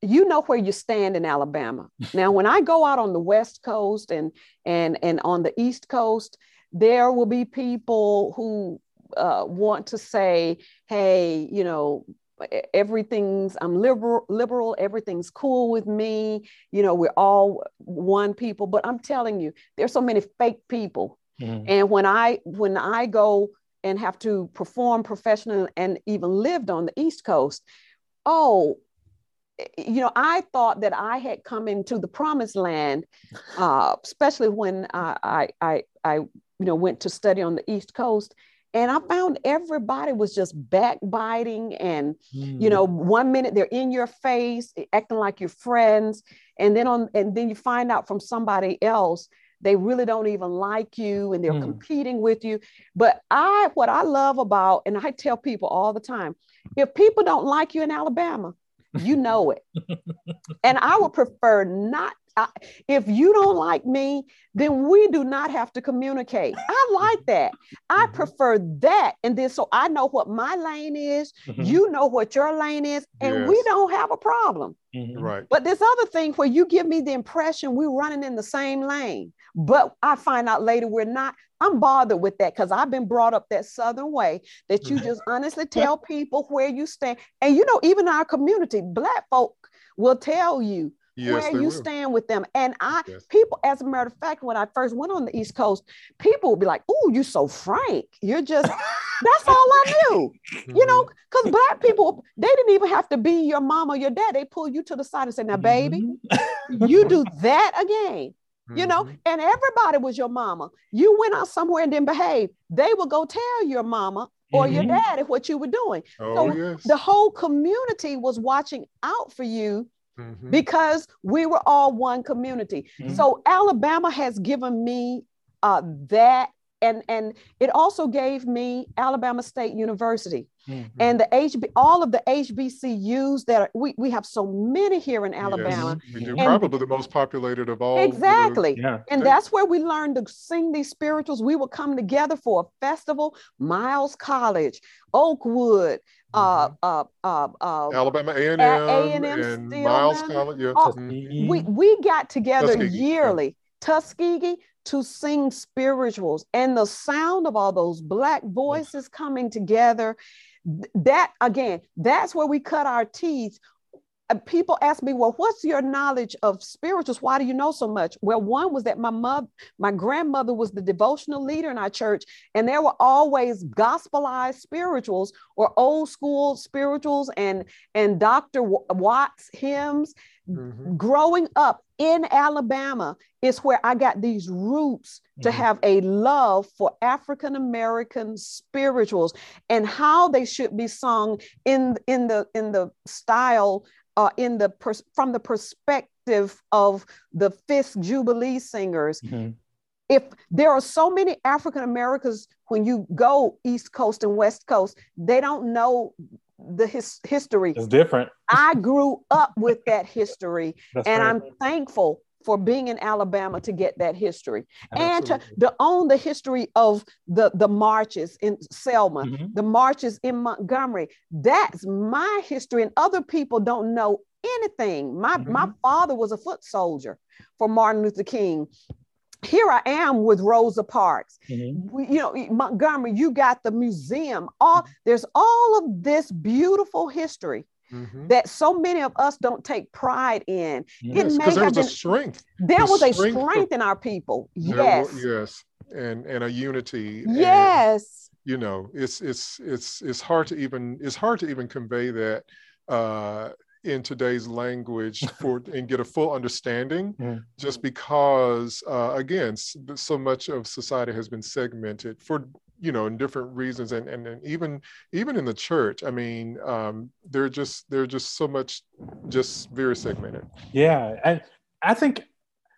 you 0.00 0.28
know 0.28 0.42
where 0.42 0.58
you 0.58 0.70
stand 0.70 1.16
in 1.16 1.24
alabama. 1.24 1.88
Now 2.14 2.30
when 2.30 2.46
i 2.46 2.60
go 2.60 2.84
out 2.84 2.98
on 2.98 3.12
the 3.12 3.20
west 3.20 3.62
coast 3.64 4.10
and 4.10 4.32
and 4.64 4.98
and 5.02 5.20
on 5.24 5.42
the 5.42 5.58
east 5.60 5.88
coast 5.88 6.38
there 6.72 7.10
will 7.10 7.26
be 7.26 7.44
people 7.44 8.32
who 8.36 8.80
uh, 9.16 9.44
want 9.46 9.88
to 9.88 9.98
say 9.98 10.58
hey 10.88 11.48
you 11.50 11.64
know 11.64 12.04
everything's 12.72 13.56
i'm 13.60 13.76
liberal 13.76 14.24
liberal 14.28 14.74
everything's 14.78 15.30
cool 15.30 15.70
with 15.70 15.86
me 15.86 16.48
you 16.72 16.82
know 16.82 16.94
we're 16.94 17.12
all 17.16 17.62
one 17.78 18.34
people. 18.34 18.66
But 18.66 18.86
i'm 18.86 18.98
telling 18.98 19.40
you 19.40 19.52
there's 19.76 19.92
so 19.92 20.00
many 20.00 20.22
fake 20.38 20.60
people. 20.68 21.18
Mm-hmm. 21.40 21.64
and 21.66 21.90
when 21.90 22.06
i 22.06 22.38
when 22.44 22.76
i 22.76 23.06
go 23.06 23.50
and 23.82 23.98
have 23.98 24.18
to 24.20 24.48
perform 24.54 25.02
professionally 25.02 25.68
and 25.76 25.98
even 26.06 26.30
lived 26.30 26.70
on 26.70 26.86
the 26.86 26.92
east 26.96 27.24
coast 27.24 27.64
oh 28.24 28.76
you 29.76 30.00
know 30.00 30.12
i 30.14 30.42
thought 30.52 30.80
that 30.82 30.96
i 30.96 31.18
had 31.18 31.42
come 31.42 31.66
into 31.66 31.98
the 31.98 32.06
promised 32.06 32.54
land 32.54 33.04
uh, 33.58 33.96
especially 34.04 34.48
when 34.48 34.86
I, 34.94 35.16
I 35.22 35.48
i 35.60 35.82
i 36.04 36.14
you 36.14 36.28
know 36.60 36.76
went 36.76 37.00
to 37.00 37.10
study 37.10 37.42
on 37.42 37.56
the 37.56 37.68
east 37.68 37.94
coast 37.94 38.34
and 38.74 38.90
i 38.90 38.98
found 39.08 39.38
everybody 39.44 40.12
was 40.12 40.34
just 40.34 40.52
backbiting 40.68 41.74
and 41.76 42.16
mm. 42.34 42.60
you 42.60 42.68
know 42.68 42.84
one 42.84 43.32
minute 43.32 43.54
they're 43.54 43.64
in 43.66 43.90
your 43.90 44.06
face 44.06 44.74
acting 44.92 45.18
like 45.18 45.40
you're 45.40 45.48
friends 45.48 46.22
and 46.58 46.76
then 46.76 46.86
on 46.86 47.08
and 47.14 47.34
then 47.34 47.48
you 47.48 47.54
find 47.54 47.90
out 47.90 48.06
from 48.06 48.20
somebody 48.20 48.82
else 48.82 49.28
they 49.60 49.76
really 49.76 50.04
don't 50.04 50.26
even 50.26 50.50
like 50.50 50.98
you 50.98 51.32
and 51.32 51.42
they're 51.42 51.52
mm. 51.52 51.62
competing 51.62 52.20
with 52.20 52.44
you 52.44 52.58
but 52.94 53.20
i 53.30 53.70
what 53.74 53.88
i 53.88 54.02
love 54.02 54.38
about 54.38 54.82
and 54.84 54.98
i 54.98 55.10
tell 55.10 55.36
people 55.36 55.68
all 55.68 55.92
the 55.92 56.00
time 56.00 56.34
if 56.76 56.92
people 56.94 57.22
don't 57.22 57.46
like 57.46 57.74
you 57.74 57.82
in 57.82 57.90
alabama 57.90 58.52
you 58.98 59.16
know 59.16 59.50
it 59.50 59.64
and 60.64 60.78
i 60.78 60.98
would 60.98 61.12
prefer 61.12 61.64
not 61.64 62.12
I, 62.36 62.48
if 62.88 63.06
you 63.06 63.32
don't 63.32 63.56
like 63.56 63.86
me, 63.86 64.24
then 64.54 64.88
we 64.88 65.08
do 65.08 65.24
not 65.24 65.50
have 65.50 65.72
to 65.74 65.82
communicate. 65.82 66.54
I 66.56 66.90
like 66.92 67.26
that. 67.26 67.52
I 67.88 68.06
mm-hmm. 68.06 68.14
prefer 68.14 68.58
that. 68.80 69.14
And 69.22 69.36
then 69.36 69.50
so 69.50 69.68
I 69.72 69.88
know 69.88 70.08
what 70.08 70.28
my 70.28 70.56
lane 70.56 70.96
is, 70.96 71.32
mm-hmm. 71.46 71.62
you 71.62 71.90
know 71.90 72.06
what 72.06 72.34
your 72.34 72.58
lane 72.58 72.84
is, 72.84 73.06
and 73.20 73.34
yes. 73.34 73.48
we 73.48 73.62
don't 73.64 73.92
have 73.92 74.10
a 74.10 74.16
problem. 74.16 74.76
Mm-hmm. 74.94 75.22
Right. 75.22 75.44
But 75.48 75.64
this 75.64 75.80
other 75.80 76.06
thing 76.06 76.32
where 76.34 76.48
you 76.48 76.66
give 76.66 76.86
me 76.86 77.00
the 77.00 77.12
impression 77.12 77.74
we're 77.74 77.90
running 77.90 78.22
in 78.22 78.36
the 78.36 78.42
same 78.42 78.82
lane, 78.82 79.32
but 79.54 79.94
I 80.02 80.16
find 80.16 80.48
out 80.48 80.62
later 80.62 80.88
we're 80.88 81.04
not. 81.04 81.34
I'm 81.60 81.80
bothered 81.80 82.20
with 82.20 82.36
that 82.38 82.54
because 82.54 82.72
I've 82.72 82.90
been 82.90 83.06
brought 83.06 83.32
up 83.32 83.46
that 83.48 83.64
Southern 83.64 84.12
way 84.12 84.42
that 84.68 84.90
you 84.90 84.96
mm-hmm. 84.96 85.06
just 85.06 85.22
honestly 85.26 85.66
tell 85.66 85.96
people 85.96 86.46
where 86.50 86.68
you 86.68 86.86
stand. 86.86 87.18
And 87.40 87.56
you 87.56 87.64
know, 87.64 87.80
even 87.82 88.08
our 88.08 88.24
community, 88.24 88.82
Black 88.84 89.24
folk 89.30 89.56
will 89.96 90.16
tell 90.16 90.60
you 90.60 90.92
yes, 91.16 91.32
where 91.32 91.52
you 91.52 91.64
will. 91.64 91.70
stand 91.70 92.12
with 92.12 92.28
them. 92.28 92.44
And 92.54 92.74
I, 92.80 93.02
yes. 93.06 93.24
people, 93.26 93.58
as 93.64 93.80
a 93.80 93.84
matter 93.84 94.08
of 94.08 94.16
fact, 94.18 94.42
when 94.42 94.56
I 94.56 94.66
first 94.74 94.96
went 94.96 95.12
on 95.12 95.24
the 95.24 95.36
East 95.36 95.54
Coast, 95.54 95.84
people 96.18 96.50
would 96.50 96.60
be 96.60 96.66
like, 96.66 96.82
"Oh, 96.88 97.10
you're 97.12 97.24
so 97.24 97.46
frank. 97.46 98.06
You're 98.22 98.42
just." 98.42 98.66
that's 99.22 99.48
all 99.48 99.54
I 99.54 99.94
knew. 100.10 100.32
You 100.68 100.86
know, 100.86 101.08
because 101.30 101.50
black 101.50 101.80
people, 101.80 102.24
they 102.36 102.48
didn't 102.48 102.74
even 102.74 102.88
have 102.88 103.08
to 103.10 103.16
be 103.16 103.42
your 103.42 103.60
mom 103.60 103.90
or 103.90 103.96
your 103.96 104.10
dad. 104.10 104.34
They 104.34 104.44
pull 104.44 104.68
you 104.68 104.82
to 104.84 104.96
the 104.96 105.04
side 105.04 105.24
and 105.24 105.34
say, 105.34 105.44
"Now, 105.44 105.56
baby, 105.56 106.02
mm-hmm. 106.30 106.84
you 106.86 107.04
do 107.08 107.24
that 107.42 107.72
again." 107.82 108.34
you 108.74 108.86
know, 108.86 109.04
mm-hmm. 109.04 109.14
and 109.26 109.40
everybody 109.40 109.98
was 109.98 110.16
your 110.16 110.28
mama. 110.28 110.70
You 110.90 111.18
went 111.18 111.34
out 111.34 111.48
somewhere 111.48 111.82
and 111.82 111.92
didn't 111.92 112.06
behave. 112.06 112.48
They 112.70 112.88
would 112.96 113.10
go 113.10 113.26
tell 113.26 113.66
your 113.66 113.82
mama 113.82 114.30
or 114.52 114.64
mm-hmm. 114.64 114.74
your 114.74 114.84
daddy 114.84 115.22
what 115.22 115.48
you 115.48 115.58
were 115.58 115.66
doing. 115.66 116.02
Oh, 116.18 116.34
so 116.34 116.56
yes. 116.56 116.82
the 116.84 116.96
whole 116.96 117.30
community 117.30 118.16
was 118.16 118.38
watching 118.38 118.86
out 119.02 119.32
for 119.32 119.42
you 119.42 119.88
mm-hmm. 120.18 120.50
because 120.50 121.06
we 121.22 121.46
were 121.46 121.60
all 121.66 121.92
one 121.92 122.22
community. 122.22 122.90
Mm-hmm. 123.00 123.14
So 123.14 123.42
Alabama 123.46 124.10
has 124.10 124.38
given 124.38 124.84
me 124.84 125.24
uh, 125.62 125.82
that 126.08 126.50
and 126.82 127.02
and 127.08 127.34
it 127.60 127.70
also 127.70 128.06
gave 128.06 128.46
me 128.46 128.86
Alabama 128.96 129.42
State 129.42 129.72
University 129.74 130.46
Mhm. 130.68 130.90
and 130.98 131.20
the 131.20 131.28
HB 131.30 131.64
all 131.76 132.02
of 132.02 132.10
the 132.10 132.22
HBCUs 132.26 133.44
that 133.46 133.60
are, 133.62 133.70
we 133.74 133.94
we 133.98 134.10
have 134.10 134.24
so 134.24 134.46
many 134.46 134.98
here 134.98 135.26
in 135.26 135.34
Alabama. 135.34 135.98
Yes, 136.04 136.14
we 136.14 136.24
do. 136.24 136.30
And- 136.36 136.38
Probably 136.40 136.78
the 136.78 136.86
most 136.86 137.10
populated 137.10 137.68
of 137.68 137.82
all. 137.82 137.96
the- 137.96 138.04
Exactly. 138.04 138.76
Yeah. 138.78 139.00
And 139.10 139.24
that's 139.24 139.52
where 139.52 139.66
we 139.66 139.78
learned 139.80 140.16
to 140.16 140.24
sing 140.32 140.72
these 140.72 140.88
spirituals. 140.90 141.42
We 141.42 141.56
would 141.56 141.70
come 141.70 141.96
together 141.96 142.36
for 142.36 142.62
a 142.62 142.64
festival, 142.86 143.36
Miles 143.58 144.16
College, 144.16 144.80
Oakwood, 145.12 146.00
uh, 146.34 146.70
uh, 146.82 147.04
uh, 147.22 147.48
uh, 147.60 147.90
Alabama 147.92 148.32
A 148.32 148.52
and 148.52 148.60
A&M 148.60 149.24
and 149.24 149.44
Stillman. 149.44 149.82
Miles 149.82 150.22
College. 150.22 150.60
Yeah. 150.60 150.72
Oh, 150.76 150.92
we 150.96 151.62
we 151.62 152.00
got 152.00 152.30
together 152.30 152.74
Tuskegee, 152.74 152.96
yearly, 152.98 153.56
Tuskegee, 153.80 154.56
to 154.86 155.02
sing 155.02 155.50
spirituals, 155.50 156.44
and 156.52 156.76
the 156.76 156.86
sound 156.86 157.46
of 157.46 157.56
all 157.56 157.72
those 157.72 158.00
black 158.00 158.42
voices 158.44 159.08
coming 159.08 159.50
together. 159.50 160.16
That 160.94 161.32
again, 161.40 161.82
that's 161.96 162.34
where 162.34 162.46
we 162.46 162.60
cut 162.60 162.86
our 162.86 163.04
teeth. 163.04 163.58
People 164.46 164.78
ask 164.80 165.02
me, 165.02 165.12
"Well, 165.12 165.34
what's 165.36 165.62
your 165.64 165.82
knowledge 165.82 166.34
of 166.42 166.62
spirituals? 166.62 167.20
Why 167.20 167.38
do 167.38 167.44
you 167.44 167.52
know 167.52 167.72
so 167.72 167.86
much?" 167.86 168.16
Well, 168.22 168.40
one 168.40 168.72
was 168.72 168.84
that 168.84 168.98
my 168.98 169.10
mother, 169.10 169.46
my 169.78 169.92
grandmother 169.92 170.54
was 170.54 170.72
the 170.72 170.80
devotional 170.80 171.44
leader 171.44 171.70
in 171.70 171.76
our 171.76 171.90
church, 171.90 172.24
and 172.54 172.66
there 172.66 172.80
were 172.82 172.94
always 172.98 173.64
gospelized 173.64 174.60
spirituals 174.60 175.32
or 175.56 175.72
old 175.76 176.08
school 176.08 176.56
spirituals 176.56 177.30
and 177.36 177.66
and 177.94 178.18
Dr. 178.18 178.62
Wa- 178.62 178.80
Watts 178.90 179.50
hymns 179.52 180.14
Mhm. 180.48 180.96
growing 180.96 181.48
up 181.54 181.82
in 181.98 182.26
Alabama 182.30 183.16
is 183.42 183.58
where 183.58 183.80
I 183.84 183.94
got 183.94 184.20
these 184.20 184.48
roots 184.48 185.20
to 185.42 185.50
Mhm. 185.50 185.52
have 185.52 185.78
a 185.82 186.00
love 186.00 186.66
for 186.78 186.96
African 187.02 187.56
American 187.56 188.36
spirituals 188.36 189.32
and 189.68 189.86
how 189.86 190.28
they 190.28 190.44
should 190.44 190.76
be 190.76 190.88
sung 190.88 191.40
in 191.64 191.96
in 192.06 192.26
the 192.26 192.46
in 192.54 192.72
the 192.72 192.90
style 193.06 193.84
uh, 194.16 194.30
in 194.36 194.58
the 194.58 194.68
pers- 194.68 195.02
from 195.14 195.32
the 195.32 195.40
perspective 195.40 196.62
of 196.72 197.04
the 197.32 197.50
Fisk 197.50 197.98
Jubilee 198.00 198.58
singers. 198.58 199.20
Mhm. 199.20 199.54
If 200.08 200.22
there 200.50 200.70
are 200.70 200.80
so 200.80 201.10
many 201.10 201.36
African 201.44 201.82
Americans 201.82 202.46
when 202.68 202.84
you 202.84 203.06
go 203.14 203.58
East 203.64 203.92
Coast 203.92 204.22
and 204.22 204.36
West 204.36 204.66
Coast, 204.66 204.98
they 205.16 205.40
don't 205.40 205.72
know 205.72 206.14
the 206.58 206.86
his- 206.86 207.20
history 207.26 207.72
It's 207.76 207.86
different. 207.88 208.30
I 208.48 208.74
grew 208.74 209.22
up 209.30 209.52
with 209.56 209.84
that 209.86 210.06
history, 210.06 210.76
and 210.94 211.06
right. 211.06 211.20
I'm 211.20 211.42
thankful 211.60 212.20
for 212.44 212.56
being 212.58 212.88
in 212.88 212.98
Alabama 212.98 213.60
to 213.62 213.72
get 213.72 213.96
that 213.98 214.14
history 214.14 214.64
and 214.92 215.26
to, 215.26 215.40
to 215.60 215.74
own 215.80 216.08
the 216.08 216.16
history 216.16 216.68
of 216.76 217.04
the, 217.26 217.50
the 217.54 217.68
marches 217.68 218.36
in 218.42 218.58
Selma, 218.70 219.24
Mhm. 219.24 219.54
the 219.54 219.62
marches 219.62 220.18
in 220.22 220.36
Montgomery. 220.36 221.08
That's 221.30 221.86
my 221.86 222.42
history, 222.44 222.82
and 222.82 222.92
other 222.96 223.22
people 223.22 223.60
don't 223.60 223.94
know 223.94 224.20
anything. 224.44 225.18
My, 225.18 225.38
my 225.38 225.70
father 225.82 226.14
was 226.14 226.32
a 226.32 226.36
foot 226.36 226.62
soldier 226.62 227.18
for 227.58 227.68
Martin 227.68 228.02
Luther 228.02 228.22
King. 228.24 228.66
Here 229.42 229.70
I 229.70 229.82
am 229.86 230.24
with 230.24 230.40
Rosa 230.40 230.82
Parks 230.84 231.38
Mhm. 231.50 231.90
we- 231.90 232.06
you 232.08 232.18
know 232.18 232.32
montgomery 232.50 233.12
you 233.12 233.30
got 233.30 233.62
the 233.62 233.70
museum 233.70 234.48
all 234.58 234.86
there's 235.04 235.26
all 235.34 235.78
of 235.78 236.02
this 236.02 236.32
beautiful 236.32 237.08
history 237.08 237.66
Mhm. 237.94 238.28
that 238.28 238.48
so 238.48 238.78
many 238.78 239.02
of 239.02 239.12
us 239.16 239.36
don't 239.38 239.62
take 239.64 239.90
pride 239.92 240.42
in 240.46 240.84
it 241.02 241.14
may 241.32 241.44
there 241.54 241.64
have 241.64 241.76
was 241.76 241.76
a 241.76 241.80
been 241.80 241.88
strength. 241.88 242.44
there 242.58 242.78
the 242.84 242.90
was 242.92 243.02
a 243.02 243.12
strength 243.12 243.56
of- 243.66 243.72
in 243.72 243.80
our 243.82 243.96
people 243.96 244.50
There 244.56 244.76
wa- 244.78 244.84
yes 244.84 245.24
yes. 245.24 245.64
And 245.94 246.26
and 246.26 246.42
a 246.44 246.50
unity. 246.50 247.24
and, 247.24 247.36
yes 247.36 248.30
you 248.46 248.58
know, 248.58 248.90
it's 248.92 249.20
it's 249.22 249.58
it's 249.60 250.02
it's 250.02 250.20
hard 250.20 250.46
to 250.48 250.56
even 250.56 250.98
it's 251.00 251.16
hard 251.16 251.38
to 251.40 251.48
even 251.48 251.66
convey 251.68 252.10
that 252.10 252.44
uh 252.88 253.50
in 253.84 254.02
today's 254.02 254.46
language 254.46 255.20
for 255.40 255.62
and 255.72 255.88
get 255.88 256.00
a 256.00 256.04
full 256.04 256.30
understanding 256.32 257.14
just 257.58 257.80
because 257.82 258.82
uh, 258.88 259.12
again 259.14 259.54
so 259.56 260.18
much 260.18 260.48
of 260.48 260.66
society 260.66 261.12
has 261.12 261.28
been 261.28 261.42
segmented 261.42 262.20
for 262.20 262.46
you 262.84 262.92
know 262.92 263.06
in 263.06 263.16
different 263.16 263.54
reasons 263.54 263.92
and 263.92 264.08
and, 264.08 264.26
and 264.26 264.46
even 264.46 264.80
even 265.12 265.36
in 265.36 265.44
the 265.44 265.54
church 265.54 266.04
i 266.04 266.10
mean 266.10 266.58
um 266.64 267.10
they're 267.30 267.48
just 267.48 267.88
they're 267.90 268.06
just 268.06 268.36
so 268.36 268.46
much 268.46 268.82
just 269.28 269.70
very 269.70 269.96
segmented 269.96 270.44
Yeah, 270.72 271.16
and 271.24 271.40
I 271.82 271.94
think 271.94 272.24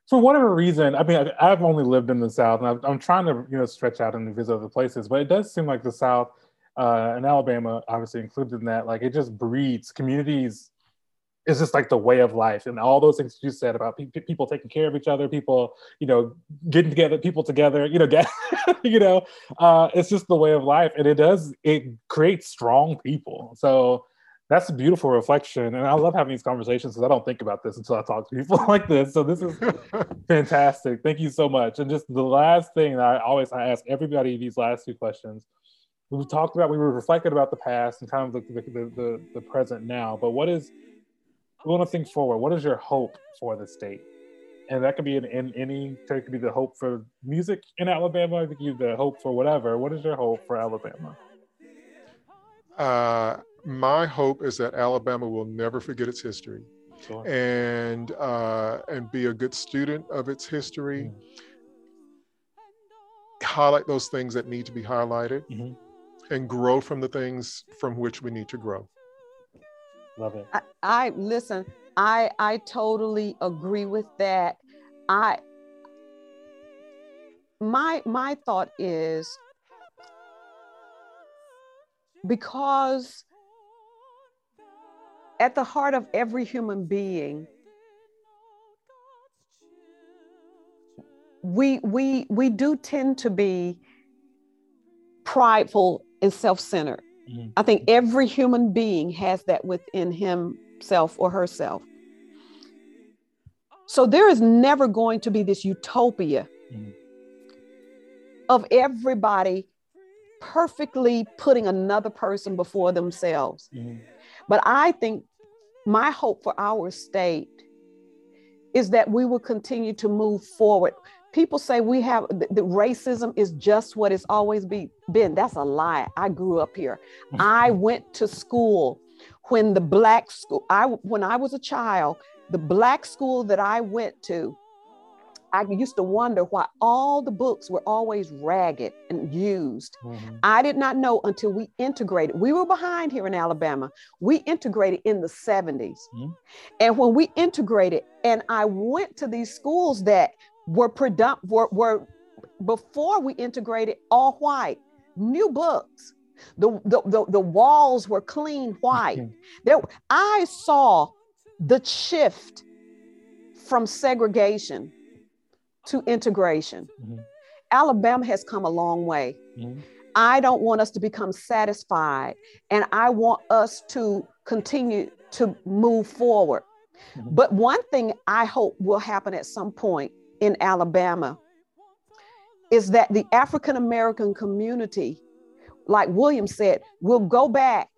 for 0.09 0.21
whatever 0.21 0.55
reason, 0.55 0.95
I 0.95 1.03
mean, 1.03 1.29
I've 1.41 1.63
only 1.63 1.83
lived 1.85 2.11
in 2.11 2.21
the 2.21 2.31
South, 2.31 2.61
and 2.63 2.79
I'm 2.85 2.99
trying 2.99 3.27
to 3.27 3.45
you 3.51 3.59
know 3.59 3.67
stretch 3.67 4.01
out 4.01 4.15
and 4.15 4.35
visit 4.35 4.55
other 4.55 4.69
places, 4.69 5.09
but 5.09 5.21
it 5.21 5.29
does 5.29 5.53
seem 5.53 5.67
like 5.67 5.83
the 5.83 5.93
South 5.93 6.29
uh, 6.77 7.15
and 7.17 7.25
Alabama, 7.27 7.83
obviously 7.89 8.21
included 8.21 8.61
in 8.61 8.67
that, 8.67 8.87
like 8.87 9.03
it 9.03 9.13
just 9.13 9.37
breeds 9.37 9.93
communities. 9.93 10.71
It's 11.47 11.61
just 11.61 11.75
like 11.75 11.89
the 11.89 11.97
way 11.97 12.21
of 12.21 12.35
life, 12.35 12.67
and 12.67 12.79
all 12.79 13.01
those 13.01 13.17
things 13.17 13.39
you 13.43 13.51
said 13.51 13.77
about 13.77 13.97
pe- 13.97 14.07
pe- 14.07 14.21
people 14.21 14.47
taking 14.47 14.69
care 14.69 14.89
of 14.89 14.97
each 14.97 15.07
other, 15.07 15.29
people, 15.29 15.75
you 16.01 16.07
know, 16.07 16.35
getting 16.71 16.91
together, 16.91 17.19
people 17.19 17.45
together, 17.45 17.87
you 17.87 17.99
know, 17.99 18.07
get, 18.17 18.27
you 18.83 18.99
know, 18.99 19.25
uh, 19.59 19.89
it's 19.95 20.09
just 20.09 20.27
the 20.29 20.37
way 20.37 20.53
of 20.53 20.65
life, 20.65 20.93
and 20.99 21.07
it 21.07 21.15
does 21.15 21.55
it 21.63 21.85
creates 22.09 22.49
strong 22.49 22.99
people. 23.05 23.55
So 23.57 24.07
that's 24.49 24.69
a 24.69 24.73
beautiful 24.73 25.11
reflection 25.11 25.75
and 25.75 25.87
i 25.87 25.93
love 25.93 26.15
having 26.15 26.31
these 26.31 26.43
conversations 26.43 26.95
because 26.95 27.05
i 27.05 27.09
don't 27.09 27.25
think 27.25 27.43
about 27.43 27.63
this 27.63 27.77
until 27.77 27.97
i 27.97 28.03
talk 28.03 28.29
to 28.29 28.37
people 28.37 28.65
like 28.69 28.87
this. 28.87 29.13
So 29.13 29.23
this 29.23 29.43
is 29.43 29.59
fantastic. 30.29 31.01
Thank 31.03 31.19
you 31.19 31.31
so 31.31 31.49
much. 31.49 31.79
And 31.79 31.91
just 31.91 32.07
the 32.09 32.23
last 32.23 32.73
thing 32.75 32.97
that 32.97 33.05
i 33.05 33.19
always 33.19 33.53
I 33.53 33.69
ask 33.69 33.85
everybody 33.89 34.37
these 34.37 34.57
last 34.57 34.85
two 34.85 34.95
questions. 34.95 35.45
We 36.11 36.25
talked 36.27 36.55
about 36.55 36.71
we 36.71 36.79
were 36.79 36.93
reflecting 36.93 37.33
about 37.33 37.51
the 37.51 37.57
past 37.57 38.03
and 38.03 38.11
kind 38.11 38.27
of 38.27 38.33
the, 38.33 38.53
the, 38.53 38.93
the, 38.95 39.21
the 39.35 39.41
present 39.41 39.85
now 39.85 40.17
but 40.21 40.31
what 40.31 40.49
is 40.49 40.71
we 41.67 41.73
want 41.73 41.83
to 41.83 41.91
think 41.91 42.07
forward 42.09 42.39
what 42.39 42.53
is 42.53 42.63
your 42.65 42.77
hope 42.77 43.19
for 43.41 43.57
the 43.57 43.67
state 43.67 44.01
and 44.71 44.83
that 44.85 44.97
could 44.97 45.05
be 45.05 45.17
in, 45.17 45.25
in 45.27 45.53
any 45.57 45.97
it 46.11 46.23
could 46.25 46.33
be 46.33 46.39
the 46.39 46.51
hope 46.51 46.73
for 46.79 47.05
music 47.25 47.61
in 47.79 47.89
alabama 47.89 48.43
it 48.45 48.47
could 48.49 48.59
be 48.59 48.73
the 48.79 48.95
hope 48.97 49.17
for 49.23 49.33
whatever 49.39 49.77
what 49.77 49.93
is 49.93 50.03
your 50.05 50.17
hope 50.17 50.41
for 50.47 50.57
alabama 50.57 51.17
uh 52.79 53.37
my 53.65 54.07
hope 54.07 54.43
is 54.45 54.57
that 54.57 54.75
alabama 54.75 55.29
will 55.29 55.45
never 55.45 55.81
forget 55.81 56.09
its 56.09 56.23
history 56.23 56.63
Sure. 57.07 57.27
and 57.29 58.13
uh, 58.13 58.79
and 58.89 59.11
be 59.11 59.27
a 59.27 59.35
good 59.35 59.53
student 59.53 60.03
of 60.11 60.31
its 60.31 60.47
history. 60.47 61.11
Highlight 63.43 63.87
those 63.87 64.09
things 64.09 64.33
that 64.33 64.47
need 64.49 64.65
to 64.67 64.73
be 64.73 64.83
highlighted, 64.83 65.43
Mhm. 65.51 65.77
and 66.31 66.49
grow 66.49 66.81
from 66.81 67.01
the 67.03 67.09
things 67.09 67.65
from 67.79 67.97
which 67.97 68.23
we 68.23 68.31
need 68.31 68.49
to 68.49 68.57
grow. 68.57 68.89
Love 70.19 70.35
it. 70.35 70.47
I, 70.53 70.61
I 70.83 71.09
listen 71.11 71.65
i 71.97 72.31
i 72.39 72.59
totally 72.59 73.37
agree 73.41 73.87
with 73.87 74.07
that. 74.19 74.57
I 75.09 75.39
my 77.61 78.03
my 78.05 78.37
thought 78.45 78.71
is 78.79 79.39
because 82.27 83.25
at 85.41 85.55
the 85.55 85.65
heart 85.65 85.95
of 85.95 86.07
every 86.13 86.45
human 86.45 86.87
being 86.87 87.47
we 91.43 91.79
we 91.79 92.27
we 92.29 92.51
do 92.51 92.77
tend 92.77 93.19
to 93.19 93.31
be 93.31 93.79
prideful 95.25 96.03
and 96.21 96.33
self-centered 96.33 97.03
Mhm. 97.29 97.53
i 97.57 97.63
think 97.63 97.85
every 97.89 98.27
human 98.27 98.73
being 98.73 99.11
has 99.11 99.43
that 99.45 99.65
within 99.65 100.13
himself 100.13 101.17
or 101.19 101.31
herself 101.31 101.83
so 103.87 104.07
there 104.07 104.29
is 104.29 104.41
never 104.41 104.89
going 104.89 105.21
to 105.21 105.31
be 105.31 105.43
this 105.43 105.65
utopia 105.65 106.49
Mhm. 106.73 106.93
of 108.49 108.65
everybody 108.71 109.69
perfectly 110.41 111.27
putting 111.39 111.67
another 111.67 112.11
person 112.11 112.57
before 112.57 112.93
themselves 112.93 113.69
Mhm. 113.73 114.01
but 114.49 114.61
I 114.65 114.93
think 114.93 115.25
my 115.87 116.11
hope 116.11 116.43
for 116.43 116.55
our 116.59 116.91
state 116.91 117.49
is 118.75 118.91
that 118.91 119.11
we 119.11 119.25
will 119.25 119.39
continue 119.39 119.95
to 119.95 120.09
move 120.09 120.45
forward. 120.45 120.93
People 121.33 121.59
say 121.59 121.81
we 121.81 122.01
have 122.01 122.27
the, 122.29 122.47
the 122.51 122.65
racism 122.65 123.33
is 123.37 123.53
just 123.53 123.97
what 123.97 124.11
it's 124.13 124.25
always 124.29 124.65
be, 124.65 124.89
been. 125.13 125.35
That's 125.35 125.55
a 125.57 125.63
lie. 125.63 126.07
I 126.17 126.29
grew 126.29 126.61
up 126.61 126.75
here. 126.75 126.99
I 127.39 127.71
went 127.71 128.15
to 128.15 128.27
school 128.27 129.01
when 129.49 129.75
the 129.75 129.81
black 129.81 130.31
school. 130.31 130.65
I 130.71 130.87
when 130.87 131.23
I 131.23 131.37
was 131.37 131.53
a 131.53 131.59
child, 131.59 132.17
the 132.51 132.59
black 132.59 133.05
school 133.05 133.45
that 133.45 133.61
I 133.61 133.81
went 133.81 134.23
to. 134.25 134.57
I 135.53 135.65
used 135.71 135.97
to 135.97 136.03
wonder 136.03 136.45
why 136.45 136.67
all 136.83 137.23
the 137.23 137.31
books 137.31 137.71
were 137.71 137.83
always 137.87 138.31
ragged 138.33 138.93
and 139.09 139.33
used. 139.33 139.97
Mhm. 140.05 140.39
I 140.43 140.61
did 140.61 140.77
not 140.77 140.97
know 140.97 141.21
until 141.25 141.51
we 141.53 141.71
integrated. 141.79 142.39
We 142.39 142.53
were 142.53 142.67
behind 142.67 143.13
here 143.13 143.27
in 143.27 143.33
Alabama. 143.35 143.91
We 144.21 144.37
integrated 144.39 145.01
in 145.05 145.21
the 145.21 145.29
70s. 145.29 146.09
Mhm. 146.15 146.35
And 146.81 146.99
when 146.99 147.15
we 147.15 147.31
integrated, 147.37 148.03
and 148.25 148.43
I 148.49 148.65
went 148.67 149.17
to 149.19 149.29
these 149.29 149.55
schools 149.55 150.03
that 150.05 150.33
were, 150.67 150.89
predom- 150.89 151.39
were, 151.45 151.69
were 151.73 152.07
before 152.65 153.21
we 153.21 153.33
integrated 153.35 153.97
all 154.11 154.33
white, 154.41 154.79
new 155.17 155.49
books. 155.51 156.15
The, 156.59 156.81
the, 156.85 157.01
the, 157.07 157.25
the 157.29 157.41
walls 157.41 158.09
were 158.09 158.21
clean 158.21 158.73
white. 158.83 159.21
There, 159.65 159.81
I 160.11 160.45
saw 160.49 161.09
the 161.59 161.83
shift 161.85 162.63
from 163.67 163.87
segregation 163.87 164.93
to 165.87 166.03
integration. 166.07 166.89
Mhm. 167.03 167.25
Alabama 167.71 168.25
has 168.27 168.45
come 168.45 168.65
a 168.65 168.69
long 168.71 169.07
way. 169.07 169.37
Mhm. 169.59 169.83
I 170.15 170.41
don't 170.41 170.63
want 170.63 170.81
us 170.81 170.91
to 170.93 171.01
become 171.01 171.33
satisfied, 171.33 172.35
and 172.71 172.85
I 172.93 173.11
want 173.11 173.41
us 173.51 173.83
to 173.89 174.27
continue 174.45 175.11
to 175.33 175.57
move 175.65 176.07
forward. 176.07 176.63
Mhm. 177.17 177.35
But 177.35 177.53
one 177.53 177.83
thing 177.91 178.13
I 178.27 178.45
hope 178.45 178.77
will 178.79 178.99
happen 178.99 179.33
at 179.35 179.47
some 179.47 179.73
point 179.73 180.13
in 180.41 180.57
Alabama 180.61 181.39
is 182.71 182.91
that 182.91 183.13
the 183.13 183.25
African 183.33 183.77
American 183.77 184.35
community, 184.35 185.21
like 185.87 186.09
William 186.11 186.47
said, 186.47 186.83
will 187.01 187.21
go 187.21 187.49
back 187.49 187.89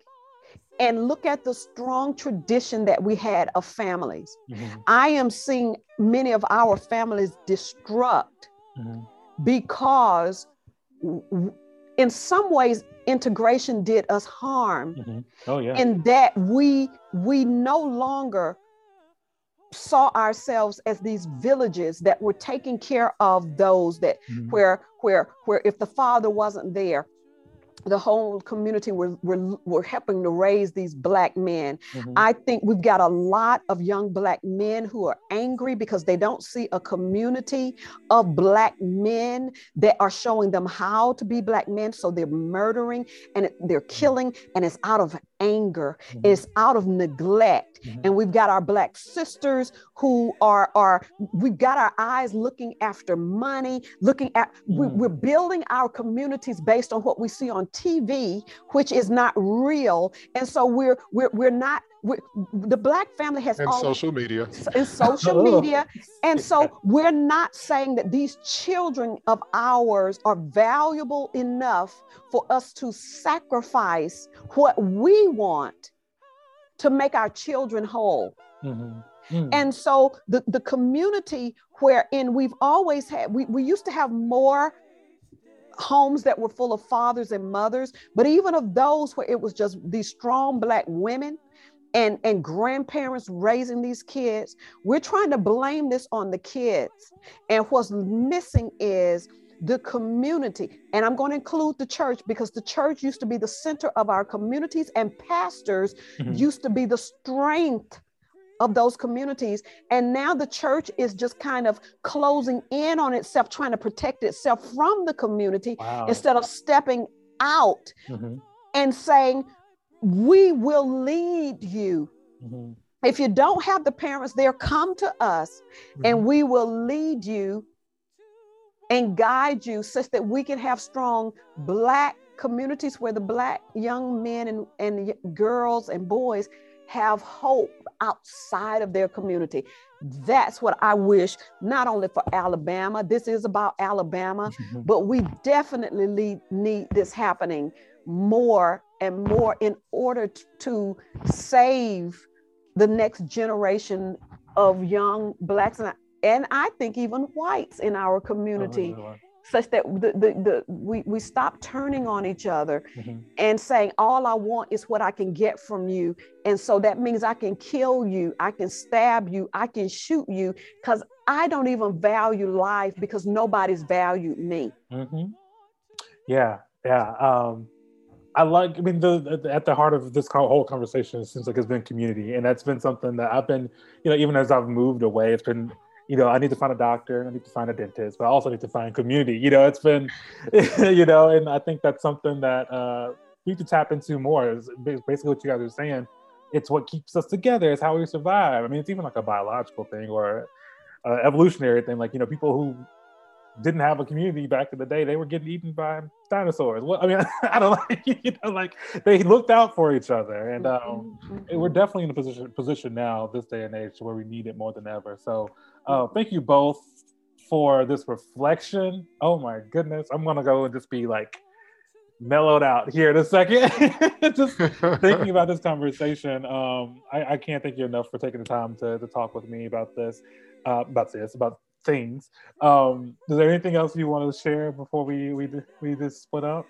and 0.79 1.07
look 1.07 1.25
at 1.25 1.43
the 1.43 1.53
strong 1.53 2.15
tradition 2.15 2.85
that 2.85 3.03
we 3.03 3.15
had 3.15 3.49
of 3.55 3.65
families. 3.65 4.37
Mhm. 4.49 4.83
I 4.87 5.09
am 5.09 5.29
seeing 5.29 5.75
many 5.97 6.31
of 6.31 6.45
our 6.49 6.77
families 6.77 7.35
destruct 7.47 8.47
Mhm. 8.77 9.05
because 9.43 10.47
w- 11.01 11.53
in 11.97 12.09
some 12.09 12.49
ways 12.51 12.83
integration 13.07 13.83
did 13.83 14.05
us 14.09 14.25
harm 14.25 14.95
Mhm. 14.95 15.25
Oh 15.47 15.59
yeah. 15.59 15.75
in 15.77 16.01
that 16.03 16.37
we 16.37 16.89
we 17.13 17.43
no 17.43 17.79
longer 17.81 18.57
saw 19.71 20.09
ourselves 20.15 20.79
as 20.85 20.99
these 20.99 21.25
villages 21.25 21.99
that 21.99 22.21
were 22.21 22.33
taking 22.33 22.77
care 22.77 23.13
of 23.19 23.57
those 23.57 23.99
that 23.99 24.17
Mhm. 24.29 24.51
where 24.51 24.81
where 25.01 25.29
where 25.45 25.61
if 25.65 25.77
the 25.79 25.85
father 25.85 26.29
wasn't 26.29 26.73
there 26.73 27.07
the 27.85 27.97
whole 27.97 28.41
community 28.41 28.91
were, 28.91 29.17
were, 29.23 29.57
were 29.65 29.83
helping 29.83 30.23
to 30.23 30.29
raise 30.29 30.71
these 30.73 30.93
black 30.93 31.35
men 31.37 31.79
Mhm. 31.93 32.13
I 32.15 32.33
think 32.33 32.63
we've 32.63 32.81
got 32.81 32.99
a 33.01 33.07
lot 33.07 33.61
of 33.69 33.81
young 33.81 34.11
black 34.11 34.39
men 34.43 34.85
who 34.85 35.05
are 35.05 35.17
angry 35.31 35.75
because 35.75 36.03
they 36.03 36.17
don't 36.17 36.43
see 36.43 36.67
a 36.71 36.79
community 36.79 37.75
of 38.09 38.35
black 38.35 38.75
men 38.81 39.51
that 39.77 39.95
are 39.99 40.09
showing 40.09 40.51
them 40.51 40.65
how 40.65 41.13
to 41.13 41.25
be 41.25 41.41
black 41.41 41.67
men. 41.67 41.93
So 41.93 42.11
they're 42.11 42.27
murdering 42.27 43.05
and 43.35 43.49
they're 43.61 43.81
killing, 43.81 44.35
and 44.55 44.65
it's 44.65 44.77
out 44.83 44.99
of 44.99 45.17
anger, 45.39 45.97
Mhm. 46.13 46.25
it's 46.25 46.45
out 46.57 46.75
of 46.75 46.85
neglect. 46.85 47.79
Mhm. 47.83 48.01
And 48.03 48.15
we've 48.15 48.31
got 48.31 48.49
our 48.49 48.61
black 48.61 48.97
sisters 48.97 49.71
who 49.95 50.33
are 50.41 50.69
are 50.75 51.01
we've 51.33 51.57
got 51.57 51.77
our 51.77 51.93
eyes 51.97 52.33
looking 52.33 52.75
after 52.81 53.15
money, 53.15 53.81
looking 54.01 54.31
at 54.35 54.51
we, 54.67 54.87
Mm. 54.87 54.93
we're 54.97 55.09
building 55.09 55.63
our 55.69 55.87
communities 55.87 56.59
based 56.59 56.91
on 56.91 57.01
what 57.03 57.19
we 57.19 57.27
see 57.29 57.49
on 57.49 57.67
TV, 57.71 58.43
which 58.69 58.91
is 58.91 59.09
not 59.09 59.33
real. 59.35 60.13
And 60.35 60.47
so 60.47 60.65
we're 60.65 60.97
we're 61.11 61.29
we're 61.33 61.51
not 61.51 61.83
we're, 62.01 62.17
the 62.53 62.77
black 62.77 63.07
family 63.17 63.41
has 63.41 63.59
and 63.59 63.67
always 63.67 63.81
social 63.81 64.11
media. 64.11 64.47
in 64.73 64.85
social 64.85 65.43
media. 65.51 65.85
And 66.23 66.39
so 66.39 66.79
we're 66.83 67.11
not 67.11 67.55
saying 67.55 67.95
that 67.95 68.11
these 68.11 68.37
children 68.37 69.17
of 69.27 69.41
ours 69.53 70.19
are 70.23 70.37
valuable 70.37 71.29
enough 71.33 72.01
for 72.31 72.45
us 72.49 72.71
to 72.73 72.91
sacrifice 72.93 74.29
what 74.55 74.81
we 74.81 75.27
want 75.27 75.91
to 76.77 76.89
make 76.89 77.15
our 77.15 77.29
children 77.29 77.83
whole. 77.83 78.33
Mhm. 78.63 79.03
Mhm. 79.29 79.49
And 79.51 79.75
so 79.75 80.15
the, 80.27 80.43
the 80.47 80.61
community 80.61 81.55
wherein 81.81 82.33
we've 82.33 82.53
always 82.61 83.09
had, 83.09 83.33
we, 83.33 83.45
we 83.45 83.63
used 83.63 83.85
to 83.85 83.91
have 83.91 84.11
more 84.11 84.73
homes 85.79 86.23
that 86.23 86.37
were 86.37 86.49
full 86.49 86.73
of 86.73 86.81
fathers 86.81 87.31
and 87.31 87.51
mothers, 87.51 87.93
but 88.15 88.27
even 88.27 88.53
of 88.55 88.73
those 88.73 89.15
where 89.15 89.27
it 89.29 89.39
was 89.39 89.53
just 89.53 89.77
these 89.83 90.09
strong 90.09 90.59
black 90.59 90.85
women 90.87 91.37
and, 91.93 92.19
and 92.23 92.43
grandparents 92.43 93.27
raising 93.29 93.81
these 93.81 94.03
kids, 94.03 94.55
we're 94.83 94.99
trying 94.99 95.31
to 95.31 95.37
blame 95.37 95.89
this 95.89 96.07
on 96.11 96.29
the 96.31 96.37
kids. 96.37 97.11
And 97.49 97.65
what's 97.69 97.91
missing 97.91 98.69
is 98.79 99.27
the 99.61 99.79
community. 99.79 100.79
And 100.93 101.03
I'm 101.05 101.15
going 101.15 101.31
to 101.31 101.35
include 101.35 101.77
the 101.79 101.85
church 101.85 102.21
because 102.27 102.51
the 102.51 102.61
church 102.61 103.03
used 103.03 103.19
to 103.21 103.25
be 103.25 103.37
the 103.37 103.47
center 103.47 103.89
of 103.89 104.09
our 104.09 104.23
communities, 104.23 104.89
and 104.95 105.11
pastors 105.17 105.95
Mhm. 106.19 106.37
used 106.37 106.61
to 106.63 106.69
be 106.69 106.85
the 106.85 106.97
strength 106.97 107.99
of 108.59 108.73
those 108.73 108.97
communities. 108.97 109.63
And 109.89 110.11
now 110.13 110.33
the 110.33 110.47
church 110.47 110.91
is 110.97 111.13
just 111.13 111.39
kind 111.39 111.67
of 111.67 111.79
closing 112.03 112.61
in 112.71 112.99
on 112.99 113.13
itself, 113.13 113.49
trying 113.49 113.71
to 113.71 113.77
protect 113.77 114.23
itself 114.23 114.73
from 114.75 115.05
the 115.05 115.13
community 115.13 115.75
Wow. 115.79 116.05
instead 116.07 116.35
of 116.35 116.45
stepping 116.45 117.07
out 117.39 117.93
Mhm. 118.07 118.41
and 118.73 118.93
saying, 118.93 119.45
We 120.01 120.53
will 120.53 120.87
lead 120.89 121.61
you. 121.61 122.09
Mhm. 122.41 122.75
If 123.03 123.19
you 123.19 123.27
don't 123.27 123.61
have 123.63 123.83
the 123.83 123.91
parents 123.91 124.33
there, 124.33 124.53
come 124.53 124.95
to 124.95 125.13
us 125.19 125.61
and 126.05 126.25
we 126.25 126.43
will 126.43 126.85
lead 126.85 127.25
you 127.25 127.65
and 128.89 129.17
guide 129.17 129.65
you 129.65 129.83
such 129.83 130.09
that 130.11 130.25
we 130.25 130.43
can 130.45 130.57
have 130.57 130.79
strong 130.79 131.33
black 131.57 132.15
communities 132.37 132.99
where 133.01 133.11
the 133.11 133.19
black 133.19 133.61
young 133.75 134.23
men 134.23 134.47
and, 134.47 134.65
and 134.79 135.13
girls 135.35 135.89
and 135.89 136.07
boys 136.07 136.47
have 136.87 137.21
hope 137.21 137.69
outside 138.01 138.81
of 138.81 138.93
their 138.93 139.07
community. 139.07 139.65
That's 140.25 140.61
what 140.61 140.77
I 140.81 140.93
wish, 140.93 141.37
not 141.61 141.87
only 141.87 142.07
for 142.07 142.23
Alabama, 142.33 143.03
this 143.03 143.27
is 143.27 143.45
about 143.45 143.75
Alabama, 143.79 144.51
Mhm. 144.73 144.85
but 144.85 145.01
we 145.01 145.21
definitely 145.43 146.07
need, 146.07 146.39
need 146.51 146.87
this 146.91 147.11
happening 147.11 147.71
more 148.05 148.83
and 149.01 149.23
more 149.25 149.55
in 149.59 149.75
order 149.91 150.27
to 150.59 150.97
save 151.25 152.25
the 152.75 152.87
next 152.87 153.25
generation 153.25 154.17
of 154.55 154.83
young 154.83 155.33
blacks 155.41 155.79
and, 155.79 155.89
I- 155.89 155.93
and 156.23 156.45
I 156.51 156.69
think 156.77 156.97
even 156.97 157.23
whites 157.33 157.79
in 157.79 157.95
our 157.95 158.19
community, 158.19 158.95
Oh, 158.97 159.15
such 159.51 159.69
that 159.71 159.83
the, 159.85 160.11
the, 160.13 160.33
the, 160.43 160.63
we, 160.67 161.03
we 161.05 161.19
stop 161.19 161.59
turning 161.61 162.07
on 162.07 162.25
each 162.25 162.45
other 162.45 162.83
Mhm. 162.95 163.23
and 163.37 163.59
saying, 163.59 163.91
All 163.97 164.27
I 164.27 164.33
want 164.33 164.69
is 164.71 164.83
what 164.89 165.01
I 165.01 165.11
can 165.11 165.33
get 165.33 165.59
from 165.59 165.87
you. 165.89 166.15
And 166.45 166.59
so 166.59 166.79
that 166.79 166.99
means 166.99 167.23
I 167.23 167.33
can 167.33 167.55
kill 167.55 168.05
you, 168.05 168.33
I 168.39 168.51
can 168.51 168.69
stab 168.69 169.29
you, 169.29 169.49
I 169.53 169.67
can 169.67 169.87
shoot 169.87 170.25
you, 170.29 170.53
because 170.81 171.03
I 171.27 171.47
don't 171.47 171.67
even 171.67 171.99
value 171.99 172.49
life 172.49 172.93
because 172.99 173.25
nobody's 173.25 173.83
valued 173.83 174.39
me. 174.39 174.71
Mhm. 174.91 175.33
Yeah, 176.27 176.59
yeah. 176.85 177.11
Um, 177.19 177.67
I 178.35 178.43
like. 178.43 178.77
I 178.77 178.81
mean, 178.81 178.99
the, 178.99 179.39
the 179.43 179.53
at 179.53 179.65
the 179.65 179.73
heart 179.73 179.93
of 179.93 180.13
this 180.13 180.27
whole 180.31 180.63
conversation 180.63 181.21
it 181.21 181.25
seems 181.25 181.47
like 181.47 181.57
it's 181.57 181.65
been 181.65 181.81
community, 181.81 182.35
and 182.35 182.45
that's 182.45 182.63
been 182.63 182.79
something 182.79 183.15
that 183.17 183.33
I've 183.33 183.47
been, 183.47 183.69
you 184.03 184.11
know, 184.11 184.15
even 184.17 184.35
as 184.35 184.51
I've 184.51 184.67
moved 184.67 185.01
away, 185.01 185.33
it's 185.33 185.41
been, 185.43 185.71
you 186.09 186.17
know, 186.17 186.27
I 186.27 186.39
need 186.39 186.49
to 186.49 186.55
find 186.55 186.73
a 186.73 186.75
doctor, 186.75 187.25
I 187.27 187.31
need 187.31 187.45
to 187.45 187.51
find 187.51 187.69
a 187.69 187.73
dentist, 187.73 188.17
but 188.17 188.25
I 188.25 188.29
also 188.29 188.49
need 188.49 188.61
to 188.61 188.67
find 188.67 188.95
community. 188.95 189.37
You 189.37 189.51
know, 189.51 189.67
it's 189.67 189.77
been, 189.77 190.09
you 190.79 191.05
know, 191.05 191.29
and 191.29 191.47
I 191.47 191.59
think 191.59 191.81
that's 191.83 192.01
something 192.01 192.41
that 192.41 192.69
uh, 192.73 193.13
we 193.45 193.51
need 193.51 193.59
to 193.59 193.63
tap 193.63 193.91
into 193.91 194.17
more. 194.17 194.51
Is 194.51 194.71
basically 194.83 195.29
what 195.29 195.43
you 195.43 195.51
guys 195.51 195.61
are 195.61 195.69
saying. 195.69 196.07
It's 196.51 196.67
what 196.71 196.87
keeps 196.87 197.15
us 197.15 197.27
together. 197.27 197.71
It's 197.71 197.81
how 197.81 197.95
we 197.95 198.07
survive. 198.07 198.65
I 198.65 198.67
mean, 198.67 198.79
it's 198.79 198.89
even 198.89 199.03
like 199.03 199.17
a 199.17 199.21
biological 199.21 199.83
thing 199.83 200.09
or 200.09 200.47
uh, 201.05 201.17
evolutionary 201.23 201.83
thing. 201.83 201.99
Like 201.99 202.13
you 202.13 202.19
know, 202.19 202.25
people 202.25 202.53
who 202.53 202.75
didn't 203.61 203.81
have 203.81 203.99
a 203.99 204.05
community 204.05 204.47
back 204.47 204.69
in 204.73 204.79
the 204.79 204.85
day. 204.87 205.03
They 205.03 205.15
were 205.15 205.25
getting 205.25 205.47
eaten 205.47 205.73
by 205.73 206.01
dinosaurs. 206.29 206.81
Well, 206.81 206.99
I 207.03 207.07
mean, 207.07 207.19
I 207.43 207.59
don't 207.59 207.79
like 207.89 208.01
you 208.23 208.31
know, 208.43 208.49
like 208.49 208.73
they 209.05 209.21
looked 209.21 209.51
out 209.51 209.75
for 209.75 209.93
each 209.93 210.09
other, 210.09 210.49
and 210.49 210.65
um, 210.65 211.19
Mhm. 211.29 211.57
we're 211.59 211.69
definitely 211.69 212.05
in 212.05 212.09
a 212.09 212.15
position 212.15 212.51
position 212.51 212.93
now, 212.95 213.27
this 213.27 213.45
day 213.45 213.63
and 213.63 213.75
age, 213.75 213.97
where 213.99 214.15
we 214.15 214.23
need 214.23 214.47
it 214.47 214.57
more 214.57 214.73
than 214.73 214.87
ever. 214.87 215.17
So, 215.21 215.49
uh, 215.87 216.07
thank 216.07 216.31
you 216.31 216.41
both 216.41 216.79
for 217.49 217.85
this 217.85 218.07
reflection. 218.07 219.05
Oh 219.21 219.39
my 219.39 219.59
goodness, 219.71 220.07
I'm 220.11 220.23
gonna 220.23 220.43
go 220.43 220.65
and 220.65 220.73
just 220.73 220.89
be 220.89 221.07
like 221.07 221.37
mellowed 222.19 222.63
out 222.63 222.91
here 222.91 223.09
in 223.09 223.17
a 223.17 223.23
second. 223.23 223.71
just 224.35 224.57
thinking 224.57 225.29
about 225.29 225.47
this 225.47 225.59
conversation, 225.59 226.45
um, 226.45 227.01
I, 227.11 227.25
I 227.31 227.37
can't 227.37 227.63
thank 227.63 227.77
you 227.77 227.85
enough 227.85 228.09
for 228.11 228.17
taking 228.17 228.39
the 228.39 228.45
time 228.45 228.75
to, 228.77 228.99
to 228.99 229.07
talk 229.07 229.33
with 229.33 229.47
me 229.47 229.65
about 229.65 229.95
this, 229.95 230.21
uh, 230.65 230.83
about 230.87 231.11
this, 231.11 231.35
about 231.35 231.59
things. 231.85 232.29
Um, 232.61 233.15
is 233.29 233.37
there 233.37 233.49
anything 233.49 233.75
else 233.75 233.95
you 233.95 234.07
want 234.07 234.31
to 234.31 234.39
share 234.39 234.71
before 234.71 235.05
we 235.05 235.33
we 235.33 235.49
we 235.81 235.95
just 235.95 236.23
split 236.23 236.43
up? 236.43 236.65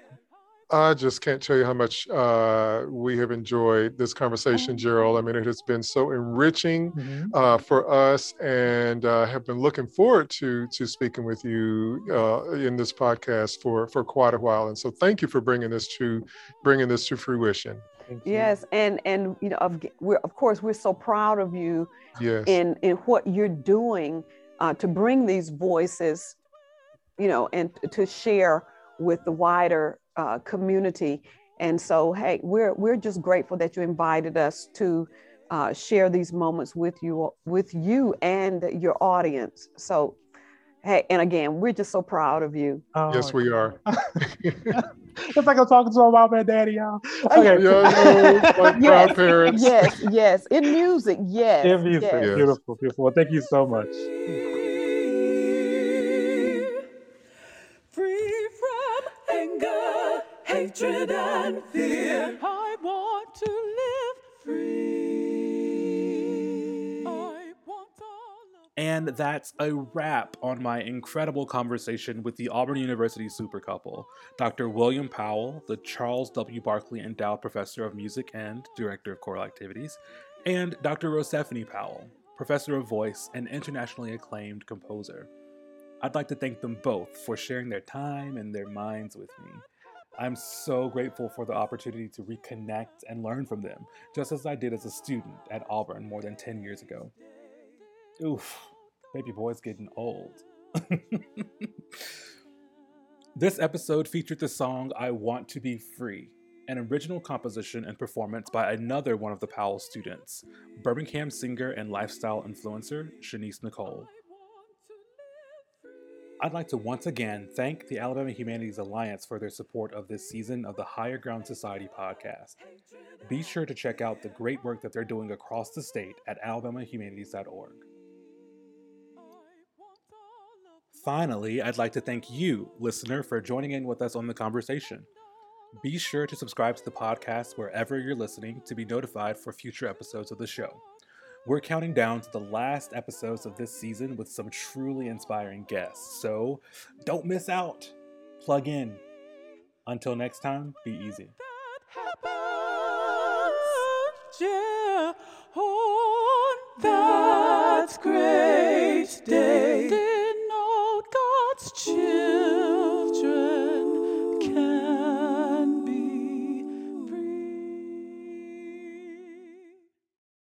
I 0.71 0.93
just 0.93 1.21
can't 1.21 1.41
tell 1.41 1.57
you 1.57 1.65
how 1.65 1.73
much 1.73 2.07
uh, 2.09 2.85
we 2.87 3.17
have 3.17 3.31
enjoyed 3.31 3.97
this 3.97 4.13
conversation, 4.13 4.77
Gerald. 4.77 5.17
I 5.17 5.21
mean, 5.21 5.35
it 5.35 5.45
has 5.45 5.63
been 5.63 5.81
so 5.81 6.11
enriching 6.11 6.93
uh, 7.33 7.57
for 7.57 7.89
us, 7.91 8.33
and 8.39 9.03
uh, 9.03 9.25
have 9.25 9.45
been 9.45 9.57
looking 9.57 9.87
forward 9.87 10.29
to 10.31 10.67
to 10.67 10.85
speaking 10.85 11.23
with 11.23 11.43
you 11.43 12.05
uh, 12.11 12.51
in 12.51 12.75
this 12.75 12.93
podcast 12.93 13.61
for 13.61 13.87
for 13.87 14.03
quite 14.03 14.35
a 14.35 14.37
while. 14.37 14.67
And 14.67 14.77
so, 14.77 14.91
thank 14.91 15.21
you 15.23 15.27
for 15.27 15.41
bringing 15.41 15.71
this 15.71 15.87
to 15.97 16.23
bringing 16.63 16.87
this 16.87 17.07
to 17.07 17.17
fruition. 17.17 17.81
Yes, 18.23 18.63
and 18.71 19.01
and 19.05 19.35
you 19.41 19.49
know, 19.49 19.57
of, 19.57 19.81
we're 19.99 20.17
of 20.17 20.35
course 20.35 20.61
we're 20.61 20.73
so 20.73 20.93
proud 20.93 21.39
of 21.39 21.55
you 21.55 21.89
Yes. 22.21 22.43
in 22.47 22.75
in 22.83 22.97
what 22.97 23.25
you're 23.25 23.47
doing 23.47 24.23
uh, 24.59 24.73
to 24.75 24.87
bring 24.87 25.25
these 25.25 25.49
voices 25.49 26.35
you 27.19 27.27
know, 27.27 27.49
and 27.51 27.69
to 27.91 28.05
share 28.05 28.63
with 28.97 29.23
the 29.25 29.31
wider 29.31 29.99
uh, 30.19 30.39
community. 30.39 31.21
And 31.59 31.79
so, 31.79 32.13
hey, 32.13 32.39
we're 32.43 32.73
we're 32.73 32.95
just 32.97 33.21
grateful 33.21 33.57
that 33.57 33.75
you 33.75 33.81
invited 33.81 34.37
us 34.37 34.69
to 34.75 35.07
uh, 35.49 35.73
share 35.73 36.09
these 36.09 36.31
moments 36.31 36.75
with 36.75 37.01
you 37.01 37.33
with 37.45 37.73
you 37.73 38.13
and 38.21 38.63
your 38.81 38.95
audience. 39.01 39.69
So, 39.77 40.15
hey, 40.83 41.05
and 41.09 41.21
again, 41.21 41.59
we're 41.59 41.73
just 41.73 41.91
so 41.91 42.01
proud 42.01 42.43
of 42.43 42.55
you. 42.55 42.81
Oh, 42.95 43.13
yes, 43.13 43.33
we 43.33 43.49
are. 43.49 43.81
it's 44.15 45.47
like 45.47 45.57
I'm 45.57 45.67
talking 45.67 45.91
to 45.91 45.99
my 45.99 46.11
mom 46.11 46.33
and 46.33 46.47
daddy, 46.47 46.73
y'all. 46.73 46.99
Okay. 47.25 47.61
Yeah, 47.61 48.41
no, 48.55 48.61
like 48.63 48.75
yes, 48.79 49.13
parents. 49.13 49.63
Yes, 49.63 50.01
yes. 50.11 50.45
In 50.51 50.63
music, 50.63 51.19
yes. 51.23 51.65
In 51.65 51.83
music, 51.83 52.09
yes. 52.11 52.35
beautiful, 52.35 52.75
beautiful. 52.75 53.03
Well, 53.05 53.13
thank 53.13 53.31
you 53.31 53.41
so 53.41 53.65
much. 53.67 53.89
Hatred, 60.59 61.09
and 61.09 61.63
fear. 61.71 62.37
I 62.41 62.75
want 62.81 63.33
to 63.35 63.49
live 63.79 64.17
free. 64.43 65.79
I 67.05 67.53
want 67.65 67.89
all 68.01 68.43
of 68.55 68.69
And 68.75 69.07
that's 69.09 69.53
a 69.59 69.73
wrap 69.73 70.35
on 70.41 70.61
my 70.61 70.81
incredible 70.81 71.45
conversation 71.45 72.23
with 72.23 72.35
the 72.35 72.49
Auburn 72.49 72.75
University 72.77 73.29
super 73.29 73.61
couple, 73.61 74.05
Dr. 74.37 74.67
William 74.67 75.07
Powell, 75.07 75.63
the 75.67 75.77
Charles 75.77 76.29
W. 76.31 76.59
Barkley 76.61 76.99
Endowed 76.99 77.41
Professor 77.41 77.85
of 77.85 77.95
Music 77.95 78.31
and 78.33 78.67
Director 78.75 79.13
of 79.13 79.21
Choral 79.21 79.43
Activities, 79.43 79.97
and 80.45 80.75
Dr. 80.81 81.09
Rosephanie 81.11 81.63
Powell, 81.63 82.05
Professor 82.35 82.75
of 82.75 82.89
Voice 82.89 83.29
and 83.33 83.47
internationally 83.47 84.13
acclaimed 84.13 84.65
composer. 84.65 85.29
I'd 86.01 86.15
like 86.15 86.29
to 86.29 86.35
thank 86.35 86.61
them 86.61 86.77
both 86.81 87.17
for 87.25 87.35
sharing 87.35 87.67
their 87.69 87.81
time 87.81 88.37
and 88.37 88.55
their 88.55 88.67
minds 88.67 89.17
with 89.17 89.31
me. 89.43 89.51
I'm 90.19 90.35
so 90.35 90.89
grateful 90.89 91.29
for 91.29 91.45
the 91.45 91.53
opportunity 91.53 92.09
to 92.09 92.23
reconnect 92.23 93.05
and 93.07 93.23
learn 93.23 93.45
from 93.45 93.61
them, 93.61 93.85
just 94.13 94.33
as 94.33 94.45
I 94.45 94.53
did 94.53 94.73
as 94.73 94.83
a 94.83 94.89
student 94.89 95.33
at 95.49 95.65
Auburn 95.69 96.09
more 96.09 96.21
than 96.21 96.35
10 96.35 96.61
years 96.61 96.81
ago. 96.81 97.09
Oof, 98.21 98.59
baby 99.13 99.31
boy's 99.31 99.61
getting 99.61 99.87
old. 99.95 100.43
this 103.37 103.59
episode 103.59 104.09
featured 104.09 104.39
the 104.39 104.49
song 104.49 104.91
I 104.99 105.09
Want 105.11 105.47
to 105.49 105.61
Be 105.61 105.77
Free, 105.77 106.27
an 106.67 106.79
original 106.79 107.21
composition 107.21 107.85
and 107.85 107.97
performance 107.97 108.49
by 108.49 108.73
another 108.73 109.15
one 109.15 109.31
of 109.31 109.39
the 109.39 109.47
Powell 109.47 109.79
students, 109.79 110.43
Birmingham 110.83 111.31
singer 111.31 111.71
and 111.71 111.89
lifestyle 111.91 112.43
influencer 112.43 113.09
Shanice 113.21 113.63
Nicole. 113.63 114.05
I'd 116.41 116.53
like 116.53 116.69
to 116.69 116.77
once 116.77 117.05
again 117.05 117.49
thank 117.53 117.87
the 117.89 117.99
Alabama 117.99 118.31
Humanities 118.31 118.77
Alliance 118.77 119.25
for 119.25 119.39
their 119.39 119.49
support 119.49 119.93
of 119.93 120.07
this 120.07 120.29
season 120.29 120.63
of 120.63 120.77
the 120.77 120.85
Higher 120.85 121.17
Ground 121.17 121.45
Society 121.45 121.89
podcast. 121.97 122.55
Be 123.27 123.43
sure 123.43 123.65
to 123.65 123.73
check 123.73 123.99
out 123.99 124.21
the 124.21 124.29
great 124.29 124.63
work 124.63 124.81
that 124.81 124.93
they're 124.93 125.03
doing 125.03 125.31
across 125.31 125.71
the 125.71 125.83
state 125.83 126.15
at 126.27 126.41
alabamahumanities.org. 126.41 127.73
Finally, 131.03 131.61
I'd 131.61 131.77
like 131.77 131.91
to 131.93 132.01
thank 132.01 132.31
you, 132.31 132.71
listener, 132.79 133.21
for 133.21 133.41
joining 133.41 133.71
in 133.71 133.83
with 133.83 134.01
us 134.01 134.15
on 134.15 134.25
the 134.25 134.33
conversation. 134.33 135.05
Be 135.83 135.97
sure 135.97 136.25
to 136.25 136.35
subscribe 136.37 136.77
to 136.77 136.85
the 136.85 136.91
podcast 136.91 137.57
wherever 137.57 137.99
you're 137.99 138.15
listening 138.15 138.61
to 138.65 138.75
be 138.75 138.85
notified 138.85 139.37
for 139.37 139.51
future 139.51 139.87
episodes 139.87 140.31
of 140.31 140.37
the 140.37 140.47
show. 140.47 140.81
We're 141.49 141.59
counting 141.61 141.95
down 141.95 142.21
to 142.21 142.31
the 142.31 142.39
last 142.39 142.93
episodes 142.93 143.47
of 143.47 143.55
this 143.55 143.71
season 143.71 144.15
with 144.17 144.29
some 144.29 144.51
truly 144.51 145.07
inspiring 145.07 145.65
guests, 145.67 146.21
so 146.21 146.61
don't 147.05 147.25
miss 147.25 147.49
out. 147.49 147.91
Plug 148.39 148.67
in. 148.67 148.95
Until 149.87 150.15
next 150.15 150.43
time, 150.43 150.75
be 150.85 150.91
easy. 150.91 151.31
Great 158.03 159.21
day. 159.25 159.98